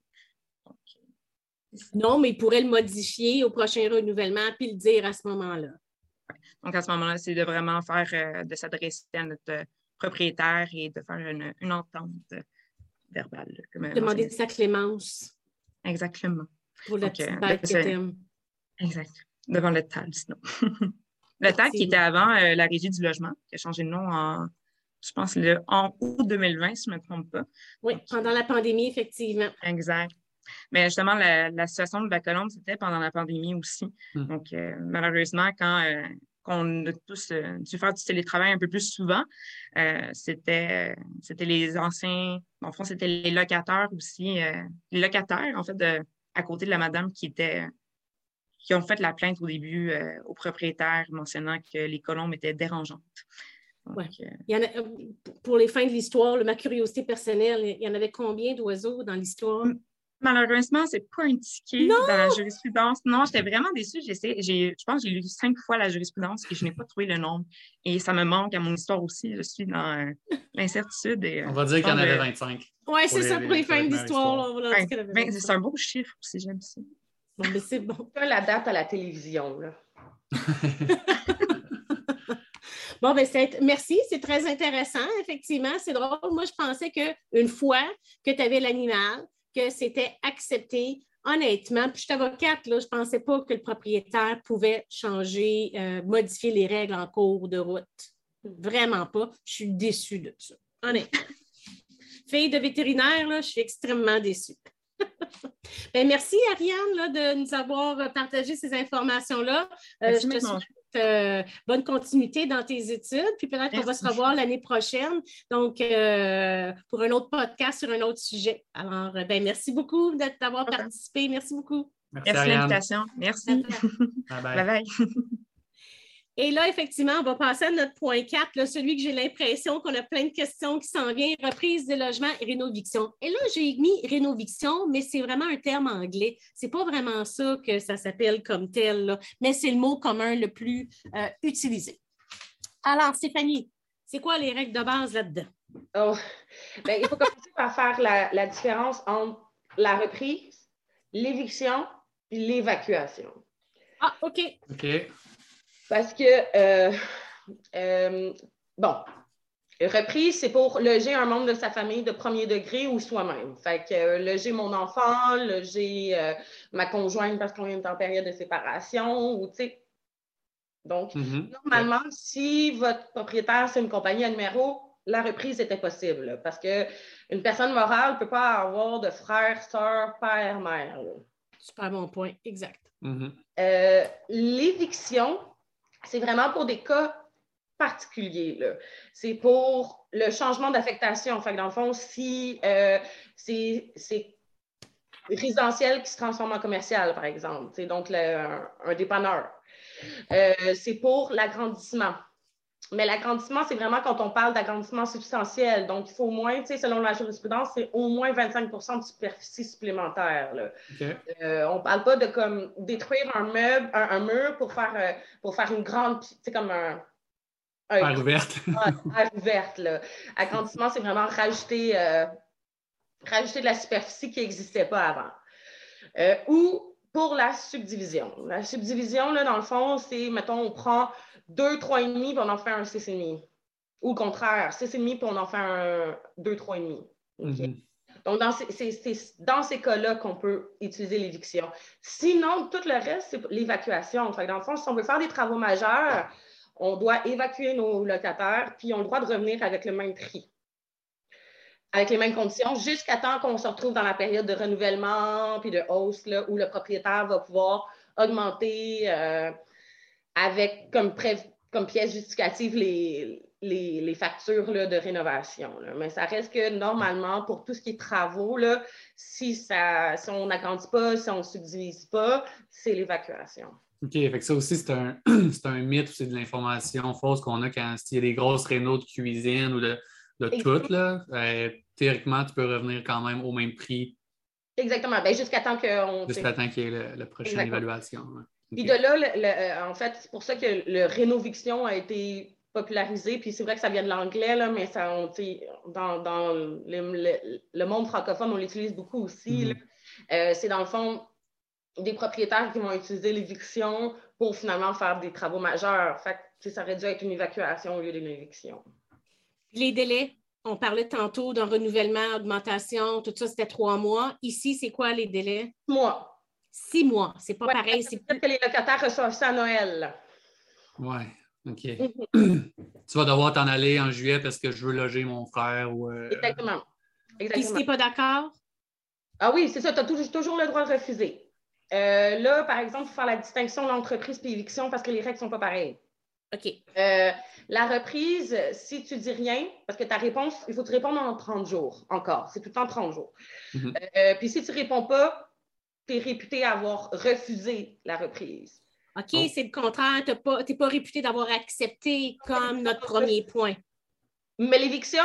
non, 1.94 2.20
mais 2.20 2.30
il 2.30 2.38
pourrait 2.38 2.62
le 2.62 2.70
modifier 2.70 3.44
au 3.44 3.50
prochain 3.50 3.90
renouvellement 3.90 4.50
puis 4.58 4.72
le 4.72 4.78
dire 4.78 5.06
à 5.06 5.12
ce 5.12 5.28
moment-là. 5.28 5.74
Donc, 6.64 6.74
à 6.74 6.82
ce 6.82 6.90
moment-là, 6.92 7.18
c'est 7.18 7.36
de 7.36 7.44
vraiment 7.44 7.82
faire, 7.82 8.08
euh, 8.14 8.44
de 8.46 8.56
s'adresser 8.56 9.04
à 9.14 9.26
notre 9.26 9.66
propriétaire 10.00 10.70
et 10.72 10.90
de 10.90 11.02
faire 11.02 11.18
une, 11.18 11.72
entente 11.74 12.12
verbale. 13.12 13.58
Demander 13.76 14.30
sa 14.30 14.46
clémence. 14.46 15.36
Exactement. 15.84 16.46
Pour 16.88 16.98
le 16.98 17.10
petit 17.10 17.24
euh, 17.24 18.12
Exact. 18.80 19.12
Devant 19.50 19.72
le 19.72 19.86
TAL, 19.86 20.14
sinon. 20.14 20.38
le 21.42 21.52
TAL 21.52 21.72
qui 21.72 21.84
était 21.84 21.96
avant 21.96 22.30
euh, 22.30 22.56
la 22.56 22.66
régie 22.66 22.90
du 22.90 23.02
logement, 23.02 23.32
qui 23.48 23.56
a 23.56 23.58
changé 23.58 23.84
de 23.84 23.90
nom 23.90 24.08
en, 24.10 24.48
je 25.04 25.12
pense, 25.12 25.36
le, 25.36 25.60
en 25.68 25.94
août 26.00 26.28
2020, 26.28 26.76
si 26.76 26.86
je 26.86 26.92
ne 26.92 26.96
me 26.96 27.02
trompe 27.02 27.30
pas. 27.30 27.44
Oui, 27.82 27.96
pendant 28.10 28.32
la 28.32 28.44
pandémie, 28.44 28.88
effectivement. 28.88 29.50
Exact. 29.64 30.12
Mais 30.72 30.86
justement, 30.86 31.14
la, 31.14 31.68
situation 31.68 32.02
de 32.02 32.10
la 32.10 32.20
Colombe, 32.20 32.50
c'était 32.50 32.78
pendant 32.78 33.00
la 33.00 33.12
pandémie 33.12 33.56
aussi. 33.56 33.86
Hmm. 34.16 34.26
Donc, 34.26 34.54
euh, 34.54 34.76
malheureusement, 34.80 35.50
quand, 35.58 35.84
qu'on 36.44 36.86
a 36.86 36.94
tous 37.06 37.32
euh, 37.32 37.58
dû 37.60 37.78
faire 37.78 37.94
du 37.94 38.04
télétravail 38.04 38.52
un 38.52 38.58
peu 38.58 38.68
plus 38.68 38.92
souvent. 38.92 39.24
Euh, 39.78 40.10
c'était, 40.14 40.96
c'était 41.22 41.46
les 41.46 41.78
anciens, 41.78 42.40
en 42.62 42.72
fond, 42.72 42.84
c'était 42.84 43.08
les 43.08 43.32
locataires 43.32 43.90
aussi, 43.96 44.42
euh, 44.42 44.64
les 44.92 45.00
locataires, 45.00 45.54
en 45.56 45.64
fait, 45.64 45.76
de, 45.76 46.02
à 46.34 46.44
côté 46.44 46.66
de 46.66 46.72
la 46.72 46.78
madame 46.78 47.12
qui 47.12 47.28
était 47.28 47.68
qui 48.64 48.74
ont 48.74 48.82
fait 48.82 49.00
la 49.00 49.14
plainte 49.14 49.42
au 49.42 49.48
début 49.48 49.92
au 50.26 50.34
propriétaire 50.34 51.06
mentionnant 51.10 51.58
que 51.74 51.80
les 51.80 52.00
colombes 52.00 52.34
étaient 52.34 52.54
dérangeantes. 52.54 53.02
il 53.98 54.30
y 54.48 54.56
en 54.56 54.62
a, 54.62 54.68
pour 55.44 55.58
les 55.58 55.68
fins 55.68 55.86
de 55.86 55.92
l'histoire, 55.92 56.44
ma 56.44 56.56
curiosité 56.56 57.04
personnelle, 57.04 57.78
il 57.80 57.84
y 57.84 57.88
en 57.88 57.96
avait 57.96 58.12
combien 58.12 58.54
d'oiseaux 58.54 59.04
dans 59.04 59.16
l'histoire? 59.16 59.66
Malheureusement, 60.22 60.86
c'est 60.86 61.08
pas 61.16 61.24
indiqué 61.24 61.88
dans 61.88 62.06
la 62.08 62.30
jurisprudence. 62.30 63.00
Non, 63.06 63.26
j'étais 63.26 63.42
vraiment 63.42 63.70
déçue. 63.74 64.02
je 64.02 64.84
pense 64.86 65.04
que 65.04 65.10
j'ai 65.10 65.16
lu 65.16 65.24
cinq 65.24 65.58
fois 65.66 65.80
la 65.80 65.90
jurisprudence 65.90 66.44
et 66.52 66.56
je 66.56 66.64
n'ai 66.64 66.72
pas 66.72 66.84
trouvé 66.84 67.08
le 67.08 67.18
nombre. 67.18 67.46
Et 67.86 67.98
ça 67.98 68.14
me 68.14 68.24
manque 68.24 68.54
à 68.54 68.60
mon 68.60 68.76
histoire 68.76 69.04
aussi. 69.04 69.36
Je 69.36 69.42
suis 69.42 69.66
dans 69.66 69.98
euh, 69.98 70.12
l'incertitude. 70.54 71.26
Euh, 71.26 71.46
on 71.48 71.54
va 71.54 71.66
dire 71.66 71.78
qu'il 71.78 71.88
y 71.88 71.92
en 71.92 71.98
avait 71.98 72.18
25. 72.18 72.64
Oui, 72.88 73.02
c'est 73.08 73.24
ça 73.24 73.40
pour 73.40 73.50
les 73.50 73.64
fins 73.64 73.84
d'histoire. 73.84 74.54
c'est 75.32 75.50
un 75.50 75.60
beau 75.60 75.74
chiffre 75.76 76.14
aussi, 76.22 76.40
j'aime 76.40 76.62
ça. 76.62 76.82
Mais 77.38 77.60
c'est 77.60 77.80
bon. 77.80 78.12
la 78.16 78.42
date 78.42 78.68
à 78.68 78.74
la 78.74 78.86
télévision, 78.86 79.60
là. 79.60 79.74
Bon, 83.02 83.16
ben, 83.16 83.28
merci, 83.64 84.00
c'est 84.10 84.20
très 84.20 84.46
intéressant, 84.46 85.00
effectivement. 85.22 85.72
C'est 85.84 85.94
drôle. 85.94 86.20
Moi, 86.32 86.46
je 86.46 86.52
pensais 86.56 86.92
qu'une 86.92 87.48
fois 87.48 87.84
que 88.24 88.30
tu 88.30 88.42
avais 88.42 88.60
l'animal, 88.60 89.28
que 89.56 89.72
c'était 89.72 90.16
accepté. 90.22 91.02
Honnêtement, 91.24 91.90
puis 91.90 92.00
je 92.00 92.06
suis 92.06 92.14
avocate, 92.14 92.66
là, 92.66 92.80
je 92.80 92.86
ne 92.86 92.90
pensais 92.90 93.20
pas 93.20 93.42
que 93.42 93.54
le 93.54 93.62
propriétaire 93.62 94.42
pouvait 94.44 94.86
changer, 94.90 95.72
euh, 95.76 96.02
modifier 96.02 96.52
les 96.52 96.66
règles 96.66 96.96
en 96.96 97.06
cours 97.06 97.48
de 97.48 97.60
route. 97.60 97.86
Vraiment 98.44 99.06
pas. 99.06 99.30
Je 99.46 99.54
suis 99.54 99.68
déçue 99.68 100.18
de 100.18 100.34
ça. 100.38 100.56
Honnêtement. 100.82 101.22
Fille 102.28 102.50
de 102.50 102.58
vétérinaire, 102.58 103.28
là, 103.28 103.42
je 103.42 103.50
suis 103.50 103.62
extrêmement 103.62 104.20
déçue. 104.20 104.56
ben, 105.94 106.08
merci, 106.08 106.38
Ariane, 106.54 107.14
de 107.14 107.36
nous 107.36 107.54
avoir 107.54 108.12
partagé 108.14 108.56
ces 108.56 108.74
informations-là. 108.74 109.70
Euh, 110.04 110.20
euh, 110.98 111.44
bonne 111.68 111.84
continuité 111.84 112.48
dans 112.48 112.64
tes 112.64 112.92
études. 112.92 113.34
Puis 113.38 113.48
peut-être 113.48 113.72
qu'on 113.72 113.82
va 113.82 113.94
se 113.94 114.06
revoir 114.06 114.36
l'année 114.36 114.60
prochaine. 114.60 115.22
Donc, 115.50 115.80
euh, 115.80 116.74
pour 116.90 117.02
un 117.02 117.12
autre 117.12 117.30
podcast 117.30 117.80
sur 117.80 117.90
un 117.92 118.02
autre 118.02 118.20
sujet. 118.20 118.66
Alors, 118.74 119.14
ben, 119.28 119.44
merci 119.44 119.72
beaucoup 119.72 120.16
d'avoir 120.16 120.66
participé. 120.66 121.30
Merci 121.30 121.54
beaucoup. 121.54 121.92
Merci, 122.12 122.32
merci 122.34 122.50
l'invitation. 122.50 123.06
Merci. 123.18 123.64
bye. 124.30 124.42
bye. 124.44 124.66
bye. 124.66 124.84
Et 126.38 126.52
là, 126.52 126.68
effectivement, 126.70 127.14
on 127.20 127.24
va 127.24 127.36
passer 127.36 127.66
à 127.66 127.72
notre 127.72 127.94
point 127.96 128.24
4, 128.24 128.66
celui 128.66 128.96
que 128.96 129.02
j'ai 129.02 129.12
l'impression 129.12 129.82
qu'on 129.82 129.94
a 129.94 130.02
plein 130.02 130.26
de 130.26 130.30
questions 130.30 130.80
qui 130.80 130.88
s'en 130.88 131.14
viennent, 131.14 131.36
reprise 131.44 131.88
des 131.88 131.98
logements 131.98 132.32
et 132.40 132.46
rénoviction. 132.46 133.12
Et 133.22 133.30
là, 133.30 133.40
j'ai 133.54 133.76
mis 133.76 134.08
rénoviction, 134.08 134.88
mais 134.88 135.02
c'est 135.02 135.22
vraiment 135.22 135.46
un 135.46 135.58
terme 135.58 135.88
anglais. 135.88 136.38
C'est 136.56 136.70
pas 136.70 136.86
vraiment 136.86 137.26
ça 137.26 137.58
que 137.66 137.80
ça 137.80 137.98
s'appelle 137.98 138.44
comme 138.44 138.72
tel, 138.72 139.20
mais 139.42 139.52
c'est 139.52 139.72
le 139.72 139.78
mot 139.78 139.98
commun 139.98 140.36
le 140.36 140.48
plus 140.48 140.88
euh, 141.16 141.28
utilisé. 141.44 142.00
Alors, 142.84 143.14
Stéphanie, 143.14 143.70
c'est 144.06 144.20
quoi 144.20 144.38
les 144.38 144.52
règles 144.52 144.74
de 144.74 144.84
base 144.84 145.14
là-dedans? 145.14 145.48
Oh. 145.96 146.16
Ben, 146.86 147.02
il 147.02 147.08
faut 147.08 147.18
commencer 147.18 147.52
par 147.56 147.76
faire 147.76 148.00
la, 148.00 148.32
la 148.34 148.48
différence 148.48 149.02
entre 149.06 149.42
la 149.78 149.98
reprise, 149.98 150.70
l'éviction 151.12 151.86
et 152.30 152.40
l'évacuation. 152.40 153.32
Ah, 154.00 154.16
OK. 154.22 154.40
OK. 154.72 154.86
Parce 155.92 156.14
que, 156.14 156.24
euh, 156.56 156.94
euh, 157.76 158.34
bon, 158.78 158.96
reprise, 159.82 160.40
c'est 160.40 160.54
pour 160.54 160.80
loger 160.80 161.14
un 161.14 161.26
membre 161.26 161.48
de 161.48 161.54
sa 161.54 161.70
famille 161.70 162.02
de 162.02 162.14
premier 162.14 162.48
degré 162.48 162.88
ou 162.88 163.02
soi-même. 163.02 163.58
Fait 163.58 163.84
que 163.84 163.94
euh, 163.94 164.20
loger 164.20 164.54
mon 164.54 164.72
enfant, 164.72 165.36
loger 165.36 166.18
ma 166.72 166.86
conjointe 166.86 167.38
parce 167.38 167.52
qu'on 167.52 167.66
est 167.66 167.86
en 167.86 167.98
période 167.98 168.26
de 168.26 168.32
séparation 168.32 169.34
ou, 169.34 169.48
tu 169.50 169.56
sais. 169.56 169.84
Donc, 170.86 171.14
mm-hmm. 171.14 171.52
normalement, 171.66 172.10
si 172.10 172.72
votre 172.72 173.12
propriétaire, 173.12 173.68
c'est 173.68 173.82
une 173.82 173.90
compagnie 173.90 174.24
à 174.24 174.30
numéro, 174.30 174.82
la 175.06 175.22
reprise 175.22 175.60
était 175.60 175.76
possible 175.76 176.40
parce 176.42 176.58
qu'une 176.58 177.42
personne 177.44 177.74
morale 177.74 178.14
ne 178.14 178.20
peut 178.20 178.30
pas 178.30 178.54
avoir 178.60 179.02
de 179.02 179.10
frère, 179.10 179.62
soeur, 179.62 180.18
père, 180.22 180.58
mère. 180.62 181.02
Super 181.60 181.92
bon 181.92 182.08
point, 182.08 182.32
exact. 182.46 182.80
Mm-hmm. 183.04 184.10
L'éviction, 184.30 185.38
c'est 186.06 186.20
vraiment 186.20 186.52
pour 186.52 186.66
des 186.66 186.80
cas 186.80 187.16
particuliers. 187.78 188.60
C'est 189.14 189.34
pour 189.34 190.08
le 190.14 190.30
changement 190.30 190.70
d'affectation. 190.70 191.40
Dans 191.40 191.66
le 191.66 191.72
fond, 191.72 191.94
si 191.94 192.60
euh, 192.64 193.00
c'est 193.36 193.92
résidentiel 195.28 196.04
qui 196.04 196.12
se 196.12 196.18
transforme 196.18 196.52
en 196.52 196.60
commercial, 196.60 197.14
par 197.16 197.26
exemple, 197.26 197.72
c'est 197.76 197.86
donc 197.86 198.12
un, 198.12 198.70
dépanneur. 198.98 199.50
Euh, 200.32 200.54
c'est 200.76 200.96
pour 200.96 201.32
l'agrandissement. 201.32 202.14
Mais 202.94 203.06
l'agrandissement, 203.06 203.62
c'est 203.66 203.76
vraiment 203.76 204.02
quand 204.02 204.20
on 204.20 204.30
parle 204.32 204.54
d'agrandissement 204.54 205.06
substantiel. 205.06 205.88
Donc, 205.88 206.10
il 206.10 206.14
faut 206.14 206.26
au 206.26 206.32
moins, 206.32 206.66
selon 206.66 207.00
la 207.00 207.14
jurisprudence, 207.14 207.70
c'est 207.74 207.90
au 207.94 208.10
moins 208.10 208.34
25% 208.34 209.00
de 209.00 209.04
superficie 209.04 209.64
supplémentaire. 209.64 210.54
Euh, 211.42 211.66
on 211.68 211.78
ne 211.78 211.84
parle 211.84 212.04
pas 212.04 212.18
de 212.18 212.26
comme 212.26 212.74
détruire 212.78 213.32
un 213.34 213.44
meuble, 213.44 213.90
un, 213.94 214.20
mur 214.20 214.58
pour 214.58 214.74
faire, 214.74 214.92
euh, 214.98 215.14
pour 215.42 215.56
faire 215.56 215.72
une 215.72 215.84
grande, 215.84 216.22
c'est 216.42 216.52
comme 216.52 216.70
un. 216.70 217.02
un 217.90 218.16
ouverte. 218.18 218.60
ouverte. 219.36 219.80
Agrandissement, 220.36 220.90
c'est 220.90 221.00
vraiment 221.00 221.28
rajouter, 221.28 221.98
euh, 221.98 222.26
rajouter 223.26 223.62
de 223.62 223.66
la 223.66 223.74
superficie 223.74 224.32
qui 224.32 224.42
n'existait 224.42 224.86
pas 224.86 225.32
avant. 226.16 226.42
ou 226.48 226.91
pour 227.14 227.36
la 227.36 227.54
subdivision. 227.54 228.32
La 228.46 228.64
subdivision, 228.64 229.32
là, 229.32 229.44
dans 229.44 229.58
le 229.58 229.62
fond, 229.62 229.98
c'est, 229.98 230.30
mettons, 230.30 230.60
on 230.60 230.72
prend 230.72 231.10
2, 231.50 231.78
3,5 231.78 232.30
puis 232.30 232.40
on 232.40 232.50
en 232.50 232.58
fait 232.58 232.72
un 232.72 232.84
6,5. 232.84 233.44
Ou 234.02 234.10
le 234.10 234.16
contraire, 234.16 234.72
6,5 234.72 235.18
puis 235.18 235.20
on 235.24 235.36
en 235.36 235.46
fait 235.46 235.58
un 235.58 236.18
2, 236.38 236.56
3,5. 236.56 237.04
Mm-hmm. 237.40 237.84
Donc, 238.26 238.40
dans 238.40 238.52
c'est 238.52 239.36
dans 239.40 239.64
ces 239.64 239.82
cas-là 239.82 240.16
qu'on 240.16 240.36
peut 240.36 240.72
utiliser 240.80 241.18
l'éviction. 241.18 241.68
Sinon, 242.02 242.68
tout 242.70 242.86
le 242.86 242.94
reste, 242.94 243.28
c'est 243.32 243.50
l'évacuation. 243.50 244.30
dans 244.30 244.58
le 244.58 244.64
fond, 244.64 244.76
si 244.76 244.88
on 244.88 244.94
veut 244.94 245.04
faire 245.04 245.20
des 245.20 245.28
travaux 245.28 245.58
majeurs, 245.58 246.30
on 246.76 246.98
doit 246.98 247.26
évacuer 247.28 247.74
nos 247.74 248.06
locataires, 248.06 248.76
puis 248.78 248.94
on 248.94 248.98
a 248.98 249.00
le 249.00 249.06
droit 249.06 249.20
de 249.20 249.26
revenir 249.26 249.64
avec 249.64 249.86
le 249.86 249.92
même 249.92 250.14
prix, 250.14 250.52
avec 251.94 252.10
les 252.10 252.18
mêmes 252.18 252.34
conditions, 252.34 252.76
jusqu'à 252.76 253.18
temps 253.18 253.40
qu'on 253.40 253.58
se 253.58 253.68
retrouve 253.68 253.94
dans 253.94 254.04
la 254.04 254.14
période 254.14 254.46
de 254.46 254.54
renouvellement 254.54 255.60
puis 255.60 255.72
de 255.72 255.84
hausse, 255.90 256.26
là, 256.26 256.50
où 256.50 256.58
le 256.58 256.70
propriétaire 256.70 257.28
va 257.28 257.40
pouvoir 257.40 257.88
augmenter 258.18 259.10
euh, 259.10 259.52
avec 260.36 260.90
comme, 260.92 261.14
comme 261.72 261.86
pièce 261.86 262.14
justificative 262.14 262.76
les, 262.76 264.16
factures 264.16 264.68
de 264.68 264.96
rénovation. 264.96 265.72
Mais 265.98 266.10
ça 266.10 266.26
reste 266.26 266.54
que 266.54 266.70
normalement, 266.78 267.44
pour 267.44 267.66
tout 267.66 267.74
ce 267.74 267.82
qui 267.82 267.92
est 267.92 268.00
travaux, 268.00 268.58
si, 269.16 269.56
ça, 269.56 270.16
si 270.16 270.30
on 270.30 270.46
n'agrandit 270.46 270.88
pas, 270.92 271.18
si 271.18 271.30
on 271.30 271.40
ne 271.40 271.44
subdivise 271.44 272.06
pas, 272.06 272.46
c'est 272.70 272.94
l'évacuation. 272.94 273.68
OK, 274.04 274.14
fait 274.14 274.42
ça 274.42 274.56
aussi, 274.56 274.78
c'est 274.78 274.92
un, 274.92 275.18
un 275.66 275.80
mythe 275.82 276.08
c'est 276.08 276.26
de 276.26 276.34
l'information 276.34 277.14
fausse 277.14 277.42
qu'on 277.42 277.62
a 277.62 277.70
quand 277.70 277.96
il 278.10 278.16
y 278.16 278.18
a 278.18 278.22
des 278.22 278.34
grosses 278.34 278.66
rénaux 278.66 278.98
de 278.98 279.04
cuisine 279.04 279.74
ou 279.74 279.80
de, 279.80 280.00
de 280.42 280.62
tout. 280.62 280.92
Là. 280.92 281.26
Euh, 281.32 281.70
théoriquement, 281.96 282.44
tu 282.46 282.54
peux 282.54 282.66
revenir 282.66 283.04
quand 283.04 283.22
même 283.22 283.44
au 283.44 283.52
même 283.52 283.76
prix. 283.76 284.18
Exactement. 284.78 285.22
Ben, 285.24 285.36
jusqu'à 285.36 285.60
temps 285.60 285.78
qu'on. 285.78 286.28
Jusqu'à 286.28 286.54
temps 286.54 286.68
qu'il 286.70 286.84
y 286.84 286.88
ait 286.88 287.16
la 287.16 287.26
prochaine 287.26 287.68
évaluation. 287.68 288.26
Puis 288.72 288.86
de 288.86 288.94
là, 288.94 289.16
euh, 289.16 289.90
en 289.90 289.94
fait, 289.94 290.14
c'est 290.20 290.32
pour 290.32 290.44
ça 290.44 290.56
que 290.56 290.90
le 290.90 291.06
rénoviction 291.06 291.86
a 291.86 291.96
été 291.96 292.58
popularisé. 292.74 293.38
Puis 293.38 293.52
c'est 293.52 293.64
vrai 293.64 293.76
que 293.76 293.82
ça 293.82 293.90
vient 293.90 294.04
de 294.04 294.08
l'anglais, 294.08 294.56
mais 294.70 294.86
ça, 294.86 295.30
dans, 295.88 296.20
dans 296.20 296.54
le, 296.54 297.86
monde 297.86 298.08
francophone, 298.08 298.52
on 298.54 298.58
l'utilise 298.58 298.96
beaucoup 298.96 299.24
aussi. 299.24 299.66
Mm-hmm. 299.66 299.78
Euh, 300.32 300.54
c'est 300.56 300.70
dans 300.70 300.80
le 300.80 300.86
fond 300.86 301.22
des 301.98 302.14
propriétaires 302.14 302.72
qui 302.72 302.80
vont 302.80 302.94
utiliser 302.94 303.34
l'éviction 303.34 304.16
pour 304.38 304.56
finalement 304.56 304.94
faire 304.94 305.20
des 305.20 305.34
travaux 305.34 305.60
majeurs. 305.60 306.20
Fait 306.22 306.38
que 306.64 306.70
ça 306.70 306.84
aurait 306.84 306.96
dû 306.96 307.06
être 307.06 307.22
une 307.22 307.32
évacuation 307.32 307.98
au 307.98 308.02
lieu 308.02 308.14
d'une 308.14 308.28
éviction. 308.28 308.84
Les 309.74 309.92
délais, 309.92 310.36
on 310.66 310.76
parlait 310.76 311.08
tantôt 311.08 311.54
d'un 311.54 311.66
renouvellement, 311.66 312.36
augmentation, 312.36 313.22
tout 313.22 313.34
ça, 313.36 313.48
c'était 313.48 313.66
trois 313.66 313.98
mois. 313.98 314.38
Ici, 314.42 314.76
c'est 314.76 314.92
quoi 314.92 315.14
les 315.14 315.28
délais? 315.28 315.74
Six 315.88 315.94
mois. 315.94 316.42
Six 316.72 317.04
mois, 317.04 317.34
c'est 317.40 317.56
pas 317.56 317.68
pareil. 317.68 318.04
C'est 318.04 318.18
peut-être 318.18 318.42
que 318.42 318.48
les 318.48 318.60
locataires 318.62 319.02
reçoivent 319.02 319.34
ça 319.34 319.50
à 319.50 319.54
Noël. 319.54 320.14
Oui, 321.00 321.24
OK. 321.68 321.84
Mhm. 322.34 322.72
tu 323.08 323.18
vas 323.18 323.26
devoir 323.26 323.54
t'en 323.54 323.68
aller 323.68 324.00
en 324.00 324.12
juillet 324.12 324.40
parce 324.40 324.58
que 324.58 324.72
je 324.72 324.86
veux 324.86 324.94
loger 324.94 325.24
mon 325.24 325.46
frère. 325.46 325.94
Ou, 325.94 326.10
euh, 326.10 326.30
Exactement. 326.30 326.84
Exactement. 327.40 327.66
si 327.66 327.74
tu 327.74 327.80
n'es 327.80 327.86
pas 327.86 327.98
d'accord? 327.98 328.54
Ah 329.40 329.52
oui, 329.54 329.70
c'est 329.70 329.82
ça, 329.82 329.92
tu 329.92 330.00
as 330.00 330.04
toujours, 330.04 330.58
le 330.58 330.68
droit 330.68 330.86
de 330.86 330.94
refuser. 330.94 331.46
Euh, 331.94 332.40
là, 332.40 332.64
par 332.64 332.78
exemple, 332.80 333.06
il 333.06 333.08
faut 333.08 333.16
faire 333.16 333.26
la 333.26 333.38
distinction 333.38 333.84
de 333.84 333.90
l'entreprise 333.90 334.40
et 334.44 334.48
l'éviction 334.48 334.90
parce 334.90 335.02
que 335.04 335.12
les 335.12 335.20
règles 335.20 335.34
ne 335.34 335.40
sont 335.40 335.50
pas 335.50 335.60
pareilles. 335.60 335.98
OK. 336.54 336.68
Euh, 336.98 337.32
la 337.70 337.88
reprise, 337.88 338.58
si 338.74 339.04
tu 339.04 339.18
dis 339.18 339.32
rien, 339.32 339.66
parce 339.88 339.98
que 339.98 340.04
ta 340.04 340.18
réponse, 340.18 340.54
il 340.68 340.74
faut 340.74 340.84
te 340.84 340.92
répondre 340.92 341.22
en 341.22 341.36
30 341.36 341.68
jours 341.68 342.06
encore. 342.10 342.50
C'est 342.50 342.60
tout 342.60 342.70
le 342.70 342.74
temps 342.74 342.88
30 342.88 343.14
jours. 343.14 343.34
Mhm. 343.74 343.94
puis 344.40 344.50
si 344.50 344.64
tu 344.64 344.72
ne 344.72 344.76
réponds 344.76 345.04
pas, 345.04 345.50
tu 346.08 346.18
es 346.18 346.20
réputé 346.20 346.64
avoir 346.64 347.10
refusé 347.12 347.98
la 348.06 348.18
reprise. 348.18 348.82
OK, 349.18 349.30
oh. 349.34 349.48
c'est 349.54 349.64
le 349.64 349.72
contraire. 349.72 350.24
Tu 350.26 350.32
n'es 350.32 350.78
pas, 350.78 350.88
réputé 350.88 351.22
d'avoir 351.22 351.50
accepté 351.52 352.38
comme 352.46 352.82
notre 352.82 353.02
premier 353.02 353.46
point. 353.46 353.76
Mais 354.58 354.78
l'éviction, 354.78 355.24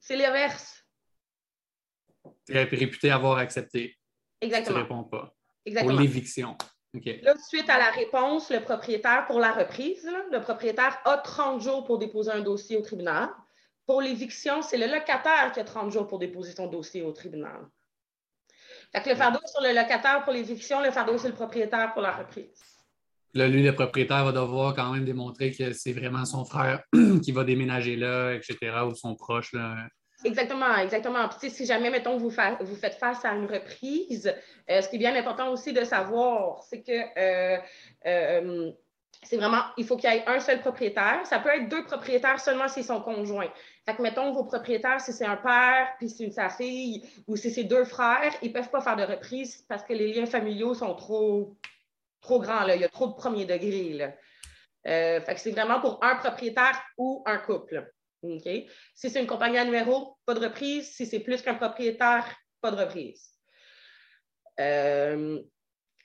c'est 0.00 0.16
l'inverse. 0.16 0.84
Tu 2.46 2.54
es 2.54 2.62
réputé 2.64 3.10
avoir 3.10 3.38
accepté. 3.38 3.98
Exactement. 4.40 4.76
Tu 4.76 4.78
ne 4.78 4.82
réponds 4.82 5.04
pas. 5.04 5.34
Exactement. 5.64 5.94
Pour 5.94 6.00
l'éviction. 6.00 6.56
Là, 6.94 7.34
suite 7.38 7.70
à 7.70 7.78
la 7.78 7.90
réponse, 7.90 8.50
le 8.50 8.60
propriétaire, 8.60 9.24
pour 9.26 9.40
la 9.40 9.52
reprise, 9.52 10.06
le 10.30 10.40
propriétaire 10.40 10.98
a 11.04 11.16
30 11.16 11.62
jours 11.62 11.84
pour 11.84 11.98
déposer 11.98 12.30
un 12.30 12.40
dossier 12.40 12.76
au 12.76 12.82
tribunal. 12.82 13.30
Pour 13.86 14.02
l'éviction, 14.02 14.60
c'est 14.60 14.76
le 14.76 14.86
locataire 14.86 15.52
qui 15.54 15.60
a 15.60 15.64
30 15.64 15.90
jours 15.90 16.06
pour 16.06 16.18
déposer 16.18 16.52
son 16.52 16.66
dossier 16.66 17.02
au 17.02 17.12
tribunal. 17.12 17.66
Fait 18.92 19.02
que 19.02 19.08
le 19.08 19.16
fardeau 19.16 19.40
sur 19.46 19.62
le 19.62 19.74
locataire 19.74 20.22
pour 20.22 20.34
l'éviction, 20.34 20.82
le 20.82 20.90
fardeau 20.90 21.16
c'est 21.16 21.28
le 21.28 21.34
propriétaire 21.34 21.94
pour 21.94 22.02
la 22.02 22.12
reprise. 22.12 22.62
Là, 23.34 23.48
lui, 23.48 23.62
le 23.62 23.74
propriétaire 23.74 24.26
va 24.26 24.32
devoir 24.32 24.74
quand 24.74 24.92
même 24.92 25.06
démontrer 25.06 25.52
que 25.52 25.72
c'est 25.72 25.94
vraiment 25.94 26.26
son 26.26 26.44
frère 26.44 26.82
qui 27.22 27.32
va 27.32 27.44
déménager 27.44 27.96
là, 27.96 28.34
etc., 28.34 28.56
ou 28.86 28.94
son 28.94 29.14
proche. 29.14 29.54
Là. 29.54 29.88
Exactement, 30.24 30.76
exactement. 30.76 31.28
Puis, 31.28 31.50
si 31.50 31.66
jamais, 31.66 31.90
mettons, 31.90 32.16
vous, 32.16 32.30
vous 32.60 32.76
faites 32.76 32.94
face 32.94 33.24
à 33.24 33.32
une 33.32 33.46
reprise, 33.46 34.32
euh, 34.70 34.80
ce 34.80 34.88
qui 34.88 34.96
est 34.96 34.98
bien 34.98 35.14
important 35.16 35.50
aussi 35.50 35.72
de 35.72 35.84
savoir, 35.84 36.62
c'est 36.62 36.82
que 36.82 36.92
euh, 37.18 37.58
euh, 38.06 38.70
c'est 39.24 39.36
vraiment, 39.36 39.62
il 39.76 39.84
faut 39.84 39.96
qu'il 39.96 40.12
y 40.12 40.16
ait 40.16 40.26
un 40.26 40.40
seul 40.40 40.60
propriétaire. 40.60 41.20
Ça 41.24 41.38
peut 41.38 41.50
être 41.50 41.68
deux 41.68 41.84
propriétaires 41.84 42.40
seulement 42.40 42.68
si 42.68 42.82
c'est 42.82 42.88
son 42.88 43.00
conjoint. 43.00 43.48
Fait 43.86 43.94
que, 43.96 44.02
mettons, 44.02 44.32
vos 44.32 44.44
propriétaires, 44.44 45.00
si 45.00 45.12
c'est 45.12 45.26
un 45.26 45.36
père, 45.36 45.88
puis 45.98 46.08
c'est 46.08 46.30
sa 46.30 46.48
fille, 46.48 47.02
ou 47.26 47.36
si 47.36 47.50
c'est 47.50 47.64
deux 47.64 47.84
frères, 47.84 48.32
ils 48.42 48.48
ne 48.48 48.52
peuvent 48.52 48.70
pas 48.70 48.80
faire 48.80 48.96
de 48.96 49.04
reprise 49.04 49.64
parce 49.68 49.82
que 49.82 49.92
les 49.92 50.12
liens 50.12 50.26
familiaux 50.26 50.74
sont 50.74 50.94
trop 50.94 51.56
trop 52.20 52.38
grand, 52.40 52.60
là. 52.60 52.76
il 52.76 52.80
y 52.80 52.84
a 52.84 52.88
trop 52.88 53.08
de 53.08 53.14
premier 53.14 53.46
degré. 53.46 53.94
Là. 53.94 54.12
Fait 55.20 55.34
que 55.34 55.40
c'est 55.40 55.50
vraiment 55.50 55.80
pour 55.80 55.98
un 56.04 56.14
propriétaire 56.14 56.80
ou 56.96 57.24
un 57.26 57.38
couple. 57.38 57.92
Si 58.22 59.10
c'est 59.10 59.20
une 59.20 59.26
compagnie 59.26 59.58
à 59.58 59.64
numéro, 59.64 60.16
pas 60.26 60.34
de 60.34 60.40
reprise. 60.40 60.90
Si 60.90 61.06
c'est 61.06 61.20
plus 61.20 61.42
qu'un 61.42 61.54
propriétaire, 61.54 62.24
pas 62.60 62.70
de 62.70 62.76
reprise. 62.76 63.30
Euh, 64.60 65.40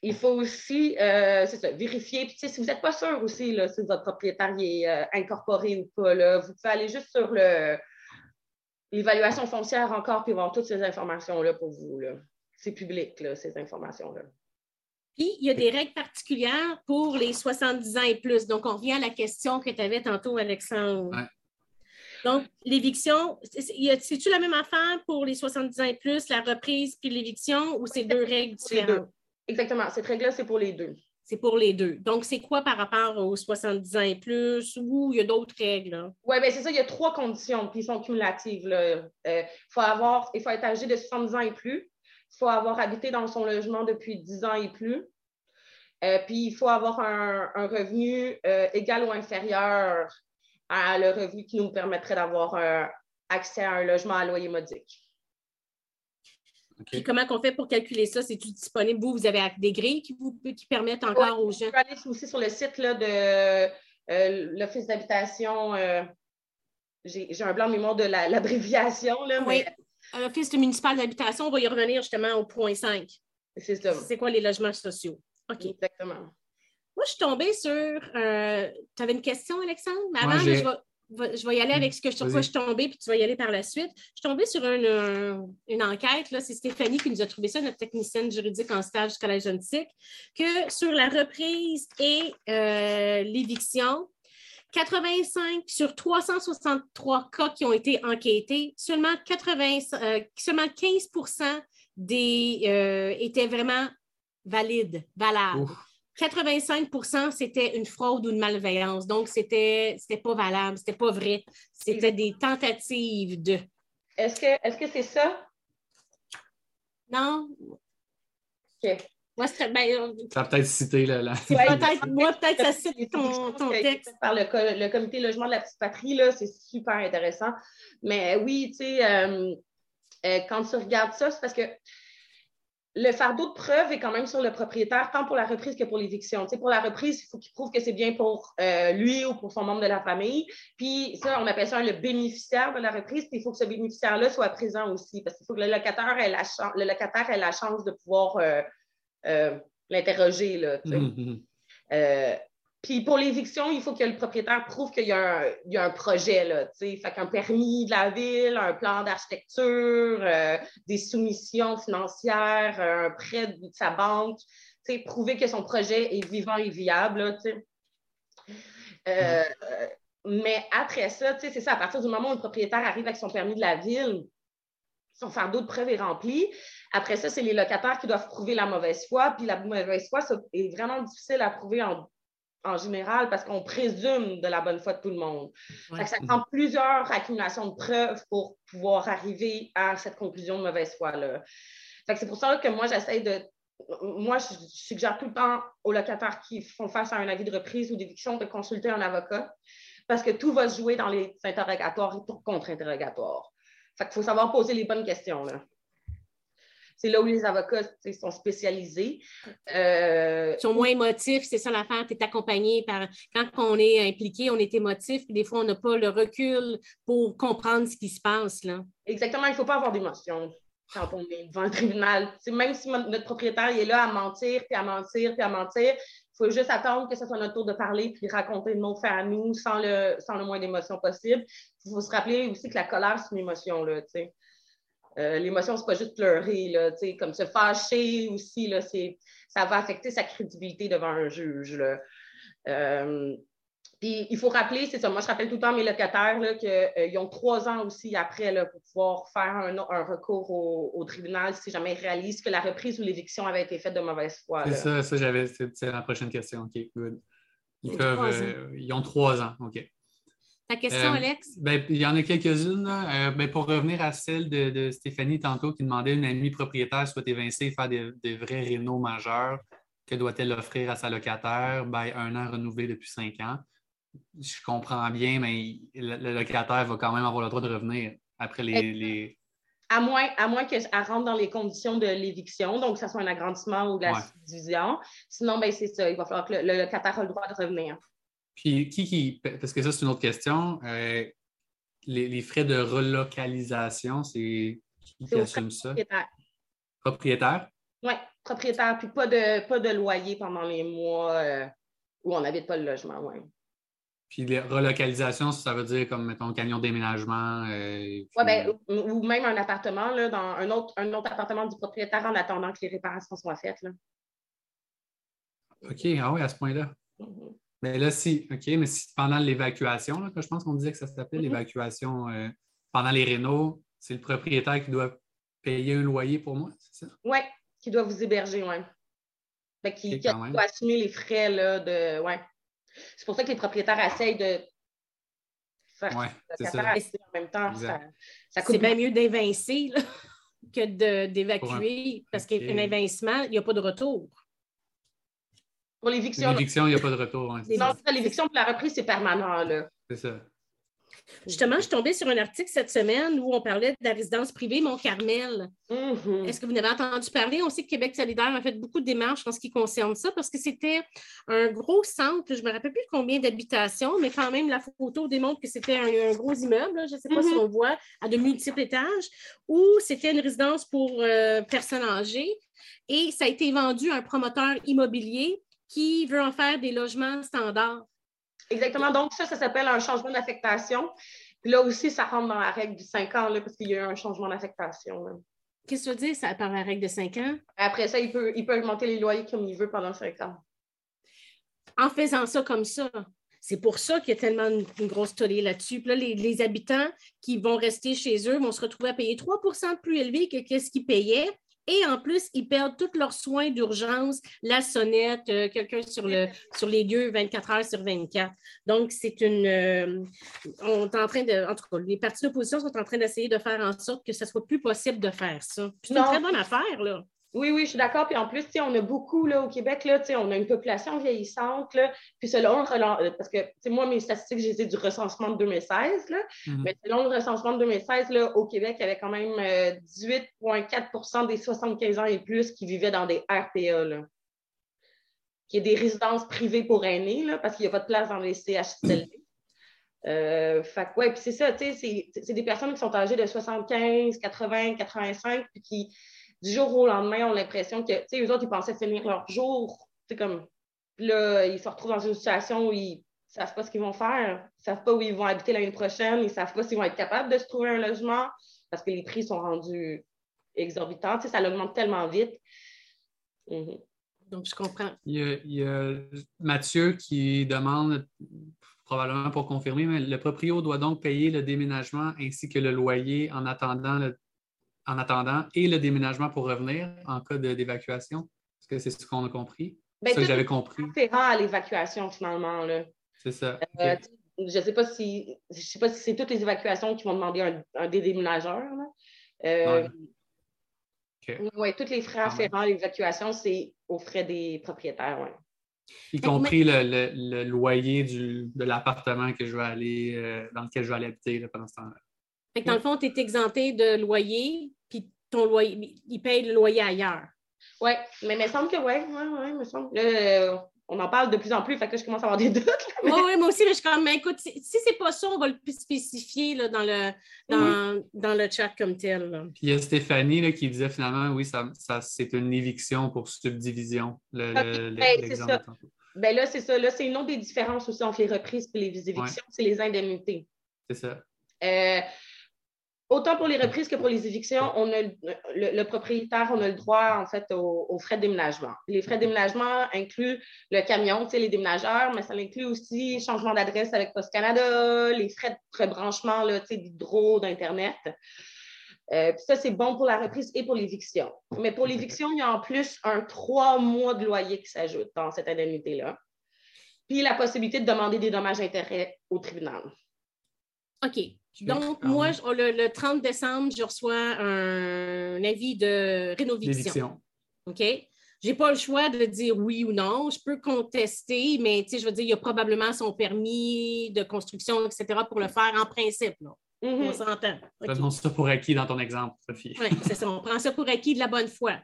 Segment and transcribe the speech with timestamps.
[0.02, 1.46] il faut aussi euh,
[1.76, 2.30] vérifier.
[2.30, 6.40] si vous n'êtes pas sûr aussi là, si votre propriétaire est incorporé ou pas, là,
[6.40, 7.34] vous pouvez aller juste sur
[8.92, 12.02] l'évaluation foncière encore puis voir toutes ces informations-là pour vous.
[12.56, 14.22] C'est public, là, ces informations-là.
[15.18, 18.46] Puis, il y a des règles particulières pour les 70 ans et plus.
[18.46, 21.10] Donc, on revient à la question que tu avais tantôt, Alexandre.
[22.28, 27.10] Donc, l'éviction, c'est-tu la même affaire pour les 70 ans et plus, la reprise puis
[27.10, 29.08] l'éviction, ou c'est deux règles différentes?
[29.48, 29.90] Exactement.
[29.90, 30.94] Cette règle-là, c'est pour les deux.
[31.24, 31.96] C'est pour les deux.
[32.02, 35.56] Donc, c'est quoi par rapport aux 70 ans et plus ou il y a d'autres
[35.58, 36.12] règles?
[36.26, 36.70] Oui, bien, c'est ça.
[36.70, 38.64] Il y a trois conditions, qui sont cumulatives.
[38.66, 41.90] Il euh, faut avoir, il faut être âgé de 70 ans et plus.
[42.34, 45.06] Il faut avoir habité dans son logement depuis 10 ans et plus.
[46.04, 50.10] Euh, puis, il faut avoir un, revenu euh, égal ou inférieur
[50.70, 52.56] à le revenu qui nous permettrait d'avoir
[53.30, 55.02] accès à un logement à loyer modique.
[57.06, 58.22] comment on fait pour calculer ça?
[58.22, 59.00] C'est tout disponible?
[59.00, 61.66] Vous, vous avez des grilles qui, vous, qui permettent encore aux gens?
[61.66, 63.72] Je peux aller aussi sur le site là, de
[64.12, 65.74] euh, l'Office d'habitation.
[67.06, 69.18] J'ai un blanc mémoire de l'abréviation.
[69.46, 69.64] oui
[70.14, 73.10] l'Office municipal d'habitation, on va y revenir justement au point 5.
[73.56, 73.94] C'est ça.
[73.94, 75.20] C'est quoi les logements sociaux?
[75.50, 75.66] OK.
[75.66, 76.34] Exactement.
[76.98, 77.72] Moi, je suis tombée sur.
[78.16, 80.02] Euh, tu avais une question, Alexandre?
[80.12, 82.54] Mais avant, je, vais, je, vais, y aller avec ce que, sur quoi je suis
[82.54, 83.92] tombée, puis tu vas y aller par la suite.
[83.96, 86.26] Je suis tombée sur une, une enquête.
[86.32, 89.90] C'est Stéphanie qui nous a trouvé ça, notre technicienne juridique en stage du Collège Jontique,
[90.36, 94.10] que sur la reprise et euh, l'éviction,
[94.72, 101.44] 85 sur 363 cas qui ont été enquêtés, seulement, 80, euh, seulement 15%
[101.96, 103.88] des, euh, étaient vraiment
[104.46, 105.68] valides, valables.
[106.18, 109.08] 85% c'était une fraude ou une malveillance.
[109.08, 111.44] Donc, c'était n'était pas valable, c'était pas vrai.
[111.74, 113.60] C'était des tentatives de.
[114.18, 115.48] Est-ce que est-ce que c'est ça?
[117.10, 117.48] Non.
[118.84, 118.98] OK.
[119.38, 121.22] Moi, ben, euh, ça a peut-être cité là.
[122.08, 124.12] moi, peut-être ça cite ton, texte.
[124.20, 127.52] Par le, comité logement de la petite patrie, là, c'est super intéressant.
[128.02, 129.54] Mais oui, tu sais, euh,
[130.26, 131.62] euh, quand tu regardes ça, c'est parce que
[133.00, 135.84] le fardeau de preuve est quand même sur le propriétaire, tant pour la reprise que
[135.84, 136.48] pour l'éviction.
[136.48, 138.56] pour la reprise, il faut qu'il prouve que c'est bien pour
[138.94, 140.48] lui ou pour son membre de la famille.
[140.78, 143.26] Puis ça, on appelle ça le bénéficiaire de la reprise.
[143.30, 146.18] Puis il faut que ce bénéficiaire-là soit présent aussi, parce qu'il faut que le locataire
[146.18, 146.42] ait la,
[146.76, 148.38] le locataire ait la chance de pouvoir
[149.26, 150.58] euh, l'interroger.
[150.58, 152.40] Là, mm-hmm.
[152.88, 156.70] Puis pour l'éviction, il faut que le propriétaire prouve qu'il y, a un projet, là,
[156.80, 160.58] fait qu'un permis de la ville, un plan d'architecture, euh,
[160.88, 164.40] des soumissions financières, un prêt de sa banque,
[165.06, 167.38] prouver que son projet est vivant et viable.
[169.10, 169.44] Euh,
[170.24, 173.30] mais après ça, c'est ça, à partir du moment où le propriétaire arrive avec son
[173.30, 174.24] permis de la ville,
[175.14, 176.48] son fardeau de preuve est rempli.
[176.94, 179.32] Après ça, c'est les locataires qui doivent prouver la mauvaise foi.
[179.32, 180.22] Puis la mauvaise foi,
[180.54, 182.10] est vraiment difficile à prouver en
[182.64, 185.52] en général parce qu'on présume de la bonne foi de tout le monde.
[186.06, 191.44] Ça prend plusieurs accumulations de preuves pour pouvoir arriver à cette conclusion de mauvaise foi-là.
[192.08, 193.42] C'est pour ça que moi, j'essaie de.
[194.02, 197.56] Moi, je suggère tout le temps aux locataires qui font face à un avis de
[197.56, 199.54] reprise ou d'éviction de consulter un avocat
[200.08, 203.52] parce que tout va se jouer dans les interrogatoires et contre-interrogatoires.
[204.00, 205.44] Il faut savoir poser les bonnes questions.
[205.44, 205.62] Là
[206.98, 207.84] c'est là où les avocats
[208.20, 209.20] sont spécialisés.
[209.74, 212.06] Euh, Ils sont moins émotifs, c'est ça l'affaire.
[212.08, 213.08] Tu es accompagné par.
[213.34, 216.80] Quand on est impliqué, on est émotif, puis des fois, on n'a pas le recul
[217.06, 218.64] pour comprendre ce qui se passe.
[218.64, 218.82] Là.
[219.06, 220.52] Exactement, il ne faut pas avoir d'émotion
[220.94, 222.30] quand on est devant le tribunal.
[222.48, 226.36] même si notre propriétaire est là à mentir, puis à mentir, puis à mentir, il
[226.38, 229.24] faut juste attendre que ce soit notre tour de parler, puis raconter nos faits à
[229.24, 231.46] nous sans le, sans le moins d'émotion possible.
[231.86, 233.84] Il faut se rappeler aussi que la colère, c'est une émotion.
[233.84, 234.02] Là,
[235.18, 239.78] euh, l'émotion, ce n'est pas juste pleurer, là, comme se fâcher aussi, là, ça va
[239.78, 241.82] affecter sa crédibilité devant un juge.
[242.68, 243.36] Euh,
[244.00, 246.70] puis il faut rappeler, c'est ça, moi je rappelle tout le temps mes locataires qu'ils
[246.70, 251.72] euh, ont trois ans aussi après là, pour pouvoir faire un, recours au, tribunal si
[251.72, 254.66] jamais ils réalisent que la reprise ou l'éviction avait été faite de mauvaise foi.
[254.66, 256.62] C'est ça, ça j'avais, c'est la prochaine question.
[256.62, 257.20] OK, good.
[257.82, 259.84] Ils, peuvent, ils ont trois ans, OK.
[260.68, 261.58] Ta question, euh, Alex?
[261.60, 262.88] Ben, il y en a quelques-unes.
[262.88, 267.28] Euh, ben, pour revenir à celle de, Stéphanie tantôt qui demandait une amie propriétaire souhaite
[267.28, 269.60] évincer et faire des, vrais rénaux majeurs.
[270.06, 271.86] Que doit-elle offrir à sa locataire?
[271.86, 273.58] Ben, un an renouvelé depuis cinq ans.
[274.40, 278.64] Je comprends bien, mais le, locataire va quand même avoir le droit de revenir après
[278.64, 279.38] les.
[279.90, 283.22] À moins, à moins qu'elle rentre dans les conditions de l'éviction, donc que ce soit
[283.22, 285.00] un agrandissement ou de la subdivision.
[285.30, 286.10] Sinon, ben, c'est ça.
[286.10, 287.98] Il va falloir que le, le locataire ait le droit de revenir.
[288.58, 291.24] Puis, qui, qui, parce que ça, c'est une autre question, euh,
[292.08, 295.90] les, frais de relocalisation, c'est qui qui assume ça?
[295.90, 296.28] Propriétaire.
[297.02, 297.70] Propriétaire?
[298.02, 301.68] Oui, propriétaire, puis pas de, pas de loyer pendant les mois euh,
[302.24, 303.36] où on n'habite pas le logement, oui.
[304.28, 307.64] Puis les relocalisations, ça veut dire comme, mettons, camion déménagement.
[307.70, 311.78] Euh, oui, ben, ou, même un appartement, là, dans un autre, un autre appartement du
[311.78, 313.82] propriétaire en attendant que les réparations soient faites.
[313.84, 313.92] Là.
[315.84, 316.92] OK, ah oui, à ce point-là.
[317.20, 317.56] Mm-hmm.
[317.82, 321.40] Mais là, si, OK, mais si pendant l'évacuation, je pense qu'on disait que ça s'appelait
[321.40, 321.42] mm-hmm.
[321.44, 322.50] l'évacuation euh,
[322.92, 325.18] pendant les rénaux, c'est le propriétaire qui doit
[325.62, 327.12] payer un loyer pour moi, c'est ça?
[327.24, 327.40] Oui,
[327.80, 329.94] qui doit vous héberger, oui.
[329.94, 332.22] qui, doit assumer les frais là, de.
[332.22, 332.40] Ouais.
[333.16, 334.60] C'est pour ça que les propriétaires essayent de
[336.00, 336.28] faire ouais,
[336.66, 336.80] ça.
[336.80, 337.74] en même temps.
[338.52, 339.92] c'est bien mieux d'évincer
[340.74, 344.30] que d'évacuer parce qu'un évincement, il n'y a pas de retour.
[346.02, 346.52] Pour l'éviction.
[346.52, 347.56] L'éviction, il n'y a pas de retour.
[347.56, 349.68] Hein, non, l'éviction pour la reprise, c'est permanent.
[350.10, 350.40] C'est ça.
[351.46, 354.52] Justement, je suis tombée sur un article cette semaine où on parlait de la résidence
[354.52, 355.70] privée Mont-Carmel.
[355.90, 356.46] Mm-hmm.
[356.46, 357.62] Est-ce que vous n'avez entendu parler?
[357.62, 360.32] On sait que Québec solidaire a fait beaucoup de démarches en ce qui concerne ça
[360.32, 361.02] parce que c'était
[361.48, 365.28] un gros centre, je ne me rappelle plus combien d'habitations, mais quand même, la photo
[365.28, 367.60] démontre que c'était un, gros immeuble, je ne sais pas si mm-hmm.
[367.60, 369.28] on voit, à de multiples étages,
[369.68, 372.50] où c'était une résidence pour euh, personnes âgées
[373.10, 377.42] et ça a été vendu à un promoteur immobilier qui veut en faire des logements
[377.44, 378.04] standards.
[378.70, 379.12] Exactement.
[379.12, 381.10] Donc, ça, ça s'appelle un changement d'affectation.
[381.62, 383.96] Puis là aussi, ça rentre dans la règle du 5 ans, là, parce qu'il y
[383.96, 385.44] a eu un changement d'affectation.
[385.88, 387.58] Qu'est-ce que tu veux dire, ça, par la règle de 5 ans?
[387.78, 390.56] Après ça, il peut, il peut augmenter les loyers comme il veut pendant 5 ans.
[391.98, 393.10] En faisant ça comme ça.
[393.60, 396.02] C'est pour ça qu'il y a tellement une, grosse tollée là-dessus.
[396.06, 397.08] Là, les, les, habitants
[397.42, 400.80] qui vont rester chez eux vont se retrouver à payer 3 de plus élevé que
[400.80, 401.50] ce qu'ils payaient
[401.88, 406.48] et en plus, ils perdent tous leurs soins d'urgence, la sonnette, euh, quelqu'un sur, le,
[406.76, 408.52] sur les lieux 24 heures sur 24.
[408.86, 409.66] Donc, c'est une.
[409.66, 410.24] Euh,
[410.82, 411.66] on est en train de.
[411.66, 414.34] En tout cas, les partis d'opposition sont en train d'essayer de faire en sorte que
[414.34, 415.90] ce soit plus possible de faire ça.
[416.04, 417.24] C'est une très bonne affaire, là.
[417.58, 418.28] Oui, oui, je suis d'accord.
[418.28, 421.94] Puis en plus, on a beaucoup là, au Québec, là, on a une population vieillissante.
[421.94, 426.30] Là, puis selon le parce que moi, mes statistiques, j'ai du recensement de 2016.
[426.30, 426.38] Là,
[426.68, 426.84] mhm.
[426.84, 429.52] Mais selon le recensement de 2016, là, au Québec, il y avait quand même
[430.06, 434.04] 18,4% euh, des 75 ans et plus qui vivaient dans des RPA.
[434.04, 434.22] Là,
[435.68, 438.30] qui est des résidences privées pour aînés, là, parce qu'il n'y a pas de place
[438.30, 439.44] dans les CHSLD.
[440.26, 443.46] Euh, fait ouais, puis c'est ça, tu sais, c'est des personnes qui sont âgées de
[443.46, 446.18] 75, 80, 85, puis qui
[446.62, 449.48] du jour au lendemain, ont l'impression que, tu sais, eux autres, ils pensaient finir leur
[449.50, 449.98] jour.
[450.28, 450.66] C'est comme,
[451.18, 454.14] là, ils se retrouvent dans une situation où ils ne savent pas ce qu'ils vont
[454.14, 456.84] faire, ils ne savent pas où ils vont habiter l'année prochaine, ils ne savent pas
[456.84, 458.48] s'ils vont être capables de se trouver un logement
[458.90, 460.24] parce que les prix sont rendus
[460.76, 461.40] exorbitants.
[461.42, 462.54] ça augmente tellement vite.
[463.70, 463.98] Mhm.
[464.50, 465.12] Donc, je comprends.
[465.26, 466.14] Il y, a,
[466.62, 468.26] Mathieu qui demande,
[469.04, 473.52] probablement pour confirmer, mais le proprio doit donc payer le déménagement ainsi que le loyer
[473.52, 474.32] en attendant,
[475.08, 478.50] en attendant et le déménagement pour revenir en cas d'évacuation?
[478.80, 479.98] Est-ce que c'est ce qu'on a compris?
[480.22, 481.04] Ben, c'est ça que j'avais compris.
[481.16, 482.86] C'est à l'évacuation, finalement.
[483.36, 483.80] C'est ça.
[484.00, 484.16] Euh,
[484.60, 487.36] je ne sais pas si je sais pas si c'est toutes les évacuations qui vont
[487.36, 488.84] demander un, un déménageur.
[489.66, 490.08] Euh,
[491.76, 495.48] oui, tous les frais afférents à l'évacuation, c'est aux frais des propriétaires.
[496.34, 501.16] Y compris le, loyer de l'appartement que je vais aller, euh, dans lequel je vais
[501.16, 502.16] aller habiter pendant ce temps-là.
[502.86, 507.02] Dans le fond, tu es exempté de loyer, puis ton loyer, il paye le loyer
[507.02, 507.48] ailleurs.
[508.02, 508.12] Oui,
[508.44, 510.10] mais il me semble que oui, oui, oui, me semble
[511.10, 513.08] on en parle de plus en plus, fait que je commence à avoir des doutes.
[513.24, 515.70] Oui, moi aussi, mais je suis comme, écoute, si, si c'est pas ça, on va
[515.70, 519.50] le spécifier là, dans, le, dans, le chat comme tel.
[519.74, 523.30] Puis il y a Stéphanie là, qui disait finalement, oui, ça, ça c'est une éviction
[523.30, 524.40] pour subdivision.
[524.52, 524.74] Le,
[525.12, 525.84] ben, ça.
[526.36, 526.98] Ben là, c'est ça.
[526.98, 530.02] Là, c'est une autre des différences aussi entre les reprises et les évictions, c'est les
[530.02, 530.68] indemnités.
[531.10, 531.40] C'est ça.
[531.84, 532.20] Euh,
[533.30, 535.24] Autant pour les reprises que pour les évictions, on a
[535.76, 538.94] le, propriétaire, on a le droit en fait aux, frais de déménagement.
[539.10, 543.42] Les frais de déménagement incluent le camion, tu sais, les déménageurs, mais ça inclut aussi
[543.42, 548.16] changement d'adresse avec Post Canada, les frais de rebranchement, tu sais, d'hydro, d'Internet.
[549.34, 551.52] Euh, ça, c'est bon pour la reprise et pour l'éviction.
[551.80, 555.32] Mais pour l'éviction, il y a en plus un trois mois de loyer qui s'ajoute
[555.36, 556.38] dans cette indemnité-là.
[557.28, 560.02] Puis la possibilité de demander des dommages d'intérêt au tribunal.
[561.26, 561.40] OK.
[561.82, 567.40] Donc, moi, le, 30 décembre, je reçois un, avis de rénoviction.
[567.86, 568.04] OK?
[568.64, 570.50] Je n'ai pas le choix de dire oui ou non.
[570.50, 575.06] Je peux contester, mais je veux dire, il y a probablement son permis de construction,
[575.06, 576.56] etc., pour le faire en principe.
[576.62, 576.72] Là.
[577.04, 577.30] Mm-hmm.
[577.30, 577.78] On s'entend.
[578.00, 579.96] Prenons ça pour acquis dans ton exemple, Sophie.
[580.00, 580.50] Oui, c'est ça.
[580.50, 581.98] On prend ça pour acquis de la bonne foi.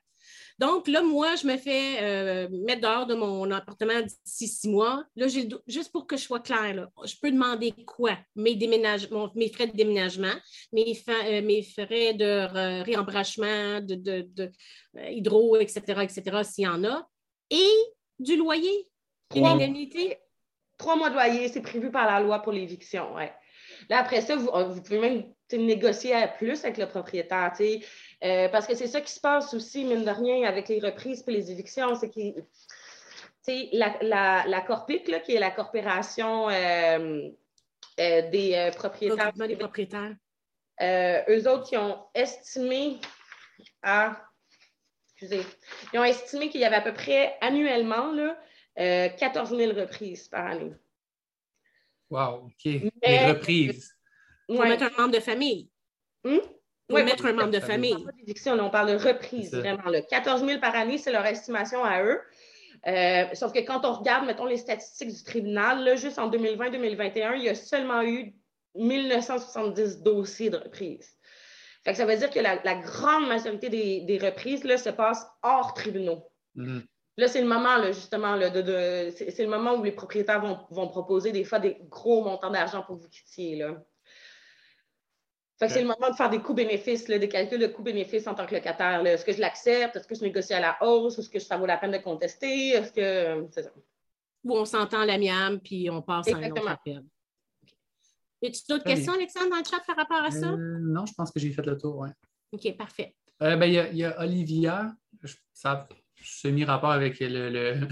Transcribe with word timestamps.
Donc, 0.60 0.88
là, 0.88 1.02
moi, 1.02 1.36
je 1.36 1.48
me 1.48 1.58
fais 1.58 1.98
euh, 2.02 2.48
mettre 2.66 2.82
dehors 2.82 3.06
de 3.06 3.16
mon 3.16 3.50
appartement 3.52 4.02
d'ici 4.02 4.48
six 4.48 4.70
mois. 4.70 5.04
Là, 5.16 5.28
juste 5.28 5.92
pour 5.92 6.08
que 6.08 6.16
je 6.18 6.24
sois 6.24 6.40
claire, 6.40 6.88
je 7.04 7.16
peux 7.22 7.32
demander 7.32 7.74
quoi? 7.86 8.18
Mes, 8.36 8.56
mes 8.56 9.50
frais 9.50 9.68
de 9.68 9.76
déménagement, 9.76 10.34
mes, 10.72 10.96
euh, 11.10 11.42
mes 11.42 11.64
frais 11.64 12.14
de 12.14 12.84
réembrachement, 12.84 13.82
de, 13.82 13.96
de, 13.96 14.52
euh, 14.98 15.10
hydro, 15.10 15.58
etc., 15.58 15.82
etc., 16.04 16.44
s'il 16.44 16.66
y 16.66 16.68
en 16.68 16.84
a, 16.84 17.08
et 17.50 17.70
du 18.20 18.36
loyer, 18.36 18.88
une 19.36 19.46
indemnité? 19.46 20.18
Trois 20.78 20.96
mois 20.96 21.10
de 21.10 21.16
loyer, 21.16 21.48
c'est 21.50 21.62
prévu 21.62 21.92
par 21.92 22.06
la 22.06 22.20
loi 22.20 22.40
pour 22.40 22.52
l'éviction, 22.52 23.16
ouais. 23.16 23.32
Là, 23.90 24.00
après 24.00 24.22
ça, 24.22 24.36
vous, 24.36 24.50
vous 24.70 24.82
pouvez 24.82 25.00
même 25.00 25.24
négocier 25.58 26.14
à 26.14 26.28
plus 26.28 26.64
avec 26.64 26.78
le 26.78 26.88
propriétaire. 26.88 27.54
Euh, 28.24 28.50
parce 28.50 28.68
que 28.68 28.76
c'est 28.76 28.88
ça 28.88 29.02
qui 29.02 29.12
se 29.12 29.20
passe 29.20 29.54
aussi, 29.54 29.84
mine 29.86 30.06
de 30.06 30.10
rien, 30.10 30.48
avec 30.48 30.70
les 30.70 30.80
reprises 30.80 31.24
et 31.28 31.32
les 31.32 31.52
évictions, 31.52 31.96
c'est 31.96 32.10
que 32.10 32.42
la, 33.74 33.96
la, 34.02 34.46
la 34.48 34.62
Corpic, 34.62 35.08
là, 35.08 35.20
qui 35.20 35.36
est 35.36 35.40
la 35.40 35.52
corporation 35.52 36.50
euh, 36.50 37.30
euh, 38.00 38.30
des 38.30 38.72
propriétaires. 38.76 39.34
des 39.34 39.56
propriétaires. 39.56 40.16
eux 40.82 41.48
autres, 41.50 41.70
qui 41.70 41.78
ont 41.78 42.00
estimé 42.14 43.00
à. 43.82 44.18
Excusez. 45.16 45.46
Ils 45.94 46.00
ont 46.00 46.04
estimé 46.04 46.50
qu'il 46.50 46.62
y 46.62 46.66
avait 46.66 46.78
à 46.78 46.82
peu 46.82 46.94
près 46.94 47.38
annuellement 47.42 48.12
là, 48.12 48.38
14 48.76 49.56
000 49.56 49.74
reprises 49.80 50.28
par 50.28 50.48
année. 50.48 50.72
Wow, 52.14 52.46
OK. 52.46 52.66
les 52.66 53.32
reprises. 53.32 53.92
Pour 54.48 54.64
mettre 54.64 54.84
un 54.84 55.02
membre 55.02 55.16
de 55.16 55.20
famille. 55.20 55.70
Hmm? 56.24 56.38
Oui, 56.90 57.04
mettre 57.04 57.26
un 57.26 57.34
membre 57.34 57.52
de 57.52 57.60
famille. 57.60 57.96
On 58.46 58.70
parle 58.70 58.92
de 58.92 59.04
reprise, 59.04 59.54
vraiment. 59.54 59.90
Là. 59.90 60.02
14 60.02 60.46
000 60.46 60.60
par 60.60 60.76
année, 60.76 60.98
c'est 60.98 61.12
leur 61.12 61.26
estimation 61.26 61.84
à 61.84 62.04
eux. 62.04 62.20
Euh, 62.86 63.26
sauf 63.34 63.54
que 63.54 63.60
quand 63.60 63.86
on 63.86 63.94
regarde, 63.94 64.28
mettons, 64.28 64.46
les 64.46 64.58
statistiques 64.58 65.10
du 65.10 65.24
tribunal, 65.24 65.84
là, 65.84 65.96
juste 65.96 66.20
en 66.20 66.30
2020-2021, 66.30 67.38
il 67.38 67.44
y 67.44 67.50
a 67.50 67.56
seulement 67.56 68.04
eu 68.04 68.34
1970 68.76 70.04
dossiers 70.04 70.50
de 70.50 70.58
reprise. 70.58 71.18
Fait 71.84 71.92
que 71.92 71.98
ça 71.98 72.06
veut 72.06 72.18
dire 72.18 72.30
que 72.30 72.40
la, 72.40 72.58
grande 72.76 73.28
majorité 73.28 73.70
des, 73.70 74.20
reprises 74.22 74.64
là, 74.64 74.78
se 74.78 74.90
passent 74.90 75.26
hors 75.42 75.74
tribunaux. 75.74 76.30
Mm-hmm. 76.58 76.82
Là, 77.18 77.28
c'est 77.28 77.42
le 77.42 77.48
moment, 77.48 77.78
là, 77.78 77.92
justement, 77.92 78.36
là, 78.36 78.50
de, 78.50 79.12
c'est 79.12 79.44
le 79.44 79.50
moment 79.50 79.76
où 79.76 79.84
les 79.84 79.92
propriétaires 79.92 80.42
vont, 80.42 80.60
vont, 80.72 80.88
proposer 80.88 81.32
des 81.32 81.44
fois 81.44 81.60
des 81.60 81.78
gros 81.90 82.24
montants 82.24 82.50
d'argent 82.50 82.82
pour 82.82 82.96
vous 82.96 83.08
quitter. 83.08 83.58
Là 83.58 83.84
c'est 85.70 85.82
le 85.82 85.88
moment 85.88 86.10
de 86.10 86.16
faire 86.16 86.30
des 86.30 86.40
coûts-bénéfices, 86.40 87.06
des 87.06 87.30
calculs 87.30 87.60
de 87.60 87.68
coûts-bénéfices 87.68 88.28
en 88.28 88.34
tant 88.34 88.46
que 88.46 88.56
locataire. 88.56 89.06
Est-ce 89.06 89.26
que 89.26 89.34
je 89.34 89.40
l'accepte? 89.40 89.96
Est-ce 89.96 90.08
que 90.08 90.16
je 90.16 90.24
négocie 90.24 90.54
à 90.54 90.60
la 90.60 90.78
hausse? 90.82 91.20
Est-ce 91.20 91.30
que 91.30 91.40
ça 91.40 91.58
vaut 91.58 91.66
la 91.66 91.78
peine 91.78 91.92
de 91.92 91.98
contester? 91.98 92.70
Est-ce 92.70 92.92
que. 92.92 93.48
C'est 93.52 93.64
ça. 93.64 93.72
Ou 94.44 94.58
on 94.58 94.66
s'entend 94.66 95.02
à 95.02 95.06
l'amiable 95.06 95.60
puis 95.60 95.90
on 95.90 96.02
passe 96.02 96.28
à 96.28 96.38
un 96.38 96.52
autre 96.52 96.68
appel. 96.68 97.04
Y 98.42 98.48
a-tu 98.48 98.62
d'autres 98.68 98.84
questions, 98.84 99.14
Alexandre, 99.14 99.52
dans 99.52 99.58
le 99.58 99.64
chat 99.64 99.80
par 99.88 99.96
rapport 99.96 100.22
à 100.22 100.32
ça? 100.32 100.50
Euh, 100.50 100.78
non, 100.82 101.06
je 101.06 101.14
pense 101.14 101.32
que 101.32 101.40
j'ai 101.40 101.52
fait 101.52 101.66
le 101.66 101.78
tour, 101.78 101.98
oui. 102.00 102.10
OK, 102.52 102.78
parfait. 102.78 103.16
Euh, 103.42 103.56
ben, 103.56 103.68
il 103.68 103.98
y, 103.98 104.04
a 104.04 104.20
Olivia, 104.20 104.94
ça 105.54 105.88
semi-rapport 106.24 106.92
avec 106.92 107.20
le, 107.20 107.88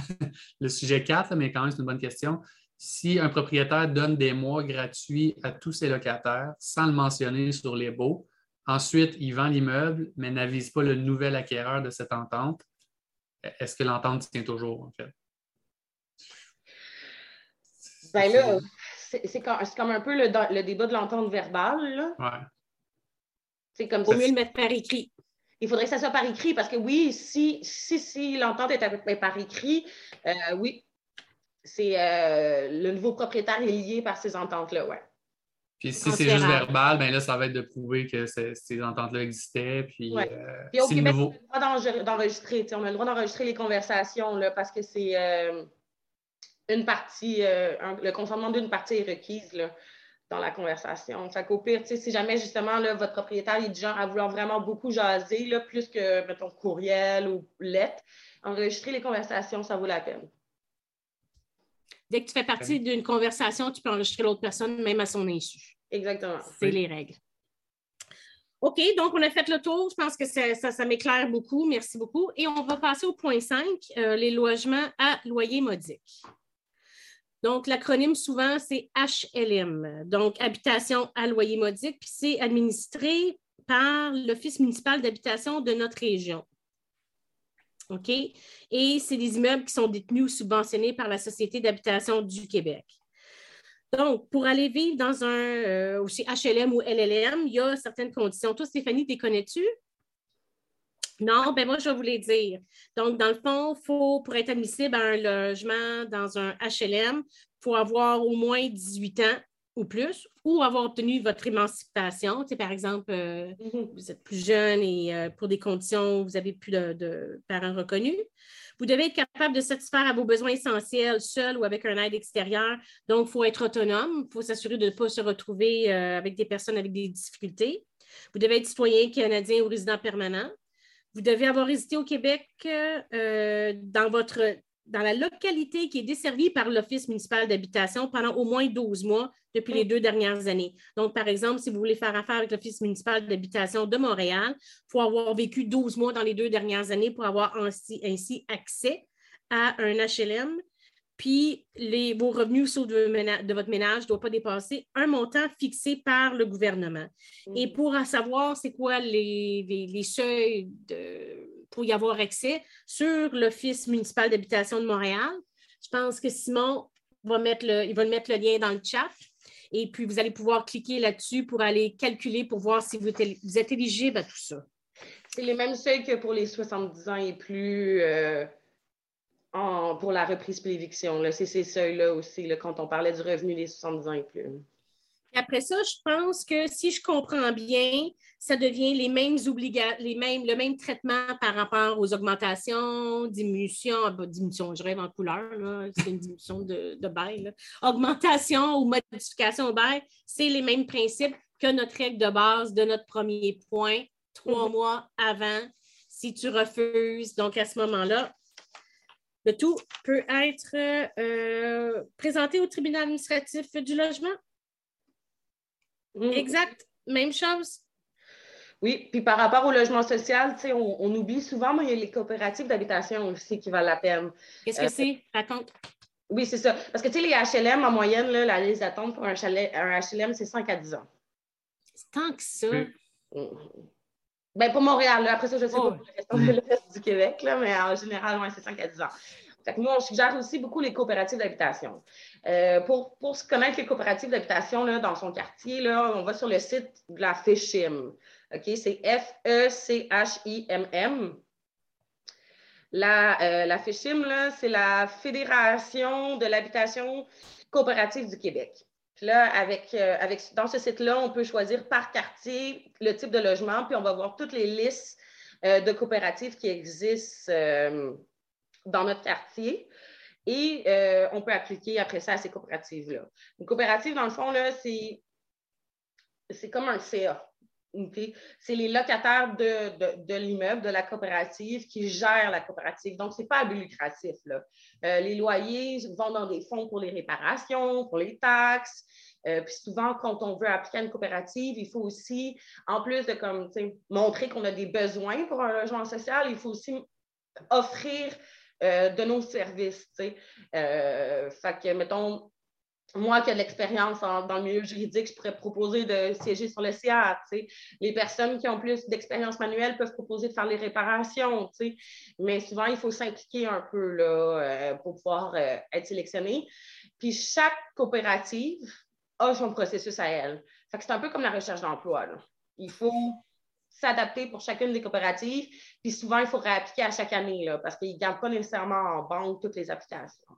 le, 0.60 0.70
sujet 0.70 1.04
4, 1.04 1.36
mais 1.36 1.52
quand 1.52 1.62
même, 1.62 1.72
c'est 1.72 1.80
une 1.80 1.86
bonne 1.86 2.00
question 2.00 2.42
si 2.84 3.20
un 3.20 3.30
propriétaire 3.30 3.88
donne 3.88 4.18
des 4.18 4.34
mois 4.34 4.64
gratuits 4.64 5.36
à 5.44 5.52
tous 5.52 5.72
ses 5.72 5.88
locataires 5.88 6.56
sans 6.58 6.88
le 6.88 6.94
mentionner 6.94 7.52
sur 7.52 7.76
les 7.76 7.92
baux, 7.92 8.28
ensuite 8.66 9.16
il 9.20 9.36
vend 9.36 9.50
l'immeuble, 9.50 10.12
mais 10.16 10.32
n'avise 10.32 10.72
pas 10.72 10.82
le 10.82 10.96
nouvel 10.96 11.36
acquéreur 11.36 11.84
de 11.84 11.92
cette 11.92 12.12
entente, 12.12 12.64
est-ce 13.44 13.76
que 13.76 13.84
l'entente 13.84 14.32
tient 14.32 14.42
toujours, 14.42 14.82
en 14.82 14.92
fait? 14.92 15.14
Ben 18.16 18.34
là, 18.34 18.58
c'est 18.88 19.42
comme 19.42 19.92
un 19.92 20.02
peu 20.02 20.16
le, 20.16 20.64
débat 20.64 20.88
de 20.88 20.94
l'entente 20.94 21.32
verbale. 21.32 22.16
Ouais. 22.18 22.30
C'est 23.74 23.88
comme 23.88 24.06
ça. 24.06 24.16
mieux 24.16 24.28
le 24.28 24.34
mettre 24.34 24.54
par 24.54 24.72
écrit. 24.72 25.12
Il 25.62 25.70
faudrait 25.70 25.84
que 25.84 25.92
ça 25.92 26.00
soit 26.00 26.10
par 26.10 26.26
écrit 26.26 26.56
parce 26.56 26.68
que 26.68 26.76
oui, 26.76 27.14
si, 27.14 27.60
si, 27.62 28.00
si 28.00 28.38
l'entente 28.38 28.72
est 28.72 29.16
par 29.16 29.38
écrit, 29.38 29.86
euh, 30.26 30.56
oui, 30.58 30.84
c'est 31.64 32.00
euh, 32.00 32.70
le 32.72 32.92
nouveau 32.92 33.14
propriétaire 33.14 33.62
est 33.62 33.68
lié 33.68 34.02
par 34.02 34.18
ces 34.18 34.36
ententes-là, 34.36 34.88
ouais. 34.88 35.02
Puis 35.80 35.94
si 35.94 36.12
c'est 36.12 36.30
juste 36.30 36.46
verbal, 36.46 37.00
ben 37.00 37.12
là, 37.12 37.20
ça 37.20 37.38
va 37.38 37.48
être 37.48 37.54
de 37.54 37.62
prouver 37.62 38.06
que 38.06 38.26
ces 38.28 38.84
ententes-là 38.84 39.22
existaient. 39.22 39.84
Puis, 39.84 40.14
ouais. 40.14 40.32
Euh, 40.32 40.68
puis 40.72 40.82
au 40.82 40.88
Québec, 40.88 41.14
nouveau... 41.14 41.34
on 41.52 41.60
a 41.60 41.76
le 41.76 41.82
droit 41.82 42.04
d'enregistrer. 42.04 42.68
On 42.74 42.84
a 42.84 42.88
le 42.88 42.94
droit 42.94 43.06
d'enregistrer 43.06 43.46
les 43.46 43.56
conversations 43.56 44.36
là, 44.36 44.52
parce 44.52 44.72
que 44.72 44.84
c'est 44.84 45.16
euh, 45.16 45.64
une 46.70 46.86
partie, 46.86 47.42
le 47.42 48.12
consentement 48.12 48.52
d'une 48.52 48.70
partie 48.70 48.98
est 48.98 49.10
requise 49.10 49.54
là, 49.54 49.76
dans 50.32 50.40
la 50.40 50.50
conversation. 50.50 51.30
Fait 51.30 51.46
qu'au 51.46 51.58
pire, 51.58 51.82
si 51.86 52.10
jamais 52.10 52.38
justement 52.38 52.78
là, 52.78 52.94
votre 52.94 53.12
propriétaire 53.12 53.58
est 53.58 53.70
du 53.70 53.82
genre 53.82 53.98
à 53.98 54.08
vouloir 54.08 54.30
vraiment 54.30 54.62
beaucoup 54.62 54.90
jaser, 54.90 55.46
là, 55.46 55.60
plus 55.60 55.90
que, 55.90 56.26
mettons, 56.26 56.50
courriel 56.50 57.28
ou 57.28 57.46
lettre, 57.60 58.02
enregistrer 58.42 58.94
les 58.94 59.02
conversations, 59.02 59.62
ça 59.62 59.76
vaut 59.76 59.86
la 59.86 60.00
peine. 60.00 60.28
Dès 62.10 62.22
que 62.22 62.28
tu 62.28 62.32
fais 62.32 62.46
partie 62.46 62.80
d'une 62.80 63.04
conversation, 63.04 63.72
tu 63.72 63.82
peux 63.82 63.90
enregistrer 63.90 64.24
l'autre 64.24 64.40
personne, 64.40 64.82
même 64.82 65.02
à 65.02 65.06
son 65.06 65.28
insu. 65.28 65.78
Exactement. 65.92 66.40
C'est 66.60 66.72
les 66.72 66.88
règles. 66.88 67.16
OK, 68.62 68.80
donc 68.96 69.14
on 69.14 69.22
a 69.22 69.30
fait 69.30 69.50
le 69.50 69.62
tour. 69.62 69.90
Je 69.90 69.96
pense 69.96 70.16
que 70.16 70.26
ça, 70.26 70.72
ça, 70.72 70.86
m'éclaire 70.86 71.30
beaucoup. 71.30 71.66
Merci 71.68 71.98
beaucoup. 71.98 72.32
Et 72.38 72.48
on 72.48 72.64
va 72.64 72.78
passer 72.78 73.06
au 73.06 73.14
point 73.14 73.42
5, 73.42 73.66
euh, 73.98 74.16
les 74.16 74.32
logements 74.32 74.88
à 74.98 75.20
loyer 75.26 75.60
modique. 75.60 76.24
Donc, 77.44 77.68
l'acronyme 77.68 78.16
souvent, 78.16 78.60
c'est 78.60 78.90
HLM, 78.96 80.04
donc 80.06 80.40
habitation 80.40 81.10
à 81.16 81.28
loyer 81.28 81.58
modique, 81.58 82.00
puis 82.00 82.10
c'est 82.12 82.40
administré 82.40 83.40
par 83.66 84.12
l'Office 84.14 84.60
municipal 84.60 85.02
d'habitation 85.02 85.62
de 85.62 85.74
notre 85.74 85.98
région. 85.98 86.44
OK? 87.90 88.10
Et 88.10 89.00
c'est 89.00 89.18
des 89.18 89.38
immeubles 89.38 89.66
qui 89.66 89.74
sont 89.74 89.88
détenus 89.88 90.24
ou 90.24 90.28
subventionnés 90.28 90.94
par 90.94 91.08
la 91.08 91.18
Société 91.18 91.60
d'habitation 91.60 92.22
du 92.22 92.48
Québec. 92.48 92.86
Donc, 93.92 94.30
pour 94.30 94.46
aller 94.46 94.70
vivre 94.70 94.96
dans 94.96 95.24
un 95.24 95.28
euh, 95.28 96.02
aussi 96.02 96.24
HLM 96.24 96.74
ou 96.74 96.82
LLM, 96.82 97.48
il 97.48 97.54
y 97.54 97.60
a 97.60 97.76
certaines 97.76 98.14
conditions. 98.14 98.54
Toi, 98.54 98.66
Stéphanie, 98.66 99.06
tu 99.06 99.18
connais-tu? 99.18 99.66
Non, 101.22 101.54
ben 101.54 101.68
moi, 101.68 101.78
je 101.78 101.90
vais 101.90 101.96
vous 101.96 102.02
les 102.02 102.20
dire. 102.20 102.60
Donc, 102.98 103.18
dans 103.20 103.30
le 103.30 103.36
fond, 103.36 103.76
faut, 103.76 104.22
pour 104.22 104.36
être 104.36 104.50
admissible 104.50 104.96
à 104.96 105.12
un 105.12 105.18
logement 105.18 106.06
dans 106.10 106.40
un 106.40 106.54
HLM, 106.60 107.24
il 107.28 107.64
faut 107.64 107.76
avoir 107.76 108.26
au 108.26 108.36
moins 108.36 108.68
18 108.68 109.20
ans 109.20 109.40
ou 109.76 109.86
plus, 109.86 110.28
ou 110.44 110.62
avoir 110.64 110.84
obtenu 110.84 111.22
votre 111.22 111.48
émancipation. 111.48 112.44
Tu 112.44 112.58
par 112.58 112.72
exemple, 112.72 113.12
euh, 113.12 113.54
mm-hmm. 113.54 113.94
vous 113.94 114.12
êtes 114.12 114.24
plus 114.24 114.44
jeune 114.44 114.82
et 114.82 115.16
euh, 115.16 115.30
pour 115.30 115.48
des 115.48 115.60
conditions, 115.60 116.24
vous 116.24 116.36
avez 116.36 116.54
plus 116.54 116.72
de, 116.72 117.42
parents 117.48 117.74
reconnus. 117.74 118.18
Vous 118.80 118.86
devez 118.88 119.06
être 119.06 119.16
capable 119.16 119.56
de 119.56 119.62
satisfaire 119.62 120.08
à 120.08 120.14
vos 120.14 120.26
besoins 120.26 120.50
essentiels 120.50 121.22
seul 121.22 121.56
ou 121.58 121.64
avec 121.64 121.86
un 121.86 121.96
aide 121.98 122.16
extérieure. 122.16 122.78
Donc, 123.08 123.28
il 123.28 123.32
faut 123.32 123.44
être 123.44 123.66
autonome. 123.66 124.26
Il 124.28 124.34
faut 124.34 124.42
s'assurer 124.42 124.78
de 124.78 124.88
ne 124.88 124.92
pas 124.92 125.08
se 125.08 125.22
retrouver 125.22 125.94
euh, 125.94 126.18
avec 126.18 126.36
des 126.36 126.46
personnes 126.46 126.78
avec 126.78 126.92
des 126.92 127.08
difficultés. 127.10 127.86
Vous 128.34 128.40
devez 128.40 128.58
être 128.58 128.66
citoyen 128.66 129.10
canadien 129.12 129.64
ou 129.64 129.68
résident 129.68 130.00
permanent. 130.00 130.50
Vous 131.14 131.22
devez 131.22 131.48
avoir 131.48 131.68
résidé 131.68 131.98
au 131.98 132.04
Québec 132.04 132.48
dans 132.64 134.10
votre 134.10 134.42
dans 134.92 135.02
la 135.02 135.14
localité 135.14 135.90
qui 135.90 136.00
est 136.00 136.04
desservie 136.04 136.50
par 136.50 136.70
l'Office 136.70 137.08
municipal 137.08 137.48
d'habitation 137.48 138.10
pendant 138.10 138.36
au 138.36 138.44
moins 138.44 138.68
12 138.68 139.06
mois 139.06 139.32
depuis 139.56 139.74
les 139.74 139.86
mm. 139.86 139.88
deux 139.88 140.00
dernières 140.00 140.48
années. 140.48 140.76
Donc, 140.98 141.14
par 141.14 141.28
exemple, 141.28 141.60
si 141.60 141.70
vous 141.70 141.78
voulez 141.78 141.96
faire 141.96 142.16
affaire 142.16 142.38
avec 142.38 142.52
l'Office 142.52 142.82
municipal 142.82 143.26
d'habitation 143.28 143.86
de 143.86 143.98
Montréal, 143.98 144.56
il 144.60 144.92
faut 144.92 145.02
avoir 145.02 145.34
vécu 145.36 145.66
12 145.66 145.98
mois 145.98 146.14
dans 146.14 146.24
les 146.24 146.34
deux 146.34 146.50
dernières 146.50 146.92
années 146.92 147.12
pour 147.12 147.26
avoir 147.26 147.56
ainsi, 147.58 148.46
accès 148.48 149.06
à 149.50 149.82
un 149.82 149.94
HLM. 149.94 150.58
Puis, 151.22 151.68
les, 151.76 152.16
vos 152.16 152.32
revenus 152.32 152.74
de, 152.74 153.44
de 153.44 153.54
votre 153.54 153.70
ménage 153.70 154.02
ne 154.04 154.08
doivent 154.08 154.22
pas 154.22 154.32
dépasser 154.32 154.88
un 154.96 155.06
montant 155.06 155.48
fixé 155.60 155.98
par 155.98 156.34
le 156.34 156.48
gouvernement. 156.48 157.06
Mm. 157.46 157.58
Et 157.58 157.68
pour 157.72 157.96
savoir 158.08 158.58
c'est 158.58 158.72
quoi 158.72 158.98
les, 158.98 159.64
les, 159.70 159.86
les 159.86 160.02
seuils 160.02 160.70
de, 160.88 161.68
pour 161.70 161.86
y 161.86 161.92
avoir 161.92 162.20
accès 162.20 162.64
sur 162.88 163.30
l'Office 163.36 163.86
municipal 163.86 164.32
d'habitation 164.32 164.80
de 164.82 164.88
Montréal. 164.88 165.30
Je 165.84 165.90
pense 165.90 166.20
que 166.20 166.28
Simon 166.28 166.88
va 167.24 167.38
mettre 167.38 167.68
le, 167.68 167.86
il 167.86 167.94
va 167.94 168.04
mettre 168.06 168.32
le 168.32 168.38
lien 168.38 168.58
dans 168.58 168.72
le 168.72 168.82
chat. 168.84 169.12
Et 169.72 169.92
puis, 169.92 170.06
vous 170.06 170.18
allez 170.18 170.32
pouvoir 170.32 170.66
cliquer 170.66 170.98
là-dessus 170.98 171.46
pour 171.46 171.62
aller 171.62 171.96
calculer 172.00 172.46
pour 172.46 172.58
voir 172.58 172.82
si 172.82 172.98
vous, 172.98 173.10
êtes 173.10 173.72
éligible 173.72 174.18
à 174.18 174.24
tout 174.24 174.40
ça. 174.40 174.66
C'est 175.30 175.44
les 175.44 175.54
mêmes 175.54 175.76
seuils 175.76 176.04
que 176.04 176.16
pour 176.16 176.34
les 176.34 176.48
70 176.48 177.10
ans 177.10 177.16
et 177.16 177.34
plus 177.34 178.02
euh, 178.02 178.44
pour 179.52 180.12
la 180.12 180.26
reprise 180.26 180.62
et 180.66 180.70
l'éviction. 180.70 181.22
C'est 181.32 181.46
ces 181.46 181.64
seuils-là 181.64 182.14
aussi, 182.14 182.48
quand 182.60 182.80
on 182.80 182.88
parlait 182.88 183.14
du 183.14 183.22
revenu 183.22 183.56
des 183.56 183.68
70 183.68 184.08
ans 184.08 184.14
et 184.14 184.24
plus. 184.24 184.46
Et 185.34 185.38
après 185.38 185.62
ça, 185.62 185.78
je 185.84 185.96
pense 186.04 186.44
que 186.44 186.68
si 186.68 186.92
je 186.92 187.02
comprends 187.02 187.54
bien, 187.54 188.10
ça 188.38 188.58
devient 188.58 188.94
les 188.94 189.08
mêmes 189.08 189.38
les 189.38 190.16
mêmes, 190.16 190.46
le 190.46 190.56
même 190.56 190.76
traitement 190.76 191.26
par 191.40 191.56
rapport 191.56 192.00
aux 192.00 192.14
augmentations, 192.14 193.28
diminutions, 193.28 194.04
ah, 194.06 194.26
diminution, 194.26 194.76
je 194.76 194.84
rêve 194.84 195.00
en 195.00 195.10
couleur, 195.10 195.90
c'est 195.96 196.10
une 196.10 196.20
diminution 196.20 196.62
de, 196.62 196.98
de 197.00 197.08
bail. 197.08 197.54
Augmentation 197.82 198.76
ou 198.78 198.86
modification 198.86 199.68
au 199.70 199.74
bail, 199.74 200.02
c'est 200.26 200.50
les 200.50 200.62
mêmes 200.62 200.86
principes 200.86 201.36
que 201.60 201.72
notre 201.72 201.96
règle 201.96 202.18
de 202.18 202.30
base 202.30 202.74
de 202.74 202.84
notre 202.84 203.06
premier 203.06 203.60
point, 203.70 204.04
trois 204.34 204.68
mm-hmm. 204.68 204.72
mois 204.72 205.08
avant, 205.18 205.62
si 206.10 206.34
tu 206.34 206.50
refuses. 206.50 207.36
Donc, 207.36 207.56
à 207.56 207.64
ce 207.64 207.80
moment-là, 207.80 208.34
le 209.46 209.58
tout 209.58 209.78
peut 210.04 210.24
être 210.30 210.76
euh, 211.18 212.04
présenté 212.18 212.60
au 212.60 212.68
tribunal 212.68 213.04
administratif 213.04 213.72
du 213.76 213.96
logement? 213.96 214.30
Mm. 216.16 216.32
Exact. 216.34 216.88
Même 217.08 217.34
chose. 217.34 217.80
Oui, 218.82 219.10
puis 219.12 219.22
par 219.22 219.38
rapport 219.38 219.66
au 219.66 219.72
logement 219.72 220.02
social, 220.02 220.56
on, 220.66 220.98
on 221.00 221.16
oublie 221.16 221.42
souvent, 221.42 221.74
mais 221.74 221.84
il 221.84 221.90
y 221.90 221.94
a 221.94 221.96
les 221.96 222.10
coopératives 222.10 222.68
d'habitation 222.68 223.28
aussi 223.28 223.60
qui 223.60 223.70
valent 223.70 223.86
la 223.86 223.98
peine. 223.98 224.32
Qu'est-ce 224.66 224.80
que 224.80 224.86
euh, 224.86 224.90
c'est? 224.90 225.24
Raconte. 225.34 225.72
Oui, 226.30 226.46
c'est 226.46 226.58
ça. 226.58 226.74
Parce 226.92 227.04
que 227.04 227.10
tu 227.10 227.16
sais, 227.16 227.22
les 227.22 227.30
HLM, 227.34 227.84
en 227.84 227.92
moyenne, 227.92 228.28
là, 228.28 228.46
la 228.46 228.62
liste 228.62 228.82
d'attente 228.82 229.14
pour 229.14 229.26
un, 229.26 229.34
un 229.34 230.00
HLM, 230.00 230.34
c'est 230.34 230.46
5 230.46 230.70
à 230.70 230.78
10 230.78 230.96
ans. 230.96 231.08
C'est 231.94 232.10
tant 232.12 232.32
que 232.32 232.42
ça. 232.42 232.68
Mm. 232.68 233.46
Ben, 234.56 234.72
pour 234.72 234.82
Montréal, 234.82 235.26
après 235.28 235.48
ça, 235.48 235.58
je 235.58 235.66
sais 235.66 235.72
pas 235.72 235.98
pour 236.30 236.40
le 236.40 236.62
reste, 236.70 236.92
du 236.94 237.00
Québec, 237.00 237.42
là, 237.42 237.56
mais 237.56 237.74
en 237.74 237.96
général, 237.96 238.40
ouais, 238.42 238.50
c'est 238.54 238.62
5 238.62 238.80
à 238.80 238.88
10 238.88 239.02
ans. 239.02 239.08
Fait 239.64 239.76
que 239.76 239.80
nous, 239.80 239.88
on 239.88 240.00
suggère 240.00 240.36
aussi 240.38 240.60
beaucoup 240.60 240.80
les 240.80 240.92
coopératives 240.94 241.38
d'habitation. 241.38 242.04
Euh, 242.48 242.82
pour, 242.82 243.18
pour 243.20 243.36
se 243.36 243.48
connaître 243.48 243.78
les 243.78 243.86
coopératives 243.86 244.30
d'habitation 244.30 244.86
dans 245.00 245.16
son 245.16 245.32
quartier, 245.32 245.82
là, 245.82 246.14
on 246.16 246.24
va 246.24 246.34
sur 246.34 246.48
le 246.48 246.60
site 246.60 246.90
de 247.10 247.22
la 247.22 247.34
FECHIM. 247.34 248.14
C'est 248.76 249.00
F-E-C-H-I-M-M. 249.04 250.16
La, 252.92 253.42
euh, 253.42 253.66
la 253.66 253.78
FECHIM, 253.78 254.50
c'est 254.58 254.68
la 254.68 255.08
Fédération 255.08 256.36
de 256.38 256.46
l'habitation 256.46 257.26
coopérative 257.70 258.30
du 258.30 258.38
Québec. 258.38 258.86
Là, 259.22 259.54
avec, 259.54 259.94
euh, 259.94 260.18
avec, 260.20 260.42
dans 260.56 260.68
ce 260.68 260.80
site-là, 260.80 261.20
on 261.20 261.30
peut 261.30 261.44
choisir 261.44 261.88
par 261.88 262.12
quartier 262.12 262.92
le 263.02 263.12
type 263.14 263.30
de 263.30 263.40
logement, 263.40 263.86
puis 263.86 263.96
on 263.96 264.02
va 264.02 264.14
voir 264.14 264.36
toutes 264.36 264.54
les 264.54 264.66
listes 264.66 265.20
de 265.64 265.92
coopératives 265.92 266.56
qui 266.56 266.68
existent 266.70 267.52
dans 268.86 269.04
notre 269.04 269.22
quartier. 269.22 269.88
Et 270.46 270.84
euh, 270.88 271.30
on 271.34 271.42
peut 271.42 271.54
appliquer 271.54 272.00
après 272.00 272.20
ça 272.20 272.34
à 272.34 272.38
ces 272.38 272.50
coopératives-là. 272.50 273.28
Une 273.60 273.66
coopérative, 273.66 274.16
dans 274.16 274.24
le 274.24 274.32
fond, 274.32 274.52
c'est 276.50 276.70
comme 276.70 276.90
un 276.90 277.00
CA. 277.00 277.51
C'est 278.60 278.76
les 278.76 278.88
locataires 278.88 279.56
de, 279.58 280.36
l'immeuble, 280.36 280.82
de 280.82 280.90
la 280.90 281.04
coopérative 281.04 281.88
qui 281.88 282.08
gèrent 282.08 282.50
la 282.50 282.62
coopérative. 282.62 283.18
Donc, 283.18 283.34
ce 283.34 283.42
n'est 283.42 283.48
pas 283.48 283.60
à 283.60 283.66
but 283.66 283.80
lucratif. 283.80 284.36
Là. 284.46 284.64
Euh, 285.06 285.20
les 285.20 285.36
loyers 285.36 286.00
vont 286.18 286.32
dans 286.32 286.48
des 286.48 286.62
fonds 286.62 286.88
pour 286.88 287.00
les 287.00 287.12
réparations, 287.12 288.08
pour 288.08 288.18
les 288.18 288.38
taxes. 288.38 289.06
Euh, 289.48 289.62
puis 289.62 289.74
souvent, 289.74 290.14
quand 290.14 290.42
on 290.42 290.58
veut 290.58 290.68
appliquer 290.68 291.00
à 291.00 291.04
une 291.04 291.10
coopérative, 291.10 291.78
il 291.78 291.90
faut 291.90 292.02
aussi, 292.02 292.58
en 292.88 293.02
plus 293.02 293.26
de 293.26 293.34
comme, 293.34 293.70
montrer 294.10 294.48
qu'on 294.48 294.64
a 294.64 294.72
des 294.72 294.86
besoins 294.86 295.46
pour 295.46 295.62
un 295.62 295.82
logement 295.82 296.06
social, 296.06 296.48
il 296.50 296.58
faut 296.58 296.70
aussi 296.70 296.96
offrir 297.70 298.34
euh, 298.84 299.10
de 299.10 299.24
nos 299.24 299.42
services. 299.42 300.08
Fait 300.16 300.36
que, 300.72 301.94
mettons, 301.94 302.52
moi 303.16 303.42
qui 303.42 303.50
ai 303.50 303.54
de 303.54 303.58
l'expérience 303.58 304.22
dans 304.22 304.58
le 304.58 304.64
milieu 304.64 304.84
juridique, 304.84 305.28
je 305.28 305.34
pourrais 305.34 305.56
proposer 305.56 306.06
de 306.06 306.34
siéger 306.42 306.70
sur 306.70 306.82
le 306.82 306.92
CA. 306.92 307.42
Les 308.00 308.14
personnes 308.14 308.58
qui 308.60 308.68
ont 308.68 308.80
plus 308.80 309.06
d'expérience 309.08 309.60
manuelle 309.60 309.98
peuvent 309.98 310.14
proposer 310.14 310.48
de 310.48 310.54
faire 310.54 310.66
les 310.66 310.78
réparations. 310.78 311.70
Mais 312.40 312.60
souvent, 312.60 312.86
il 312.86 312.98
faut 312.98 313.12
s'impliquer 313.12 313.68
un 313.68 313.82
peu 313.92 314.16
là, 314.16 314.24
euh, 314.24 314.96
pour 314.96 315.16
pouvoir 315.16 315.56
être 315.56 316.06
sélectionné. 316.06 316.68
Puis 317.20 317.34
chaque 317.34 317.78
coopérative 317.96 318.80
a 319.40 319.54
son 319.56 319.74
processus 319.74 320.18
à 320.20 320.28
elle. 320.28 320.64
c'est 320.90 321.12
un 321.12 321.20
peu 321.20 321.30
comme 321.30 321.42
la 321.42 321.52
recherche 321.52 321.82
d'emploi. 321.82 322.28
Il 322.78 322.92
faut 322.92 323.34
s'adapter 323.90 324.48
pour 324.48 324.62
chacune 324.62 324.94
des 324.94 325.02
coopératives. 325.02 325.68
Puis 326.02 326.12
souvent, 326.12 326.38
il 326.38 326.48
faut 326.48 326.60
réappliquer 326.60 327.04
à 327.04 327.12
chaque 327.12 327.34
année 327.34 327.74
parce 327.84 327.98
qu'ils 327.98 328.14
ne 328.14 328.20
gardent 328.20 328.40
pas 328.40 328.50
nécessairement 328.50 328.96
en 328.96 329.24
banque 329.24 329.62
toutes 329.62 329.76
les 329.76 329.92
applications. 329.92 330.56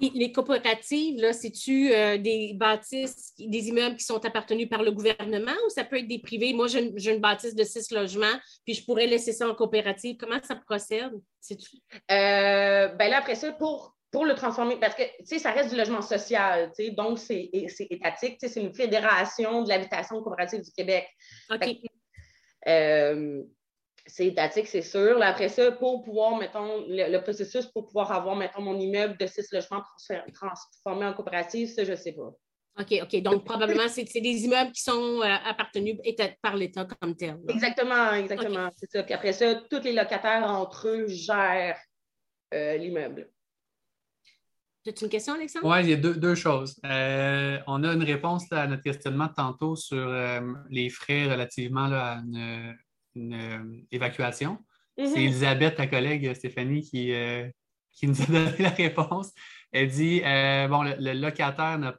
Les 0.00 0.32
coopératives, 0.32 1.20
là, 1.20 1.32
c'est-tu 1.32 1.92
euh, 1.92 2.16
des 2.16 2.54
bâtisses, 2.54 3.34
des 3.38 3.68
immeubles 3.68 3.96
qui 3.96 4.04
sont 4.04 4.24
appartenus 4.24 4.68
par 4.68 4.82
le 4.82 4.92
gouvernement 4.92 5.56
ou 5.66 5.70
ça 5.70 5.84
peut 5.84 5.98
être 5.98 6.08
des 6.08 6.18
privés? 6.18 6.54
Moi, 6.54 6.68
j'ai 6.68 7.12
une, 7.12 7.20
bâtisse 7.20 7.54
de 7.54 7.64
six 7.64 7.90
logements, 7.90 8.38
puis 8.64 8.74
je 8.74 8.84
pourrais 8.84 9.06
laisser 9.06 9.32
ça 9.32 9.48
en 9.48 9.54
coopérative. 9.54 10.16
Comment 10.18 10.40
ça 10.42 10.56
procède? 10.56 11.12
Euh, 11.52 12.88
ben 12.88 13.10
là, 13.10 13.18
après 13.18 13.34
ça, 13.34 13.52
pour, 13.52 13.94
pour 14.10 14.24
le 14.24 14.34
transformer, 14.34 14.76
parce 14.80 14.94
que, 14.94 15.02
tu 15.02 15.26
sais, 15.26 15.38
ça 15.38 15.50
reste 15.50 15.70
du 15.70 15.76
logement 15.76 16.02
social, 16.02 16.70
tu 16.74 16.86
sais, 16.86 16.90
donc 16.92 17.18
c'est 17.18 17.50
étatique, 17.52 18.38
tu 18.38 18.46
sais, 18.46 18.48
c'est 18.48 18.60
une 18.62 18.74
fédération 18.74 19.62
de 19.62 19.68
l'habitation 19.68 20.22
coopérative 20.22 20.62
du 20.62 20.70
Québec. 20.72 21.06
OK. 21.50 21.76
Euh, 22.68 23.42
c'est 24.06 24.26
étatique, 24.26 24.66
c'est 24.66 24.82
sûr. 24.82 25.20
après 25.22 25.48
ça, 25.48 25.72
pour 25.72 26.02
pouvoir, 26.02 26.36
mettons, 26.36 26.84
le, 26.88 27.18
processus 27.18 27.66
pour 27.66 27.86
pouvoir 27.86 28.12
avoir, 28.12 28.36
mettons, 28.36 28.62
mon 28.62 28.78
immeuble 28.78 29.16
de 29.18 29.26
six 29.26 29.50
logements 29.52 29.82
transformé 30.34 31.06
en 31.06 31.14
coopérative, 31.14 31.68
ça, 31.68 31.84
je 31.84 31.92
ne 31.92 31.96
sais 31.96 32.12
pas. 32.12 32.32
OK, 32.78 33.00
OK. 33.02 33.22
Donc, 33.22 33.44
probablement, 33.44 33.88
c'est 33.88 34.04
des 34.04 34.44
immeubles 34.44 34.72
qui 34.72 34.82
sont 34.82 35.20
euh, 35.20 35.36
appartenus 35.44 35.98
par 36.40 36.56
l'État 36.56 36.86
comme 37.00 37.16
tel. 37.16 37.38
Exactement, 37.48 38.12
exactement. 38.12 38.70
C'est 38.76 38.90
ça. 38.90 39.02
Puis 39.02 39.12
après 39.12 39.32
ça, 39.32 39.56
tous 39.70 39.82
les 39.82 39.92
locataires 39.92 40.44
entre 40.44 40.88
eux 40.88 41.06
gèrent 41.08 41.78
euh, 42.54 42.76
l'immeuble. 42.76 43.28
Tu 44.82 44.90
as 44.90 45.02
une 45.02 45.10
question, 45.10 45.34
Alexandre? 45.34 45.68
Oui, 45.68 45.82
il 45.82 45.90
y 45.90 45.92
a 45.92 45.96
deux, 45.96 46.34
choses. 46.34 46.80
Euh, 46.86 47.58
on 47.66 47.84
a 47.84 47.92
une 47.92 48.02
réponse 48.02 48.50
à 48.50 48.66
notre 48.66 48.82
questionnement 48.82 49.28
tantôt 49.28 49.76
sur 49.76 50.10
les 50.70 50.88
frais 50.88 51.30
relativement 51.30 51.84
à 51.92 52.22
une, 52.24 52.74
évacuation. 53.90 54.58
C'est 54.96 55.04
mm-hmm. 55.04 55.18
Elisabeth, 55.18 55.76
ta 55.76 55.86
collègue 55.86 56.34
Stéphanie, 56.34 56.82
qui, 56.82 57.12
qui 57.92 58.06
nous 58.06 58.22
a 58.22 58.26
donné 58.28 58.56
la 58.58 58.70
réponse. 58.70 59.32
Elle 59.72 59.88
dit 59.88 60.20
bon, 60.20 60.82
le 60.82 61.12
locataire 61.12 61.78
n'a 61.78 61.96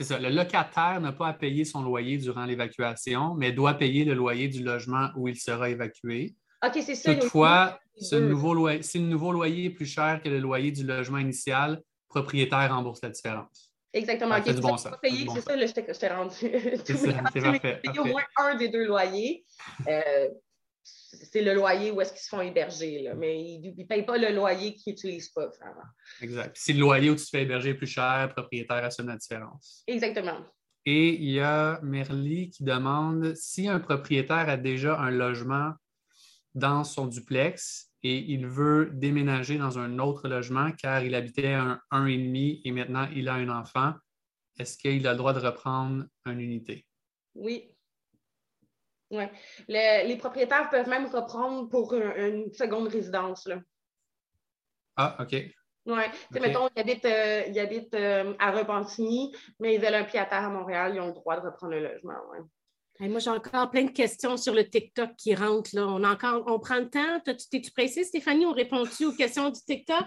c'est 0.00 0.14
ça. 0.14 0.18
Le 0.18 0.30
locataire 0.30 0.98
n'a 1.02 1.12
pas 1.12 1.28
à 1.28 1.34
payer 1.34 1.66
son 1.66 1.82
loyer 1.82 2.16
durant 2.16 2.46
l'évacuation, 2.46 3.34
mais 3.34 3.52
doit 3.52 3.74
payer 3.74 4.06
le 4.06 4.14
loyer 4.14 4.48
du 4.48 4.62
logement 4.62 5.10
où 5.14 5.28
il 5.28 5.36
sera 5.36 5.68
évacué. 5.68 6.34
OK, 6.64 6.82
c'est 6.82 6.94
ça. 6.94 7.14
Toutefois, 7.14 7.78
si 7.98 8.14
le 8.14 8.26
nouveau, 8.30 8.54
loyer, 8.54 8.82
si 8.82 8.98
le 8.98 9.04
nouveau 9.04 9.30
loyer 9.30 9.66
est 9.66 9.70
plus 9.70 9.84
cher 9.84 10.22
que 10.22 10.30
le 10.30 10.38
loyer 10.38 10.72
du 10.72 10.84
logement 10.86 11.18
initial, 11.18 11.72
le 11.72 11.82
propriétaire 12.08 12.74
rembourse 12.74 13.02
la 13.02 13.10
différence. 13.10 13.69
Exactement. 13.92 14.36
C'est 14.44 14.60
bon 14.60 14.76
ça. 14.76 14.98
C'est 15.02 15.40
ça, 15.40 15.56
je 15.56 15.98
t'ai 15.98 16.08
rendu. 16.08 16.34
C'est 16.84 17.12
parfait. 17.12 17.80
au 17.98 18.04
moins 18.04 18.22
un 18.36 18.54
des 18.56 18.68
deux 18.68 18.86
loyers. 18.86 19.44
Euh, 19.88 20.28
c'est 20.84 21.42
le 21.42 21.54
loyer 21.54 21.90
où 21.90 22.00
est-ce 22.00 22.12
qu'ils 22.12 22.22
se 22.22 22.28
font 22.28 22.40
héberger, 22.40 23.12
mais 23.16 23.40
ils 23.40 23.74
ne 23.76 23.84
payent 23.84 24.04
pas 24.04 24.16
le 24.16 24.32
loyer 24.34 24.74
qu'ils 24.74 24.92
n'utilisent 24.92 25.30
pas, 25.30 25.48
vraiment. 25.48 25.82
Exact. 26.20 26.56
si 26.56 26.72
le 26.72 26.80
loyer 26.80 27.10
où 27.10 27.16
tu 27.16 27.24
te 27.24 27.30
fais 27.30 27.42
héberger 27.42 27.70
est 27.70 27.74
plus 27.74 27.86
cher, 27.86 28.28
le 28.28 28.32
propriétaire 28.32 28.84
assume 28.84 29.08
la 29.08 29.16
différence. 29.16 29.82
Exactement. 29.86 30.40
Et 30.86 31.14
il 31.14 31.30
y 31.30 31.40
a 31.40 31.78
Merly 31.82 32.50
qui 32.50 32.64
demande 32.64 33.34
si 33.34 33.68
un 33.68 33.80
propriétaire 33.80 34.48
a 34.48 34.56
déjà 34.56 34.98
un 34.98 35.10
logement 35.10 35.72
dans 36.54 36.84
son 36.84 37.06
duplex 37.06 37.89
et 38.02 38.18
il 38.18 38.46
veut 38.46 38.90
déménager 38.92 39.58
dans 39.58 39.78
un 39.78 39.98
autre 39.98 40.28
logement 40.28 40.70
car 40.72 41.02
il 41.02 41.14
habitait 41.14 41.52
un 41.52 41.80
1,5 41.92 42.62
et 42.64 42.72
maintenant 42.72 43.08
il 43.14 43.28
a 43.28 43.34
un 43.34 43.48
enfant, 43.48 43.94
est-ce 44.58 44.78
qu'il 44.78 45.06
a 45.06 45.12
le 45.12 45.18
droit 45.18 45.32
de 45.32 45.40
reprendre 45.40 46.04
une 46.26 46.40
unité? 46.40 46.86
Oui. 47.34 47.74
Oui. 49.10 49.24
les 49.68 50.16
propriétaires 50.16 50.70
peuvent 50.70 50.88
même 50.88 51.06
reprendre 51.06 51.68
pour 51.68 51.94
une, 51.94 52.52
seconde 52.52 52.88
résidence. 52.88 53.46
Là. 53.46 53.58
Ah, 54.96 55.16
OK. 55.20 55.34
Oui. 55.86 56.02
Mettons, 56.32 56.68
ils 56.76 56.80
habitent, 56.80 57.04
euh, 57.06 58.28
euh, 58.28 58.34
à 58.38 58.52
Repentigny, 58.52 59.34
mais 59.58 59.74
ils 59.74 59.80
veulent 59.80 59.94
un 59.94 60.04
pied 60.04 60.20
à 60.20 60.26
terre 60.26 60.44
à 60.44 60.48
Montréal, 60.48 60.92
ils 60.94 61.00
ont 61.00 61.08
le 61.08 61.12
droit 61.12 61.40
de 61.40 61.46
reprendre 61.46 61.72
le 61.72 61.82
logement. 61.82 62.14
Ouais 62.30 62.38
moi, 63.08 63.18
j'ai 63.18 63.30
encore 63.30 63.70
plein 63.70 63.84
de 63.84 63.90
questions 63.90 64.36
sur 64.36 64.54
le 64.54 64.68
TikTok 64.68 65.16
qui 65.16 65.34
rentrent. 65.34 65.70
Là. 65.72 65.86
On, 65.86 66.04
encore, 66.04 66.44
on 66.46 66.58
prend 66.58 66.76
le 66.76 66.90
temps. 66.90 67.20
T'es-tu 67.24 67.70
pressée, 67.70 68.04
Stéphanie? 68.04 68.44
On 68.44 68.52
répond-tu 68.52 69.06
aux 69.06 69.12
questions 69.12 69.48
du 69.48 69.60
TikTok? 69.60 70.04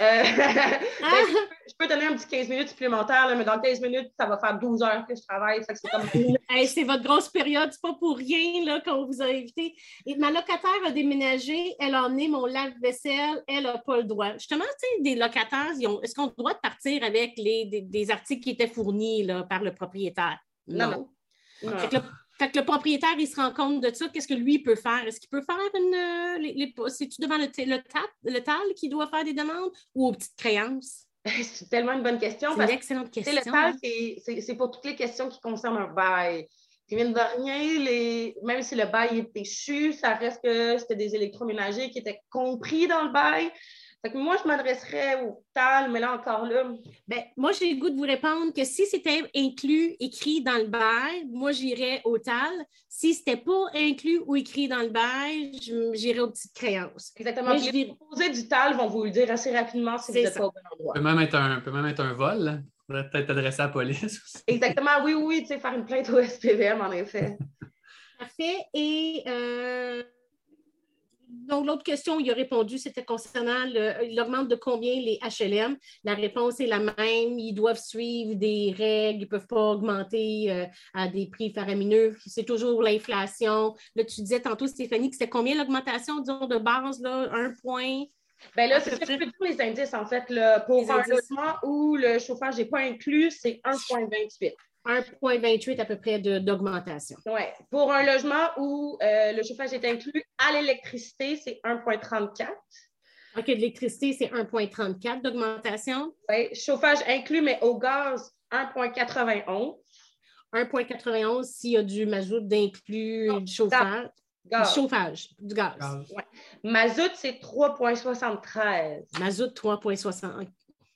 Euh, 0.00 0.22
ben, 0.36 0.80
ah! 1.04 1.20
je, 1.68 1.74
peux, 1.78 1.86
donner 1.86 2.06
un 2.06 2.16
petit 2.16 2.26
15 2.26 2.48
minutes 2.48 2.70
supplémentaires, 2.70 3.32
mais 3.36 3.44
dans 3.44 3.60
15 3.60 3.80
minutes, 3.80 4.10
ça 4.18 4.26
va 4.26 4.38
faire 4.38 4.58
12 4.58 4.82
heures 4.82 5.06
que 5.06 5.14
je 5.14 5.22
travaille. 5.22 5.62
c'est 6.66 6.82
votre 6.82 7.04
grosse 7.04 7.28
période. 7.28 7.70
C'est 7.70 7.80
pas 7.80 7.94
pour 7.94 8.16
rien 8.16 8.64
là, 8.64 8.80
qu'on 8.80 9.06
vous 9.06 9.22
a 9.22 9.26
invité. 9.26 9.76
Et 10.04 10.16
ma 10.16 10.32
locataire 10.32 10.70
a 10.84 10.90
déménagé. 10.90 11.76
Elle 11.78 11.94
a 11.94 12.06
emmené 12.06 12.26
mon 12.26 12.46
lave-vaisselle. 12.46 13.44
Elle 13.46 13.64
n'a 13.64 13.78
pas 13.78 13.98
le 13.98 14.04
droit. 14.04 14.32
Justement, 14.32 14.64
des 15.00 15.14
locataires, 15.14 15.70
est-ce 16.02 16.14
qu'on 16.14 16.24
a 16.24 16.30
le 16.30 16.36
droit 16.36 16.54
de 16.54 16.60
partir 16.60 17.04
avec 17.04 17.34
les, 17.36 17.66
des, 17.66 18.10
articles 18.10 18.42
qui 18.42 18.50
étaient 18.50 18.66
fournis 18.66 19.22
là, 19.22 19.44
par 19.44 19.62
le 19.62 19.72
propriétaire? 19.72 20.38
Non. 20.66 21.08
non. 21.62 22.02
Fait 22.42 22.50
que 22.50 22.58
le 22.58 22.64
propriétaire, 22.64 23.14
il 23.20 23.28
se 23.28 23.36
rend 23.36 23.52
compte 23.52 23.80
de 23.80 23.94
ça. 23.94 24.08
Qu'est-ce 24.08 24.26
que 24.26 24.34
lui 24.34 24.58
peut 24.58 24.74
faire? 24.74 25.06
Est-ce 25.06 25.20
qu'il 25.20 25.28
peut 25.28 25.42
faire 25.42 25.56
une. 25.76 25.94
Euh, 25.94 26.88
c'est-tu 26.88 27.20
devant 27.20 27.38
le, 27.38 27.44
le, 27.44 27.78
le 28.24 28.40
TAL 28.40 28.74
qui 28.74 28.88
doit 28.88 29.06
faire 29.06 29.22
des 29.22 29.32
demandes 29.32 29.70
ou 29.94 30.08
aux 30.08 30.12
petites 30.12 30.34
créances? 30.36 31.06
C'est 31.24 31.70
tellement 31.70 31.92
une 31.92 32.02
bonne 32.02 32.18
question. 32.18 32.50
C'est 32.56 32.64
une 32.64 32.70
excellente 32.70 33.12
question. 33.12 33.32
Le 33.32 33.42
TAL, 33.44 33.74
c'est 34.42 34.56
pour 34.56 34.72
toutes 34.72 34.84
les 34.86 34.96
questions 34.96 35.28
qui 35.28 35.38
concernent 35.40 35.76
un 35.76 35.92
bail. 35.92 36.48
Puis 36.88 36.96
mine 36.96 37.12
de 37.12 37.42
rien, 37.42 37.78
les... 37.78 38.34
même 38.42 38.62
si 38.62 38.74
le 38.74 38.86
bail 38.86 39.20
est 39.20 39.32
péchu, 39.32 39.92
ça 39.92 40.14
reste 40.14 40.42
que 40.42 40.78
c'était 40.78 40.96
des 40.96 41.14
électroménagers 41.14 41.90
qui 41.90 42.00
étaient 42.00 42.22
compris 42.28 42.88
dans 42.88 43.04
le 43.04 43.12
bail 43.12 43.52
moi, 44.14 44.36
je 44.42 44.48
m'adresserais 44.48 45.22
au 45.22 45.44
TAL, 45.54 45.90
mais 45.90 46.00
là 46.00 46.12
encore 46.12 46.44
là. 46.44 46.64
Ben, 47.06 47.20
moi, 47.36 47.52
j'ai 47.52 47.72
le 47.72 47.80
goût 47.80 47.88
de 47.88 47.96
vous 47.96 48.02
répondre 48.02 48.52
que 48.52 48.64
si 48.64 48.84
c'était 48.86 49.22
inclus, 49.34 49.94
écrit 50.00 50.42
dans 50.42 50.58
le 50.58 50.66
bail, 50.66 51.26
moi, 51.30 51.52
j'irais 51.52 52.00
au 52.04 52.18
TAL. 52.18 52.52
Si 52.88 53.14
c'était 53.14 53.36
pas 53.36 53.66
inclus 53.74 54.20
ou 54.26 54.34
écrit 54.34 54.66
dans 54.66 54.80
le 54.80 54.88
bail, 54.88 55.52
j'irais 55.94 56.18
aux 56.18 56.30
petites 56.30 56.54
créances. 56.54 57.12
Exactement. 57.16 57.52
les 57.52 57.86
proposés 57.86 58.30
du 58.30 58.48
TAL 58.48 58.76
vont 58.76 58.88
vous 58.88 59.04
le 59.04 59.10
dire 59.10 59.30
assez 59.30 59.56
rapidement 59.56 59.96
si 59.98 60.10
vous 60.10 60.18
n'êtes 60.18 60.36
pas 60.36 60.46
au 60.46 60.52
bon 60.52 60.60
endroit. 60.72 60.94
Ça 60.94 61.00
peut 61.00 61.06
même 61.06 61.20
être 61.20 61.34
un, 61.36 61.60
peut 61.60 61.70
même 61.70 61.86
être 61.86 62.00
un 62.00 62.14
vol. 62.14 62.62
peut-être 62.88 63.26
t'adresser 63.26 63.62
à 63.62 63.66
la 63.66 63.72
police 63.72 64.02
aussi. 64.04 64.42
Exactement. 64.48 65.04
Oui, 65.04 65.14
oui, 65.14 65.42
tu 65.42 65.46
sais, 65.46 65.60
faire 65.60 65.74
une 65.74 65.84
plainte 65.84 66.10
au 66.10 66.20
SPVM, 66.20 66.80
en 66.80 66.90
effet. 66.90 67.38
Parfait. 68.18 68.66
Et. 68.74 69.22
Euh 69.28 70.02
donc, 71.32 71.66
l'autre 71.66 71.82
question, 71.82 72.20
il 72.20 72.30
a 72.30 72.34
répondu, 72.34 72.78
c'était 72.78 73.04
concernant 73.04 73.64
il 73.64 74.20
augmente 74.20 74.48
de 74.48 74.54
combien 74.54 74.94
les 74.94 75.18
HLM. 75.22 75.76
La 76.04 76.14
réponse 76.14 76.60
est 76.60 76.66
la 76.66 76.78
même. 76.78 77.38
Ils 77.38 77.54
doivent 77.54 77.80
suivre 77.80 78.34
des 78.34 78.74
règles. 78.76 79.20
Ils 79.20 79.24
ne 79.24 79.30
peuvent 79.30 79.46
pas 79.46 79.72
augmenter 79.72 80.50
euh, 80.50 80.66
à 80.92 81.08
des 81.08 81.26
prix 81.26 81.50
faramineux. 81.50 82.16
C'est 82.26 82.44
toujours 82.44 82.82
l'inflation. 82.82 83.74
Là, 83.96 84.04
tu 84.04 84.20
disais 84.20 84.40
tantôt, 84.40 84.66
Stéphanie, 84.66 85.08
que 85.08 85.16
c'était 85.16 85.30
combien 85.30 85.56
l'augmentation, 85.56 86.20
disons, 86.20 86.46
de 86.46 86.58
base, 86.58 87.00
là, 87.00 87.30
un 87.32 87.54
point? 87.62 88.04
Bien 88.54 88.66
là, 88.66 88.80
c'est 88.80 88.98
plutôt 88.98 89.44
les 89.44 89.60
indices, 89.60 89.94
en 89.94 90.04
fait. 90.04 90.28
Là, 90.28 90.60
pour 90.60 90.90
un 90.90 91.02
logement 91.02 91.54
où 91.62 91.96
le 91.96 92.18
chauffage 92.18 92.58
n'est 92.58 92.66
pas 92.66 92.80
inclus, 92.80 93.30
c'est 93.30 93.60
1,28. 93.64 94.52
1,28 94.86 95.80
à 95.80 95.84
peu 95.84 95.96
près 95.96 96.18
d'augmentation. 96.18 97.16
Oui. 97.26 97.42
Pour 97.70 97.92
un 97.92 98.04
logement 98.04 98.48
où 98.56 98.98
euh, 99.02 99.32
le 99.32 99.42
chauffage 99.42 99.72
est 99.72 99.84
inclus 99.84 100.24
à 100.38 100.52
l'électricité, 100.52 101.36
c'est 101.36 101.60
1,34. 101.64 102.48
OK, 103.38 103.46
l'électricité, 103.46 104.12
c'est 104.12 104.26
1,34 104.26 105.22
d'augmentation. 105.22 106.14
Oui. 106.28 106.54
Chauffage 106.54 106.98
inclus, 107.06 107.42
mais 107.42 107.58
au 107.62 107.78
gaz, 107.78 108.32
1,91. 108.50 109.78
1,91 110.52 111.44
s'il 111.44 111.70
y 111.70 111.76
a 111.78 111.82
du 111.82 112.04
mazout 112.06 112.40
d'inclus 112.40 113.30
du 113.40 113.52
chauffage. 113.52 114.08
Du 114.44 114.58
chauffage, 114.74 115.28
du 115.38 115.54
gaz. 115.54 115.76
Ouais. 116.10 116.24
Mazout, 116.64 117.12
c'est 117.14 117.40
3,73. 117.40 119.18
Mazout, 119.18 119.54
3,60. 119.54 120.48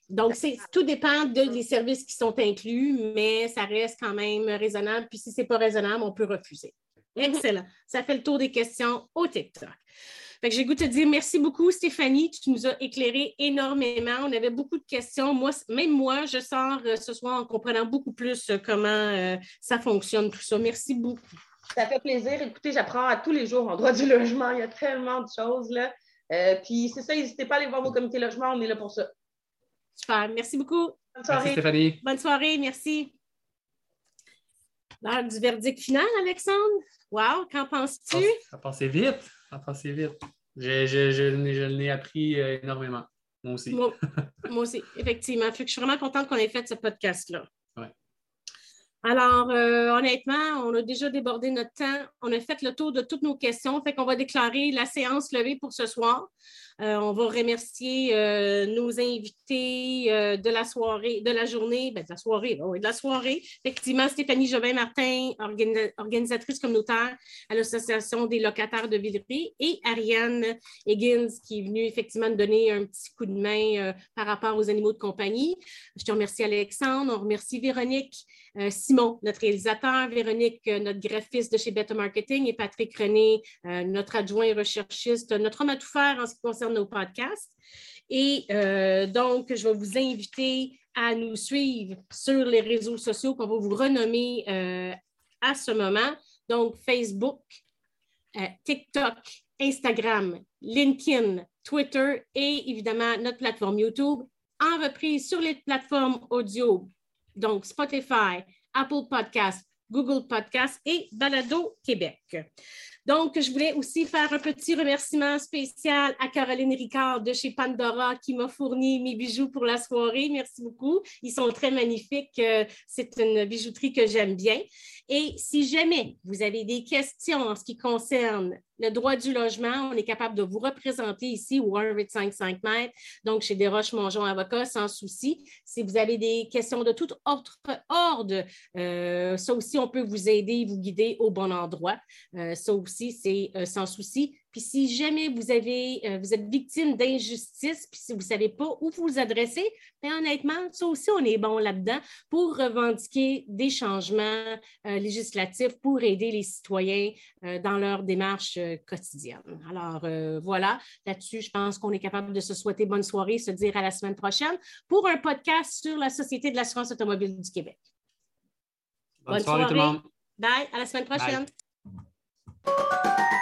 Donc, 0.09 0.35
tout 0.71 0.83
dépend 0.83 1.25
des 1.25 1.63
services 1.63 2.05
qui 2.05 2.15
sont 2.15 2.37
inclus, 2.39 2.97
mais 3.13 3.47
ça 3.49 3.65
reste 3.65 3.97
quand 4.01 4.13
même 4.13 4.45
raisonnable. 4.45 5.07
Puis 5.09 5.19
si 5.19 5.31
ce 5.31 5.41
n'est 5.41 5.47
pas 5.47 5.57
raisonnable, 5.57 6.03
on 6.03 6.13
peut 6.13 6.25
refuser. 6.25 6.73
Excellent. 7.15 7.65
Ça 7.87 8.03
fait 8.03 8.15
le 8.15 8.23
tour 8.23 8.37
des 8.37 8.51
questions 8.51 9.07
au 9.15 9.27
TikTok. 9.27 9.69
Fait 10.41 10.51
j'ai 10.51 10.65
goût 10.65 10.75
de 10.75 10.79
te 10.79 10.89
dire 10.89 11.07
merci 11.07 11.39
beaucoup, 11.39 11.71
Stéphanie. 11.71 12.29
Tu 12.29 12.51
nous 12.51 12.67
as 12.67 12.75
éclairé 12.79 13.33
énormément. 13.39 14.17
On 14.21 14.31
avait 14.31 14.51
beaucoup 14.51 14.77
de 14.77 14.83
questions. 14.87 15.33
Moi, 15.33 15.49
même 15.67 15.91
moi, 15.91 16.25
je 16.25 16.39
sors 16.39 16.79
euh, 16.85 16.95
ce 16.95 17.13
soir 17.13 17.41
en 17.41 17.45
comprenant 17.45 17.85
beaucoup 17.85 18.13
plus 18.13 18.49
euh, 18.51 18.57
comment 18.63 18.87
euh, 18.87 19.35
ça 19.61 19.79
fonctionne, 19.79 20.29
tout 20.29 20.41
ça. 20.41 20.59
Merci 20.59 20.93
beaucoup. 20.93 21.21
Ça 21.73 21.87
fait 21.87 21.99
plaisir. 21.99 22.39
Écoutez, 22.41 22.71
j'apprends 22.71 23.07
à 23.07 23.17
tous 23.17 23.31
les 23.31 23.47
jours 23.47 23.67
en 23.67 23.75
droit 23.75 23.91
du 23.91 24.05
logement. 24.05 24.51
Il 24.51 24.59
y 24.59 24.61
a 24.61 24.67
tellement 24.67 25.21
de 25.21 25.27
choses. 25.35 25.71
là. 25.71 25.91
puis 26.63 26.91
c'est 26.93 27.01
ça, 27.01 27.15
n'hésitez 27.15 27.45
pas 27.45 27.55
à 27.55 27.57
aller 27.57 27.67
voir 27.67 27.81
vos 27.81 27.91
comités 27.91 28.19
logement. 28.19 28.51
On 28.53 28.61
est 28.61 28.67
là 28.67 28.75
pour 28.75 28.91
ça. 28.91 29.09
Super. 29.97 30.29
Merci 30.29 30.57
beaucoup. 30.57 30.91
Bonne 31.13 31.25
soirée. 31.25 31.43
Merci, 31.43 31.51
Stéphanie. 31.51 31.99
Bonne 32.03 32.17
soirée. 32.17 32.57
Merci. 32.57 33.13
L'heure 35.01 35.23
du 35.23 35.39
verdict 35.39 35.79
final, 35.79 36.05
Alexandre. 36.21 36.83
Wow, 37.11 37.45
qu'en 37.51 37.65
penses-tu? 37.65 38.23
Ça 38.49 38.57
passait 38.57 38.87
vite. 38.87 39.19
Ça 39.49 39.59
passait 39.59 39.91
vite. 39.91 40.19
Je, 40.55 40.85
je, 40.85 41.11
je, 41.11 41.65
l'ai 41.65 41.89
appris 41.89 42.39
euh, 42.39 42.59
énormément. 42.61 43.03
Moi 43.43 43.53
aussi. 43.55 43.73
Moi, 44.49 44.61
aussi, 44.63 44.83
effectivement. 44.95 45.51
Fait 45.51 45.63
que 45.63 45.69
je 45.69 45.73
suis 45.73 45.81
vraiment 45.81 45.99
contente 45.99 46.27
qu'on 46.27 46.35
ait 46.35 46.49
fait 46.49 46.67
ce 46.67 46.75
podcast-là. 46.75 47.45
Ouais. 47.77 47.91
Alors, 49.03 49.51
euh, 49.51 49.91
honnêtement, 49.91 50.63
on 50.65 50.73
a 50.73 50.81
déjà 50.81 51.09
débordé 51.09 51.51
notre 51.51 51.73
temps. 51.73 52.05
On 52.21 52.31
a 52.31 52.39
fait 52.39 52.61
le 52.61 52.73
tour 52.73 52.91
de 52.91 53.01
toutes 53.01 53.21
nos 53.21 53.37
questions. 53.37 53.81
Fait 53.83 53.93
qu'on 53.93 54.05
va 54.05 54.15
déclarer 54.15 54.71
la 54.71 54.85
séance 54.85 55.31
levée 55.31 55.57
pour 55.57 55.73
ce 55.73 55.85
soir. 55.85 56.27
Euh, 56.79 56.97
on 56.97 57.11
va 57.13 57.25
remercier 57.27 58.13
euh, 58.13 58.67
nos 58.67 58.99
invités 58.99 60.11
euh, 60.11 60.37
de 60.37 60.49
la 60.49 60.63
soirée, 60.63 61.21
de 61.21 61.31
la 61.31 61.45
journée, 61.45 61.91
ben, 61.91 62.03
de 62.03 62.09
la 62.09 62.17
soirée, 62.17 62.59
oui, 62.61 62.79
de 62.79 62.83
la 62.83 62.93
soirée. 62.93 63.41
Effectivement, 63.65 64.07
Stéphanie 64.07 64.47
Jobin-Martin, 64.47 65.31
organisatrice 65.97 66.59
communautaire 66.59 67.17
à 67.49 67.55
l'Association 67.55 68.27
des 68.27 68.39
locataires 68.39 68.89
de 68.89 68.97
Villeray, 68.97 69.55
et 69.59 69.79
Ariane 69.83 70.45
Higgins, 70.85 71.29
qui 71.47 71.59
est 71.59 71.63
venue 71.63 71.85
effectivement 71.85 72.29
nous 72.29 72.35
donner 72.35 72.71
un 72.71 72.85
petit 72.85 73.11
coup 73.17 73.25
de 73.25 73.31
main 73.31 73.93
par 74.15 74.27
rapport 74.27 74.55
aux 74.55 74.69
animaux 74.69 74.93
de 74.93 74.99
compagnie. 74.99 75.55
Je 75.95 76.03
te 76.03 76.11
remercie, 76.11 76.43
Alexandre. 76.43 77.13
On 77.17 77.21
remercie 77.21 77.59
Véronique. 77.59 78.25
Simon, 78.69 79.19
notre 79.21 79.41
réalisateur, 79.41 80.09
Véronique, 80.09 80.65
notre 80.65 80.99
graphiste 80.99 81.53
de 81.53 81.57
chez 81.57 81.69
Beta 81.69 81.93
Marketing 81.93 82.47
et 82.47 82.53
Patrick 82.53 82.97
René, 82.97 83.41
notre 83.63 84.15
adjoint 84.15 84.53
recherchiste, 84.55 85.31
notre 85.31 85.61
homme 85.61 85.69
à 85.69 85.75
tout 85.75 85.87
faire 85.87 86.17
en 86.19 86.25
ce 86.25 86.33
qui 86.33 86.41
concerne 86.41 86.66
nos 86.69 86.85
podcasts. 86.85 87.51
Et 88.09 88.45
euh, 88.51 89.07
donc, 89.07 89.53
je 89.53 89.67
vais 89.67 89.73
vous 89.73 89.97
inviter 89.97 90.79
à 90.95 91.13
nous 91.13 91.35
suivre 91.35 91.95
sur 92.11 92.45
les 92.45 92.61
réseaux 92.61 92.97
sociaux 92.97 93.35
qu'on 93.35 93.47
va 93.47 93.57
vous 93.57 93.75
renommer 93.75 94.43
euh, 94.47 94.93
à 95.41 95.53
ce 95.53 95.71
moment. 95.71 96.15
Donc, 96.49 96.75
Facebook, 96.85 97.41
euh, 98.37 98.47
TikTok, 98.63 99.17
Instagram, 99.59 100.39
LinkedIn, 100.61 101.45
Twitter 101.63 102.23
et 102.33 102.69
évidemment 102.69 103.17
notre 103.17 103.37
plateforme 103.37 103.79
YouTube 103.79 104.23
en 104.59 104.83
reprise 104.83 105.27
sur 105.27 105.41
les 105.41 105.55
plateformes 105.55 106.25
audio, 106.29 106.89
donc 107.35 107.65
Spotify, 107.65 108.43
Apple 108.73 109.07
Podcasts, 109.09 109.67
Google 109.89 110.27
Podcasts 110.27 110.81
et 110.85 111.07
Balado 111.11 111.77
Québec. 111.83 112.19
Donc, 113.07 113.39
je 113.39 113.51
voulais 113.51 113.71
aussi 113.71 114.05
faire 114.05 114.33
un 114.33 114.39
petit 114.39 114.75
remerciement 114.75 115.39
spécial 115.39 116.13
à 116.19 116.27
Caroline 116.27 116.73
Ricard 116.73 117.21
de 117.21 117.31
chez 117.31 117.51
Pandora 117.51 118.17
qui 118.17 118.33
m'a 118.33 118.49
fourni 118.49 119.01
mes 119.01 119.15
bijoux 119.15 119.47
pour 119.49 119.63
la 119.63 119.77
soirée. 119.77 120.27
Merci 120.29 120.61
beaucoup. 120.61 120.99
Ils 121.23 121.31
sont 121.31 121.47
très 121.47 121.71
magnifiques. 121.71 122.37
Euh, 122.39 122.65
c'est 122.85 123.17
une 123.17 123.45
bijouterie 123.45 123.93
que 123.93 124.05
j'aime 124.07 124.35
bien. 124.35 124.59
Et 125.07 125.35
si 125.37 125.65
jamais 125.65 126.17
vous 126.25 126.43
avez 126.43 126.65
des 126.65 126.83
questions 126.83 127.39
en 127.39 127.55
ce 127.55 127.63
qui 127.63 127.77
concerne 127.77 128.59
le 128.79 128.89
droit 128.89 129.15
du 129.15 129.33
logement, 129.33 129.89
on 129.91 129.93
est 129.93 130.03
capable 130.03 130.35
de 130.35 130.43
vous 130.43 130.59
représenter 130.59 131.27
ici 131.27 131.59
au 131.59 131.77
1,85 131.77 132.59
mètres, 132.63 132.93
donc 133.23 133.41
chez 133.41 133.55
Desroches-Mongeon 133.55 134.23
Avocats, 134.23 134.65
sans 134.65 134.87
souci. 134.87 135.49
Si 135.65 135.83
vous 135.83 135.97
avez 135.97 136.17
des 136.17 136.47
questions 136.51 136.83
de 136.83 136.91
tout 136.91 137.07
autre 137.25 137.59
ordre, 137.89 138.43
euh, 138.77 139.37
ça 139.37 139.53
aussi, 139.53 139.77
on 139.77 139.87
peut 139.87 140.03
vous 140.03 140.29
aider, 140.29 140.65
vous 140.65 140.77
guider 140.77 141.15
au 141.19 141.31
bon 141.31 141.51
endroit. 141.51 141.97
Euh, 142.35 142.55
ça 142.55 142.73
aussi, 142.73 143.11
c'est 143.11 143.51
euh, 143.55 143.65
sans 143.65 143.85
souci. 143.85 144.37
Puis 144.51 144.61
si 144.61 144.95
jamais 144.95 145.29
vous, 145.29 145.51
avez, 145.51 146.01
euh, 146.05 146.17
vous 146.17 146.33
êtes 146.33 146.49
victime 146.49 146.95
d'injustice, 146.95 147.87
puis 147.91 147.99
si 147.99 148.11
vous 148.13 148.19
ne 148.19 148.23
savez 148.23 148.49
pas 148.49 148.77
où 148.81 148.89
vous 148.89 149.19
adresser, 149.19 149.65
bien 150.01 150.17
honnêtement, 150.17 150.71
ça 150.71 150.85
aussi, 150.85 151.09
on 151.11 151.23
est 151.23 151.37
bon 151.37 151.57
là-dedans 151.57 151.99
pour 152.29 152.57
revendiquer 152.57 153.45
des 153.47 153.69
changements 153.69 154.57
euh, 154.85 154.99
législatifs 154.99 155.79
pour 155.79 156.01
aider 156.01 156.31
les 156.31 156.43
citoyens 156.43 157.11
euh, 157.43 157.59
dans 157.59 157.77
leur 157.77 158.03
démarche 158.03 158.57
quotidienne. 158.87 159.41
Alors 159.69 160.05
voilà, 160.41 160.79
là-dessus, 161.05 161.41
je 161.41 161.49
pense 161.49 161.77
qu'on 161.77 161.91
est 161.91 161.99
capable 161.99 162.33
de 162.33 162.39
se 162.39 162.53
souhaiter 162.53 162.85
bonne 162.85 163.03
soirée, 163.03 163.37
se 163.37 163.51
dire 163.51 163.75
à 163.75 163.81
la 163.81 163.91
semaine 163.91 164.15
prochaine 164.15 164.57
pour 164.87 165.07
un 165.07 165.17
podcast 165.17 165.81
sur 165.83 165.97
la 165.97 166.09
Société 166.09 166.51
de 166.51 166.55
l'assurance 166.55 166.91
automobile 166.91 167.39
du 167.39 167.51
Québec. 167.51 167.77
Bonne, 169.25 169.39
soirée, 169.41 169.65
tout 169.67 169.73
le 169.73 169.79
monde. 169.79 170.01
Bye, 170.37 170.67
à 170.71 170.79
la 170.79 170.85
semaine 170.85 171.05
prochaine. 171.05 171.45
Bye. 172.63 173.36